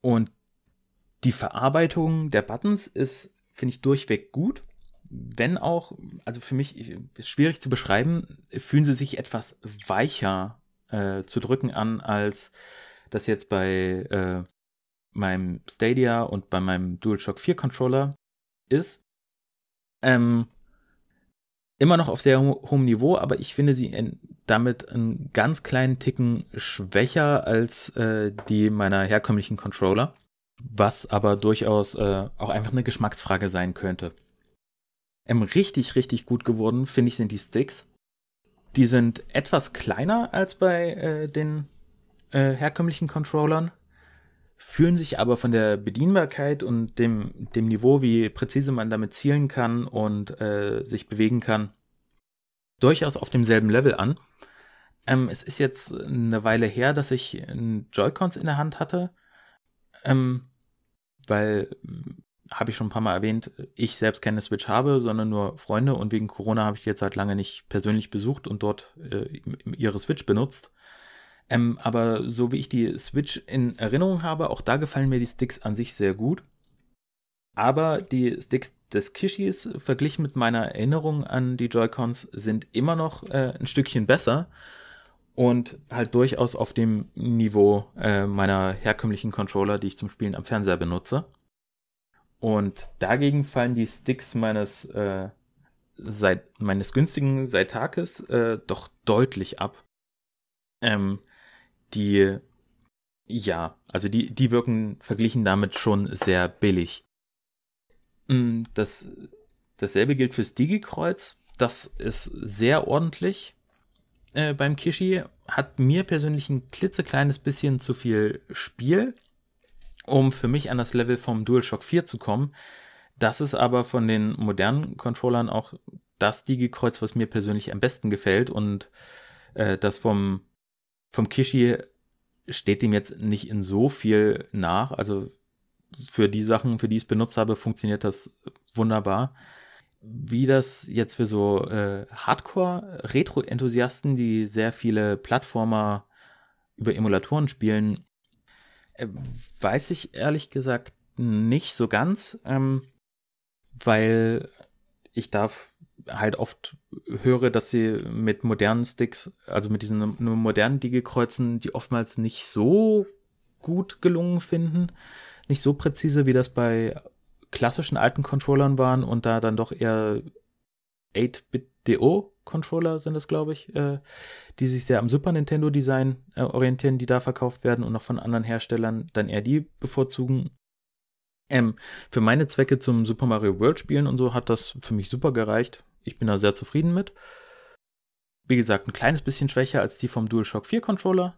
und 0.02 0.30
die 1.24 1.32
Verarbeitung 1.32 2.30
der 2.30 2.42
Buttons 2.42 2.88
ist, 2.88 3.34
finde 3.54 3.76
ich, 3.76 3.82
durchweg 3.82 4.34
gut. 4.34 4.62
Wenn 5.10 5.58
auch, 5.58 5.98
also 6.26 6.42
für 6.42 6.56
mich 6.56 6.98
schwierig 7.22 7.62
zu 7.62 7.70
beschreiben, 7.70 8.44
fühlen 8.52 8.84
sie 8.84 8.94
sich 8.94 9.18
etwas 9.18 9.58
weicher 9.88 10.62
äh, 10.90 11.24
zu 11.24 11.40
drücken 11.40 11.72
an, 11.72 12.02
als 12.02 12.52
das 13.10 13.26
jetzt 13.26 13.48
bei 13.48 14.06
äh, 14.10 14.44
meinem 15.18 15.62
Stadia 15.70 16.22
und 16.22 16.50
bei 16.50 16.60
meinem 16.60 17.00
DualShock 17.00 17.40
4 17.40 17.56
Controller 17.56 18.16
ist. 18.70 19.02
Ähm, 20.02 20.48
immer 21.80 21.98
noch 21.98 22.08
auf 22.08 22.22
sehr 22.22 22.40
ho 22.40 22.62
hohem 22.70 22.86
Niveau, 22.86 23.18
aber 23.18 23.40
ich 23.40 23.54
finde 23.54 23.76
sie 23.76 23.88
in, 23.88 24.20
damit 24.46 24.90
einen 24.90 25.30
ganz 25.34 25.64
kleinen 25.64 26.00
Ticken 26.00 26.46
schwächer 26.56 27.46
als 27.46 27.90
äh, 27.96 28.32
die 28.50 28.70
meiner 28.70 29.04
herkömmlichen 29.04 29.58
Controller, 29.58 30.14
was 30.64 31.06
aber 31.08 31.36
durchaus 31.36 31.96
äh, 31.96 32.30
auch 32.38 32.50
einfach 32.50 32.72
eine 32.72 32.84
Geschmacksfrage 32.84 33.50
sein 33.50 33.74
könnte. 33.74 34.14
Ähm, 35.28 35.42
richtig, 35.42 35.96
richtig 35.96 36.26
gut 36.26 36.46
geworden, 36.46 36.86
finde 36.86 37.10
ich, 37.10 37.18
sind 37.18 37.32
die 37.32 37.38
Sticks. 37.38 37.86
Die 38.76 38.86
sind 38.86 39.24
etwas 39.34 39.74
kleiner 39.74 40.34
als 40.34 40.56
bei 40.56 40.94
äh, 40.94 41.28
den 41.28 41.68
äh, 42.32 42.54
herkömmlichen 42.54 43.08
Controllern, 43.08 43.72
fühlen 44.58 44.98
sich 44.98 45.20
aber 45.20 45.38
von 45.38 45.52
der 45.52 45.78
Bedienbarkeit 45.78 46.64
und 46.64 46.98
dem, 46.98 47.48
dem 47.56 47.68
Niveau, 47.68 48.02
wie 48.02 48.30
präzise 48.30 48.72
man 48.72 48.90
damit 48.90 49.14
zielen 49.14 49.48
kann 49.48 49.86
und 49.86 50.42
äh, 50.42 50.84
sich 50.84 51.08
bewegen 51.08 51.40
kann, 51.40 51.70
durchaus 52.80 53.18
auf 53.18 53.30
demselben 53.30 53.70
Level 53.70 53.96
an. 53.96 54.20
Ähm, 55.06 55.30
es 55.30 55.44
ist 55.44 55.60
jetzt 55.60 55.94
eine 55.94 56.44
Weile 56.44 56.66
her, 56.66 56.94
dass 56.94 57.12
ich 57.12 57.42
Joy-Cons 57.94 58.36
in 58.36 58.46
der 58.46 58.58
Hand 58.58 58.80
hatte, 58.80 59.12
ähm, 60.04 60.50
weil, 61.28 61.70
habe 62.52 62.72
ich 62.72 62.78
schon 62.78 62.88
ein 62.88 62.92
paar 62.92 63.02
Mal 63.02 63.14
erwähnt, 63.14 63.52
ich 63.76 63.98
selbst 63.98 64.22
keine 64.22 64.42
Switch 64.42 64.68
habe, 64.68 65.02
sondern 65.02 65.30
nur 65.30 65.58
Freunde 65.58 65.94
und 65.94 66.12
wegen 66.12 66.28
Corona 66.28 66.66
habe 66.66 66.78
ich 66.78 66.84
die 66.84 66.90
jetzt 66.90 67.02
seit 67.02 67.16
lange 67.16 67.36
nicht 67.36 67.70
persönlich 67.70 68.10
besucht 68.10 68.48
und 68.48 68.64
dort 68.64 68.98
äh, 69.12 69.42
ihre 69.78 70.00
Switch 70.00 70.26
benutzt. 70.26 70.72
Ähm, 71.50 71.80
aber 71.82 72.30
so 72.30 72.52
wie 72.52 72.58
ich 72.58 72.70
die 72.70 72.98
Switch 72.98 73.38
in 73.48 73.78
Erinnerung 73.80 74.22
habe, 74.22 74.50
auch 74.50 74.62
da 74.62 74.76
gefallen 74.76 75.10
mir 75.10 75.20
die 75.20 75.28
Sticks 75.28 75.62
an 75.62 75.76
sich 75.76 75.94
sehr 75.94 76.14
gut. 76.14 76.44
Aber 77.56 78.02
die 78.02 78.40
Sticks 78.42 78.76
des 78.94 79.14
Kishis 79.14 79.70
verglichen 79.78 80.22
mit 80.22 80.36
meiner 80.36 80.66
Erinnerung 80.66 81.24
an 81.24 81.58
die 81.58 81.66
Joy-Cons 81.66 82.22
sind 82.32 82.68
immer 82.74 82.96
noch 82.96 83.24
äh, 83.30 83.52
ein 83.60 83.68
Stückchen 83.68 84.06
besser 84.06 84.48
und 85.36 85.78
halt 85.90 86.14
durchaus 86.14 86.56
auf 86.56 86.74
dem 86.74 87.10
Niveau 87.16 87.88
äh, 87.98 88.26
meiner 88.26 88.74
herkömmlichen 88.74 89.32
Controller, 89.32 89.80
die 89.80 89.88
ich 89.88 89.98
zum 89.98 90.10
Spielen 90.10 90.36
am 90.36 90.46
Fernseher 90.46 90.78
benutze. 90.78 91.26
Und 92.40 92.90
dagegen 93.00 93.44
fallen 93.44 93.76
die 93.76 93.88
Sticks 93.88 94.36
meines, 94.36 94.86
äh, 94.86 95.30
seit, 95.96 96.60
meines 96.60 96.94
günstigen 96.94 97.48
Seitakes 97.48 98.20
äh, 98.22 98.60
doch 98.68 98.90
deutlich 99.06 99.60
ab. 99.60 99.84
Ähm, 100.82 101.20
die, 101.94 102.38
ja, 103.26 103.78
also 103.92 104.10
die, 104.10 104.34
die 104.34 104.52
wirken 104.52 104.98
verglichen 105.02 105.44
damit 105.46 105.76
schon 105.78 106.14
sehr 106.16 106.48
billig. 106.48 107.04
Mm, 108.28 108.64
das, 108.74 109.06
dasselbe 109.78 110.16
gilt 110.16 110.34
fürs 110.34 110.54
Digi-Kreuz. 110.54 111.40
Das 111.58 111.86
ist 111.86 112.26
sehr 112.26 112.88
ordentlich 112.88 113.56
äh, 114.34 114.54
beim 114.54 114.76
Kishi. 114.76 115.24
Hat 115.48 115.80
mir 115.80 116.04
persönlich 116.04 116.50
ein 116.50 116.68
klitzekleines 116.70 117.40
bisschen 117.40 117.80
zu 117.80 117.94
viel 117.94 118.42
Spiel, 118.52 119.16
um 120.06 120.32
für 120.32 120.48
mich 120.48 120.70
an 120.70 120.78
das 120.78 120.94
Level 120.94 121.18
vom 121.18 121.46
DualShock 121.46 121.84
4 121.84 122.06
zu 122.06 122.18
kommen. 122.18 122.54
Das 123.18 123.42
ist 123.42 123.56
aber 123.56 123.84
von 123.84 124.08
den 124.08 124.34
modernen 124.34 124.98
Controllern 124.98 125.50
auch 125.50 125.74
das 126.20 126.44
Digi-Kreuz, 126.44 127.02
was 127.02 127.16
mir 127.16 127.28
persönlich 127.28 127.72
am 127.72 127.80
besten 127.80 128.10
gefällt 128.10 128.50
und 128.50 128.90
äh, 129.54 129.78
das 129.78 130.00
vom, 130.00 130.42
vom 131.12 131.30
Kishi 131.30 131.78
steht 132.48 132.82
dem 132.82 132.94
jetzt 132.94 133.20
nicht 133.20 133.50
in 133.50 133.62
so 133.64 133.90
viel 133.90 134.48
nach. 134.52 134.92
Also 134.92 135.32
für 136.10 136.30
die 136.30 136.44
Sachen, 136.44 136.80
für 136.80 136.90
die 136.90 136.98
ich 136.98 137.04
es 137.04 137.08
benutzt 137.08 137.38
habe, 137.38 137.56
funktioniert 137.56 138.04
das 138.04 138.32
wunderbar. 138.74 139.36
Wie 140.02 140.46
das 140.46 140.86
jetzt 140.88 141.16
für 141.16 141.26
so 141.26 141.66
äh, 141.68 142.06
Hardcore-Retro-Enthusiasten, 142.12 144.16
die 144.16 144.46
sehr 144.46 144.72
viele 144.72 145.18
Plattformer 145.18 146.06
über 146.78 146.96
Emulatoren 146.96 147.50
spielen, 147.50 148.06
äh, 148.94 149.08
weiß 149.60 149.92
ich 149.92 150.14
ehrlich 150.14 150.50
gesagt 150.50 150.94
nicht 151.18 151.74
so 151.74 151.88
ganz, 151.88 152.40
ähm, 152.46 152.84
weil 153.84 154.50
ich 155.14 155.32
darf 155.32 155.74
halt 156.10 156.38
oft 156.38 156.78
höre, 157.24 157.50
dass 157.50 157.70
sie 157.70 158.04
mit 158.12 158.44
modernen 158.44 158.86
Sticks, 158.86 159.32
also 159.46 159.70
mit 159.70 159.82
diesen 159.82 160.16
nur 160.20 160.36
modernen 160.36 160.80
Digi-Kreuzen, 160.80 161.60
die 161.60 161.76
oftmals 161.76 162.18
nicht 162.18 162.46
so 162.46 163.06
gut 163.62 164.02
gelungen 164.02 164.40
finden 164.40 164.92
nicht 165.48 165.62
so 165.62 165.74
präzise, 165.74 166.26
wie 166.26 166.34
das 166.34 166.50
bei 166.50 167.00
klassischen 167.52 167.98
alten 167.98 168.24
Controllern 168.24 168.78
waren 168.78 169.04
und 169.04 169.26
da 169.26 169.40
dann 169.40 169.56
doch 169.56 169.72
eher 169.72 170.22
8-Bit-DO-Controller 171.16 173.00
sind 173.00 173.14
das, 173.14 173.28
glaube 173.28 173.54
ich, 173.54 173.74
äh, 173.76 174.00
die 174.60 174.68
sich 174.68 174.86
sehr 174.86 175.00
am 175.00 175.10
Super 175.10 175.32
Nintendo-Design 175.32 176.18
äh, 176.36 176.42
orientieren, 176.42 176.98
die 176.98 177.06
da 177.06 177.20
verkauft 177.20 177.64
werden 177.64 177.84
und 177.84 177.94
noch 177.94 178.02
von 178.02 178.20
anderen 178.20 178.44
Herstellern 178.44 179.08
dann 179.14 179.30
eher 179.30 179.42
die 179.42 179.62
bevorzugen. 179.80 180.52
Ähm, 181.50 181.76
für 182.12 182.20
meine 182.20 182.48
Zwecke 182.48 182.78
zum 182.78 183.06
Super 183.06 183.26
Mario 183.26 183.58
World 183.60 183.80
spielen 183.80 184.06
und 184.06 184.18
so 184.18 184.34
hat 184.34 184.50
das 184.50 184.78
für 184.82 184.94
mich 184.94 185.10
super 185.10 185.32
gereicht. 185.32 185.86
Ich 186.08 186.18
bin 186.18 186.28
da 186.28 186.38
sehr 186.38 186.56
zufrieden 186.56 186.94
mit. 186.94 187.14
Wie 188.48 188.56
gesagt, 188.56 188.88
ein 188.88 188.94
kleines 188.94 189.22
bisschen 189.22 189.50
schwächer 189.50 189.82
als 189.82 189.98
die 189.98 190.08
vom 190.08 190.30
DualShock 190.30 190.66
4 190.66 190.82
Controller. 190.82 191.38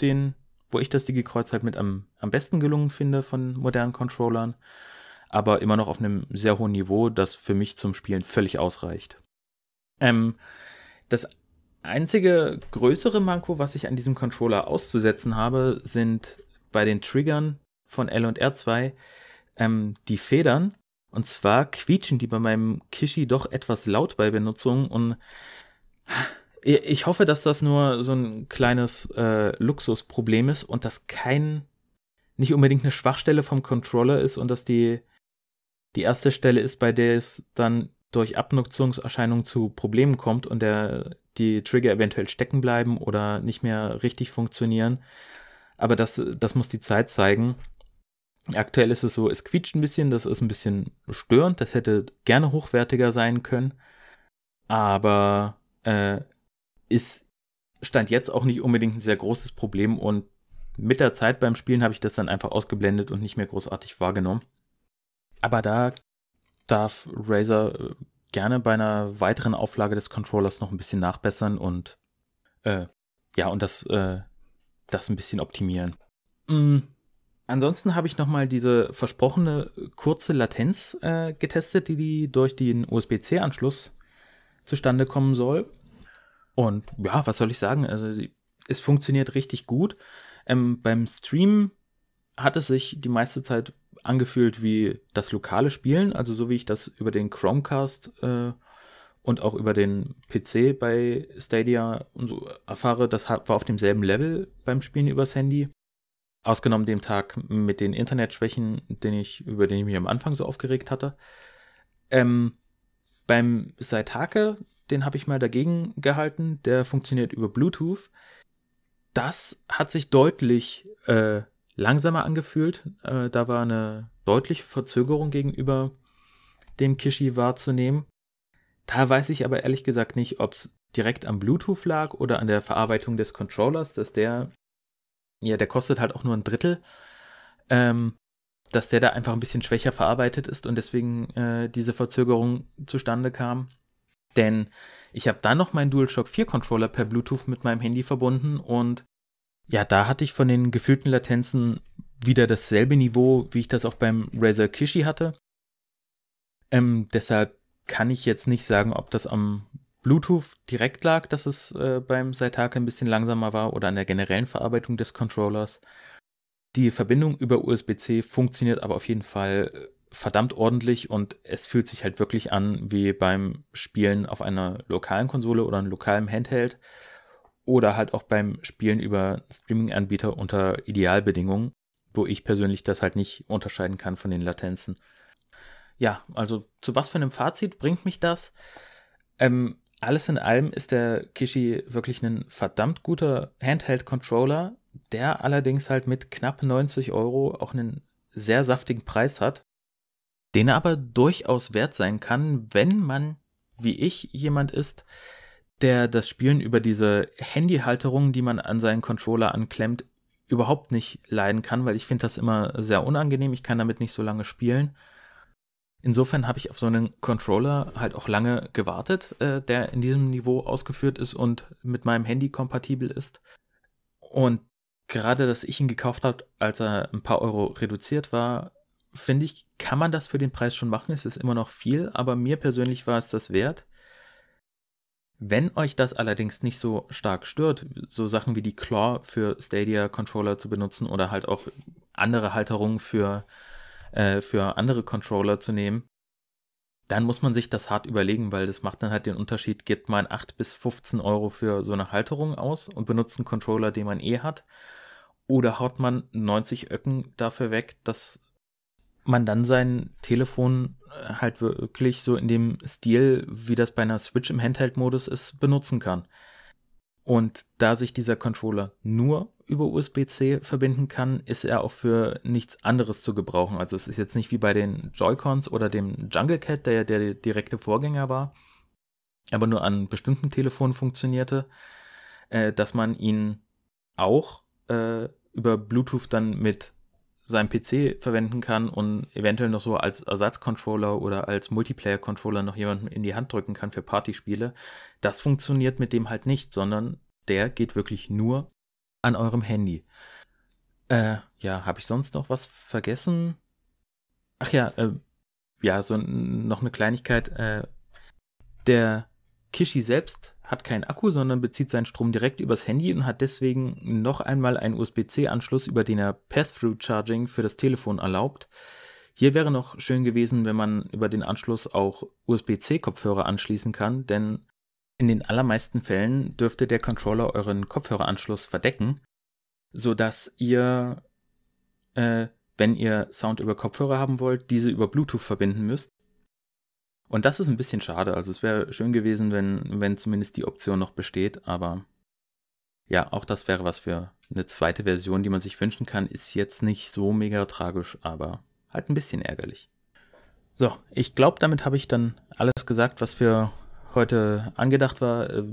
Den 0.00 0.34
wo 0.70 0.78
ich 0.78 0.88
das 0.88 1.04
Digi-Kreuz 1.04 1.52
halt 1.52 1.62
mit 1.62 1.76
am, 1.76 2.06
am 2.18 2.30
besten 2.30 2.60
gelungen 2.60 2.90
finde 2.90 3.22
von 3.22 3.54
modernen 3.54 3.92
Controllern, 3.92 4.54
aber 5.28 5.62
immer 5.62 5.76
noch 5.76 5.88
auf 5.88 6.00
einem 6.00 6.26
sehr 6.30 6.58
hohen 6.58 6.72
Niveau, 6.72 7.08
das 7.08 7.34
für 7.34 7.54
mich 7.54 7.76
zum 7.76 7.94
Spielen 7.94 8.22
völlig 8.22 8.58
ausreicht. 8.58 9.20
Ähm, 10.00 10.36
das 11.08 11.28
einzige 11.82 12.60
größere 12.72 13.20
Manko, 13.20 13.58
was 13.58 13.74
ich 13.74 13.86
an 13.86 13.96
diesem 13.96 14.14
Controller 14.14 14.66
auszusetzen 14.66 15.36
habe, 15.36 15.80
sind 15.84 16.38
bei 16.72 16.84
den 16.84 17.00
Triggern 17.00 17.58
von 17.88 18.08
L 18.08 18.26
und 18.26 18.40
R2 18.40 18.92
ähm, 19.56 19.94
die 20.08 20.18
Federn. 20.18 20.74
Und 21.10 21.26
zwar 21.26 21.64
quietschen 21.70 22.18
die 22.18 22.26
bei 22.26 22.38
meinem 22.38 22.82
Kishi 22.90 23.26
doch 23.26 23.50
etwas 23.50 23.86
laut 23.86 24.16
bei 24.16 24.30
Benutzung 24.30 24.88
und 24.88 25.16
ich 26.66 27.06
hoffe, 27.06 27.24
dass 27.24 27.44
das 27.44 27.62
nur 27.62 28.02
so 28.02 28.12
ein 28.12 28.48
kleines 28.48 29.06
äh, 29.16 29.52
Luxusproblem 29.62 30.48
ist 30.48 30.64
und 30.64 30.84
dass 30.84 31.06
kein, 31.06 31.62
nicht 32.36 32.52
unbedingt 32.52 32.82
eine 32.82 32.90
Schwachstelle 32.90 33.44
vom 33.44 33.62
Controller 33.62 34.20
ist 34.20 34.36
und 34.36 34.50
dass 34.50 34.64
die, 34.64 35.00
die 35.94 36.02
erste 36.02 36.32
Stelle 36.32 36.60
ist, 36.60 36.80
bei 36.80 36.90
der 36.90 37.16
es 37.16 37.44
dann 37.54 37.90
durch 38.10 38.36
Abnutzungserscheinungen 38.36 39.44
zu 39.44 39.68
Problemen 39.68 40.16
kommt 40.16 40.46
und 40.46 40.60
der, 40.60 41.16
die 41.38 41.62
Trigger 41.62 41.92
eventuell 41.92 42.28
stecken 42.28 42.60
bleiben 42.60 42.98
oder 42.98 43.40
nicht 43.40 43.62
mehr 43.62 44.02
richtig 44.02 44.32
funktionieren. 44.32 45.04
Aber 45.76 45.94
das, 45.94 46.20
das 46.36 46.56
muss 46.56 46.68
die 46.68 46.80
Zeit 46.80 47.10
zeigen. 47.10 47.54
Aktuell 48.54 48.90
ist 48.90 49.02
es 49.02 49.14
so, 49.14 49.28
es 49.28 49.44
quietscht 49.44 49.74
ein 49.74 49.80
bisschen, 49.80 50.10
das 50.10 50.26
ist 50.26 50.40
ein 50.40 50.48
bisschen 50.48 50.92
störend, 51.08 51.60
das 51.60 51.74
hätte 51.74 52.06
gerne 52.24 52.52
hochwertiger 52.52 53.10
sein 53.12 53.42
können. 53.42 53.74
Aber 54.68 55.58
äh, 55.84 56.20
ist 56.88 57.26
Stand 57.82 58.10
jetzt 58.10 58.30
auch 58.30 58.44
nicht 58.44 58.62
unbedingt 58.62 58.96
ein 58.96 59.00
sehr 59.00 59.16
großes 59.16 59.52
Problem 59.52 59.98
und 59.98 60.24
mit 60.76 61.00
der 61.00 61.14
Zeit 61.14 61.40
beim 61.40 61.56
Spielen 61.56 61.82
habe 61.82 61.92
ich 61.92 62.00
das 62.00 62.14
dann 62.14 62.28
einfach 62.28 62.50
ausgeblendet 62.50 63.10
und 63.10 63.22
nicht 63.22 63.36
mehr 63.36 63.46
großartig 63.46 64.00
wahrgenommen. 64.00 64.42
Aber 65.40 65.62
da 65.62 65.92
darf 66.66 67.08
Razer 67.12 67.78
äh, 67.80 67.94
gerne 68.32 68.60
bei 68.60 68.74
einer 68.74 69.20
weiteren 69.20 69.54
Auflage 69.54 69.94
des 69.94 70.10
Controllers 70.10 70.60
noch 70.60 70.70
ein 70.70 70.76
bisschen 70.76 71.00
nachbessern 71.00 71.58
und 71.58 71.98
äh, 72.64 72.86
ja, 73.36 73.48
und 73.48 73.62
das, 73.62 73.84
äh, 73.84 74.20
das 74.88 75.08
ein 75.08 75.16
bisschen 75.16 75.40
optimieren. 75.40 75.96
Mm. 76.48 76.78
Ansonsten 77.46 77.94
habe 77.94 78.08
ich 78.08 78.18
nochmal 78.18 78.48
diese 78.48 78.92
versprochene 78.92 79.70
kurze 79.94 80.32
Latenz 80.32 80.96
äh, 81.02 81.32
getestet, 81.32 81.88
die, 81.88 81.96
die 81.96 82.32
durch 82.32 82.56
den 82.56 82.86
USB-C-Anschluss 82.88 83.92
zustande 84.64 85.06
kommen 85.06 85.34
soll. 85.36 85.70
Und 86.56 86.86
ja, 86.98 87.24
was 87.26 87.38
soll 87.38 87.50
ich 87.50 87.58
sagen? 87.58 87.86
Also 87.86 88.20
es 88.68 88.80
funktioniert 88.80 89.34
richtig 89.34 89.66
gut. 89.66 89.96
Ähm, 90.46 90.82
beim 90.82 91.06
Stream 91.06 91.70
hat 92.36 92.56
es 92.56 92.66
sich 92.66 93.00
die 93.00 93.08
meiste 93.08 93.42
Zeit 93.42 93.72
angefühlt 94.02 94.62
wie 94.62 95.00
das 95.14 95.32
lokale 95.32 95.70
Spielen, 95.70 96.12
also 96.12 96.34
so 96.34 96.48
wie 96.48 96.56
ich 96.56 96.64
das 96.64 96.88
über 96.88 97.10
den 97.10 97.30
Chromecast 97.30 98.12
äh, 98.22 98.52
und 99.22 99.40
auch 99.40 99.54
über 99.54 99.72
den 99.72 100.14
PC 100.28 100.78
bei 100.78 101.28
Stadia 101.38 102.06
und 102.12 102.28
so 102.28 102.48
erfahre, 102.66 103.08
das 103.08 103.28
war 103.28 103.50
auf 103.50 103.64
demselben 103.64 104.02
Level 104.02 104.52
beim 104.64 104.82
Spielen 104.82 105.08
übers 105.08 105.34
Handy. 105.34 105.68
Ausgenommen 106.46 106.86
dem 106.86 107.00
Tag 107.00 107.36
mit 107.48 107.80
den 107.80 107.92
Internetschwächen, 107.92 108.82
den 108.88 109.14
ich, 109.14 109.46
über 109.46 109.66
den 109.66 109.78
ich 109.78 109.84
mich 109.84 109.96
am 109.96 110.06
Anfang 110.06 110.34
so 110.34 110.44
aufgeregt 110.44 110.90
hatte. 110.90 111.16
Ähm, 112.10 112.56
beim 113.26 113.72
Saitake 113.78 114.58
den 114.90 115.04
habe 115.04 115.16
ich 115.16 115.26
mal 115.26 115.38
dagegen 115.38 115.94
gehalten. 115.96 116.60
Der 116.64 116.84
funktioniert 116.84 117.32
über 117.32 117.48
Bluetooth. 117.48 118.10
Das 119.14 119.62
hat 119.68 119.90
sich 119.90 120.10
deutlich 120.10 120.88
äh, 121.06 121.42
langsamer 121.74 122.24
angefühlt. 122.24 122.84
Äh, 123.02 123.30
da 123.30 123.48
war 123.48 123.62
eine 123.62 124.10
deutliche 124.24 124.64
Verzögerung 124.64 125.30
gegenüber 125.30 125.92
dem 126.78 126.96
Kishi 126.96 127.36
wahrzunehmen. 127.36 128.04
Da 128.86 129.08
weiß 129.08 129.30
ich 129.30 129.44
aber 129.44 129.62
ehrlich 129.62 129.82
gesagt 129.82 130.14
nicht, 130.14 130.38
ob 130.38 130.52
es 130.52 130.70
direkt 130.94 131.26
am 131.26 131.40
Bluetooth 131.40 131.84
lag 131.84 132.14
oder 132.14 132.38
an 132.38 132.46
der 132.46 132.62
Verarbeitung 132.62 133.16
des 133.16 133.32
Controllers, 133.32 133.94
dass 133.94 134.12
der, 134.12 134.52
ja, 135.40 135.56
der 135.56 135.66
kostet 135.66 136.00
halt 136.00 136.14
auch 136.14 136.24
nur 136.24 136.36
ein 136.36 136.44
Drittel, 136.44 136.82
ähm, 137.70 138.14
dass 138.72 138.88
der 138.88 139.00
da 139.00 139.10
einfach 139.10 139.32
ein 139.32 139.40
bisschen 139.40 139.62
schwächer 139.62 139.92
verarbeitet 139.92 140.48
ist 140.48 140.66
und 140.66 140.76
deswegen 140.76 141.30
äh, 141.30 141.68
diese 141.68 141.92
Verzögerung 141.92 142.66
zustande 142.86 143.30
kam. 143.30 143.68
Denn 144.36 144.68
ich 145.12 145.28
habe 145.28 145.38
dann 145.40 145.58
noch 145.58 145.72
meinen 145.72 145.90
DualShock 145.90 146.28
4 146.28 146.46
Controller 146.46 146.88
per 146.88 147.04
Bluetooth 147.04 147.48
mit 147.48 147.64
meinem 147.64 147.80
Handy 147.80 148.02
verbunden 148.02 148.58
und 148.58 149.04
ja, 149.68 149.84
da 149.84 150.06
hatte 150.06 150.24
ich 150.24 150.32
von 150.32 150.48
den 150.48 150.70
gefühlten 150.70 151.10
Latenzen 151.10 151.80
wieder 152.24 152.46
dasselbe 152.46 152.96
Niveau, 152.96 153.48
wie 153.50 153.60
ich 153.60 153.68
das 153.68 153.84
auch 153.84 153.94
beim 153.94 154.30
Razer 154.34 154.68
Kishi 154.68 155.02
hatte. 155.02 155.34
Ähm, 156.70 157.08
deshalb 157.12 157.58
kann 157.86 158.10
ich 158.10 158.24
jetzt 158.24 158.46
nicht 158.46 158.64
sagen, 158.64 158.92
ob 158.92 159.10
das 159.10 159.26
am 159.26 159.66
Bluetooth 160.06 160.52
direkt 160.70 161.02
lag, 161.02 161.26
dass 161.26 161.46
es 161.46 161.72
äh, 161.72 162.00
beim 162.00 162.32
Saitake 162.32 162.78
ein 162.78 162.84
bisschen 162.84 163.08
langsamer 163.08 163.52
war 163.52 163.72
oder 163.72 163.88
an 163.88 163.96
der 163.96 164.04
generellen 164.04 164.46
Verarbeitung 164.46 164.96
des 164.96 165.14
Controllers. 165.14 165.80
Die 166.76 166.92
Verbindung 166.92 167.36
über 167.38 167.64
USB-C 167.64 168.22
funktioniert 168.22 168.84
aber 168.84 168.94
auf 168.94 169.08
jeden 169.08 169.22
Fall 169.22 169.72
äh, 169.74 170.14
verdammt 170.14 170.52
ordentlich 170.52 171.10
und 171.10 171.34
es 171.42 171.66
fühlt 171.66 171.88
sich 171.88 172.04
halt 172.04 172.20
wirklich 172.20 172.52
an 172.52 172.92
wie 172.92 173.12
beim 173.12 173.64
Spielen 173.72 174.26
auf 174.26 174.42
einer 174.42 174.84
lokalen 174.86 175.26
Konsole 175.26 175.64
oder 175.64 175.78
einem 175.78 175.90
lokalen 175.90 176.30
Handheld 176.30 176.78
oder 177.64 177.96
halt 177.96 178.14
auch 178.14 178.22
beim 178.22 178.58
Spielen 178.62 179.00
über 179.00 179.42
Streaming-Anbieter 179.52 180.36
unter 180.36 180.86
Idealbedingungen, 180.86 181.72
wo 182.14 182.26
ich 182.26 182.44
persönlich 182.44 182.84
das 182.84 183.02
halt 183.02 183.16
nicht 183.16 183.44
unterscheiden 183.48 183.98
kann 183.98 184.14
von 184.14 184.30
den 184.30 184.42
Latenzen. 184.42 184.94
Ja, 185.98 186.22
also 186.32 186.70
zu 186.80 186.94
was 186.94 187.08
für 187.08 187.16
einem 187.16 187.32
Fazit 187.32 187.80
bringt 187.80 188.04
mich 188.04 188.20
das? 188.20 188.52
Ähm, 189.40 189.80
alles 190.00 190.28
in 190.28 190.38
allem 190.38 190.72
ist 190.72 190.92
der 190.92 191.26
Kishi 191.26 191.82
wirklich 191.86 192.22
ein 192.22 192.44
verdammt 192.48 193.02
guter 193.02 193.54
Handheld-Controller, 193.62 194.76
der 195.12 195.44
allerdings 195.44 195.90
halt 195.90 196.06
mit 196.06 196.30
knapp 196.30 196.62
90 196.62 197.12
Euro 197.12 197.54
auch 197.54 197.72
einen 197.72 198.02
sehr 198.30 198.64
saftigen 198.64 199.04
Preis 199.04 199.40
hat, 199.40 199.64
den 200.54 200.68
er 200.68 200.76
aber 200.76 200.96
durchaus 200.96 201.74
wert 201.74 201.94
sein 201.94 202.20
kann, 202.20 202.68
wenn 202.72 202.98
man, 202.98 203.36
wie 203.78 203.98
ich, 203.98 204.30
jemand 204.32 204.70
ist, 204.70 205.04
der 205.80 206.08
das 206.08 206.28
Spielen 206.28 206.60
über 206.60 206.80
diese 206.80 207.28
Handyhalterung, 207.36 208.32
die 208.32 208.42
man 208.42 208.58
an 208.58 208.80
seinen 208.80 209.02
Controller 209.02 209.54
anklemmt, 209.54 210.04
überhaupt 210.48 210.92
nicht 210.92 211.20
leiden 211.28 211.62
kann, 211.62 211.84
weil 211.84 211.96
ich 211.96 212.06
finde 212.06 212.22
das 212.22 212.38
immer 212.38 212.72
sehr 212.80 213.04
unangenehm. 213.04 213.52
Ich 213.52 213.62
kann 213.62 213.78
damit 213.78 214.00
nicht 214.00 214.12
so 214.12 214.22
lange 214.22 214.44
spielen. 214.44 214.96
Insofern 216.06 216.46
habe 216.46 216.60
ich 216.60 216.70
auf 216.70 216.78
so 216.78 216.86
einen 216.86 217.20
Controller 217.20 217.92
halt 217.96 218.14
auch 218.14 218.28
lange 218.28 218.70
gewartet, 218.72 219.34
äh, 219.40 219.60
der 219.60 219.92
in 219.92 220.00
diesem 220.00 220.30
Niveau 220.30 220.60
ausgeführt 220.60 221.18
ist 221.18 221.34
und 221.34 221.64
mit 221.82 222.04
meinem 222.04 222.24
Handy 222.24 222.48
kompatibel 222.48 223.10
ist. 223.10 223.40
Und 224.20 224.60
gerade, 225.08 225.48
dass 225.48 225.64
ich 225.64 225.80
ihn 225.80 225.88
gekauft 225.88 226.22
habe, 226.22 226.46
als 226.60 226.78
er 226.78 227.12
ein 227.12 227.22
paar 227.22 227.42
Euro 227.42 227.64
reduziert 227.64 228.32
war, 228.32 228.70
finde 229.14 229.46
ich, 229.46 229.66
kann 229.78 229.98
man 229.98 230.12
das 230.12 230.28
für 230.28 230.38
den 230.38 230.52
Preis 230.52 230.76
schon 230.76 230.88
machen. 230.88 231.10
Es 231.10 231.26
ist 231.26 231.38
immer 231.38 231.56
noch 231.56 231.70
viel, 231.70 232.08
aber 232.14 232.36
mir 232.36 232.54
persönlich 232.54 233.08
war 233.08 233.18
es 233.18 233.26
das 233.26 233.50
wert. 233.50 233.84
Wenn 235.40 235.76
euch 235.76 235.96
das 235.96 236.12
allerdings 236.12 236.62
nicht 236.62 236.78
so 236.78 237.08
stark 237.10 237.48
stört, 237.48 237.84
so 238.06 238.28
Sachen 238.28 238.54
wie 238.54 238.62
die 238.62 238.76
Claw 238.76 239.24
für 239.24 239.56
Stadia 239.60 240.08
Controller 240.08 240.56
zu 240.56 240.68
benutzen 240.68 241.08
oder 241.08 241.32
halt 241.32 241.48
auch 241.48 241.62
andere 242.12 242.54
Halterungen 242.54 243.00
für 243.00 243.44
äh, 244.16 244.40
für 244.40 244.76
andere 244.76 245.02
Controller 245.02 245.60
zu 245.60 245.72
nehmen, 245.72 246.08
dann 247.08 247.22
muss 247.22 247.42
man 247.42 247.54
sich 247.54 247.70
das 247.70 247.90
hart 247.90 248.06
überlegen, 248.06 248.50
weil 248.50 248.66
das 248.66 248.82
macht 248.82 249.02
dann 249.02 249.10
halt 249.10 249.26
den 249.26 249.36
Unterschied, 249.36 249.86
gibt 249.86 250.08
man 250.08 250.26
8 250.28 250.56
bis 250.56 250.74
15 250.74 251.20
Euro 251.20 251.50
für 251.50 251.84
so 251.84 251.92
eine 251.92 252.10
Halterung 252.10 252.54
aus 252.54 252.88
und 252.88 253.06
benutzt 253.06 253.38
einen 253.38 253.44
Controller, 253.44 253.92
den 253.92 254.06
man 254.06 254.18
eh 254.18 254.40
hat, 254.40 254.64
oder 255.46 255.78
haut 255.78 256.00
man 256.00 256.24
90 256.32 256.90
Öcken 256.90 257.34
dafür 257.36 257.70
weg, 257.70 257.96
dass 258.02 258.40
man 259.24 259.46
dann 259.46 259.64
sein 259.64 260.10
Telefon 260.22 260.96
äh, 261.10 261.34
halt 261.34 261.60
wirklich 261.60 262.22
so 262.22 262.36
in 262.36 262.48
dem 262.48 262.78
Stil, 262.84 263.46
wie 263.48 263.74
das 263.74 263.92
bei 263.92 264.02
einer 264.02 264.18
Switch 264.18 264.50
im 264.50 264.62
Handheld-Modus 264.62 265.28
ist, 265.28 265.60
benutzen 265.60 266.00
kann. 266.00 266.26
Und 267.26 267.66
da 267.78 267.96
sich 267.96 268.12
dieser 268.12 268.36
Controller 268.36 268.92
nur 269.02 269.52
über 269.66 269.86
USB-C 269.86 270.60
verbinden 270.60 271.08
kann, 271.08 271.40
ist 271.40 271.64
er 271.64 271.82
auch 271.82 271.90
für 271.90 272.40
nichts 272.44 272.84
anderes 272.84 273.20
zu 273.20 273.34
gebrauchen. 273.34 273.78
Also 273.78 273.96
es 273.96 274.06
ist 274.06 274.16
jetzt 274.16 274.36
nicht 274.36 274.52
wie 274.52 274.58
bei 274.58 274.72
den 274.72 275.10
Joy-Cons 275.12 275.72
oder 275.72 275.88
dem 275.88 276.28
Jungle 276.30 276.60
Cat, 276.60 276.86
der 276.86 276.92
ja 276.92 277.02
der 277.02 277.34
direkte 277.34 277.78
Vorgänger 277.78 278.28
war, 278.28 278.54
aber 279.50 279.66
nur 279.66 279.82
an 279.82 280.08
bestimmten 280.08 280.50
Telefonen 280.52 280.94
funktionierte, 280.94 281.68
äh, 282.48 282.72
dass 282.72 282.94
man 282.94 283.18
ihn 283.18 283.60
auch 284.14 284.62
äh, 284.86 285.28
über 285.52 285.78
Bluetooth 285.78 286.32
dann 286.32 286.56
mit 286.56 286.92
seinem 287.46 287.68
PC 287.68 288.20
verwenden 288.20 288.60
kann 288.60 288.88
und 288.88 289.28
eventuell 289.34 289.70
noch 289.70 289.80
so 289.80 289.96
als 289.96 290.22
Ersatzcontroller 290.22 291.22
oder 291.22 291.48
als 291.48 291.70
Multiplayer-Controller 291.70 292.62
noch 292.62 292.76
jemandem 292.76 293.08
in 293.08 293.22
die 293.22 293.34
Hand 293.34 293.52
drücken 293.52 293.72
kann 293.72 293.92
für 293.92 294.02
Partyspiele. 294.02 294.74
Das 295.20 295.40
funktioniert 295.40 296.00
mit 296.00 296.12
dem 296.12 296.28
halt 296.28 296.44
nicht, 296.46 296.72
sondern 296.72 297.20
der 297.46 297.70
geht 297.70 297.94
wirklich 297.94 298.30
nur 298.30 298.70
an 299.22 299.36
eurem 299.36 299.62
Handy. 299.62 300.04
Äh, 301.08 301.36
ja, 301.58 301.86
habe 301.86 302.00
ich 302.00 302.06
sonst 302.06 302.34
noch 302.34 302.50
was 302.50 302.66
vergessen? 302.66 303.56
Ach 304.58 304.72
ja, 304.72 304.88
äh, 304.96 305.10
ja, 305.82 306.02
so 306.02 306.16
noch 306.16 306.80
eine 306.80 306.90
Kleinigkeit. 306.90 307.48
Äh, 307.50 307.86
der 308.88 309.28
Kishi 309.72 310.02
selbst 310.02 310.55
hat 310.66 310.82
keinen 310.82 311.04
Akku, 311.04 311.30
sondern 311.30 311.60
bezieht 311.60 311.90
seinen 311.90 312.06
Strom 312.06 312.32
direkt 312.32 312.60
übers 312.60 312.86
Handy 312.86 313.12
und 313.12 313.24
hat 313.24 313.40
deswegen 313.40 313.98
noch 314.22 314.40
einmal 314.40 314.76
einen 314.76 314.98
USB-C-Anschluss, 314.98 315.86
über 315.86 316.02
den 316.02 316.18
er 316.18 316.32
Pass-Through-Charging 316.32 317.46
für 317.46 317.62
das 317.62 317.76
Telefon 317.76 318.18
erlaubt. 318.18 318.68
Hier 319.32 319.54
wäre 319.54 319.70
noch 319.70 320.00
schön 320.00 320.24
gewesen, 320.24 320.64
wenn 320.64 320.76
man 320.76 321.08
über 321.12 321.28
den 321.28 321.42
Anschluss 321.42 321.86
auch 321.86 322.24
USB-C-Kopfhörer 322.46 323.46
anschließen 323.46 323.92
kann, 323.92 324.26
denn 324.26 324.66
in 325.18 325.28
den 325.28 325.42
allermeisten 325.42 326.02
Fällen 326.02 326.56
dürfte 326.56 326.86
der 326.86 326.98
Controller 326.98 327.54
euren 327.54 327.88
Kopfhöreranschluss 327.88 328.66
verdecken, 328.66 329.20
sodass 329.92 330.52
ihr, 330.56 331.22
äh, 332.14 332.48
wenn 332.76 332.96
ihr 332.96 333.28
Sound 333.30 333.60
über 333.60 333.76
Kopfhörer 333.76 334.18
haben 334.18 334.40
wollt, 334.40 334.70
diese 334.70 334.90
über 334.90 335.08
Bluetooth 335.08 335.40
verbinden 335.40 335.86
müsst. 335.86 336.15
Und 337.28 337.44
das 337.44 337.60
ist 337.60 337.68
ein 337.68 337.76
bisschen 337.76 338.00
schade. 338.00 338.34
Also 338.34 338.50
es 338.50 338.62
wäre 338.62 338.92
schön 338.92 339.12
gewesen, 339.12 339.50
wenn, 339.50 340.00
wenn 340.00 340.16
zumindest 340.16 340.56
die 340.56 340.64
Option 340.64 340.98
noch 340.98 341.10
besteht, 341.10 341.66
aber 341.66 342.04
ja, 343.08 343.32
auch 343.32 343.44
das 343.44 343.68
wäre 343.68 343.84
was 343.84 344.00
für 344.00 344.32
eine 344.50 344.66
zweite 344.66 345.04
Version, 345.04 345.42
die 345.42 345.48
man 345.48 345.60
sich 345.60 345.80
wünschen 345.80 346.06
kann. 346.06 346.26
Ist 346.26 346.54
jetzt 346.54 346.82
nicht 346.82 347.12
so 347.12 347.32
mega 347.32 347.64
tragisch, 347.66 348.18
aber 348.22 348.62
halt 348.90 349.08
ein 349.08 349.14
bisschen 349.14 349.42
ärgerlich. 349.42 349.90
So, 350.74 350.96
ich 351.10 351.34
glaube, 351.34 351.58
damit 351.58 351.84
habe 351.84 351.96
ich 351.96 352.08
dann 352.08 352.34
alles 352.56 352.84
gesagt, 352.84 353.20
was 353.20 353.34
für 353.34 353.72
heute 354.14 354.72
angedacht 354.76 355.20
war. 355.20 355.50
Äh, 355.50 355.64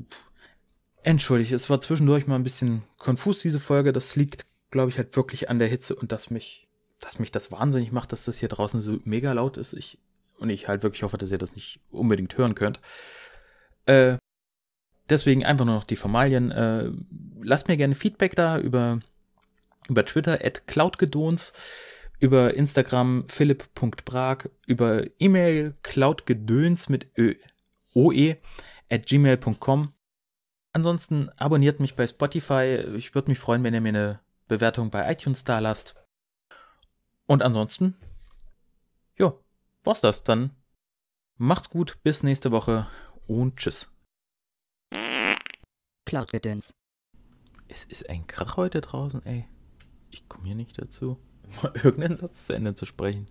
entschuldigt, 1.04 1.52
es 1.52 1.70
war 1.70 1.80
zwischendurch 1.80 2.28
mal 2.28 2.36
ein 2.36 2.44
bisschen 2.44 2.84
konfus, 2.98 3.40
diese 3.40 3.60
Folge. 3.60 3.94
Das 3.94 4.16
liegt, 4.16 4.46
glaube 4.72 4.90
ich, 4.90 4.98
halt 4.98 5.16
wirklich 5.16 5.50
an 5.50 5.60
der 5.60 5.68
Hitze 5.68 5.96
und 5.96 6.12
dass 6.12 6.30
mich, 6.30 6.68
dass 7.00 7.20
mich 7.20 7.32
das 7.32 7.52
wahnsinnig 7.52 7.92
macht, 7.92 8.12
dass 8.12 8.26
das 8.26 8.38
hier 8.38 8.50
draußen 8.50 8.80
so 8.80 9.00
mega 9.04 9.34
laut 9.34 9.58
ist. 9.58 9.74
Ich, 9.74 9.98
und 10.38 10.50
ich 10.50 10.68
halt 10.68 10.84
wirklich 10.84 11.04
hoffe, 11.04 11.18
dass 11.18 11.32
ihr 11.32 11.38
das 11.38 11.56
nicht 11.56 11.80
unbedingt 11.92 12.38
hören 12.38 12.56
könnt. 12.56 12.82
Äh, 13.86 14.18
deswegen 15.10 15.46
einfach 15.46 15.66
nur 15.66 15.76
noch 15.76 15.84
die 15.84 15.96
Formalien. 15.96 16.52
Äh, 16.52 16.92
lasst 17.42 17.68
mir 17.68 17.78
gerne 17.78 17.96
Feedback 17.96 18.36
da 18.36 18.60
über, 18.60 19.00
über 19.88 20.06
Twitter 20.06 20.40
at 20.44 20.68
cloudgedons, 20.68 21.54
über 22.20 22.54
Instagram 22.54 23.26
philipp.brag, 23.28 24.50
über 24.66 25.04
E-Mail 25.20 25.76
cloudgedöns 25.84 26.90
mit 26.90 27.08
Ö 27.18 27.36
oe 27.96 28.38
at 28.90 29.06
gmail.com. 29.06 29.94
Ansonsten 30.74 31.30
abonniert 31.38 31.80
mich 31.80 31.96
bei 31.96 32.08
Spotify. 32.08 32.84
Ich 32.96 33.14
würde 33.14 33.30
mich 33.30 33.40
freuen, 33.40 33.64
wenn 33.64 33.74
ihr 33.74 33.82
mir 33.82 33.90
eine 33.90 34.20
Bewertung 34.48 34.90
bei 34.90 35.12
iTunes 35.12 35.44
da 35.44 35.60
lasst. 35.60 35.96
Und 37.28 37.44
ansonsten, 37.44 37.96
jo, 39.16 39.40
war's 39.86 40.02
das. 40.02 40.24
Dann 40.24 40.52
macht's 41.38 41.70
gut, 41.70 41.98
bis 42.04 42.24
nächste 42.24 42.52
Woche 42.52 42.88
und 43.28 43.58
tschüss. 43.58 43.90
Cloud-Gedöns. 46.06 46.74
Es 47.68 47.86
ist 47.86 48.10
ein 48.10 48.28
Krach 48.28 48.58
heute 48.58 48.82
draußen, 48.82 49.26
ey. 49.26 49.48
Ich 50.12 50.28
komme 50.30 50.46
hier 50.46 50.56
nicht 50.56 50.80
dazu, 50.80 51.18
mal 51.64 51.72
irgendeinen 51.76 52.18
Satz 52.18 52.46
zu 52.46 52.54
Ende 52.54 52.76
zu 52.76 52.86
sprechen. 52.86 53.28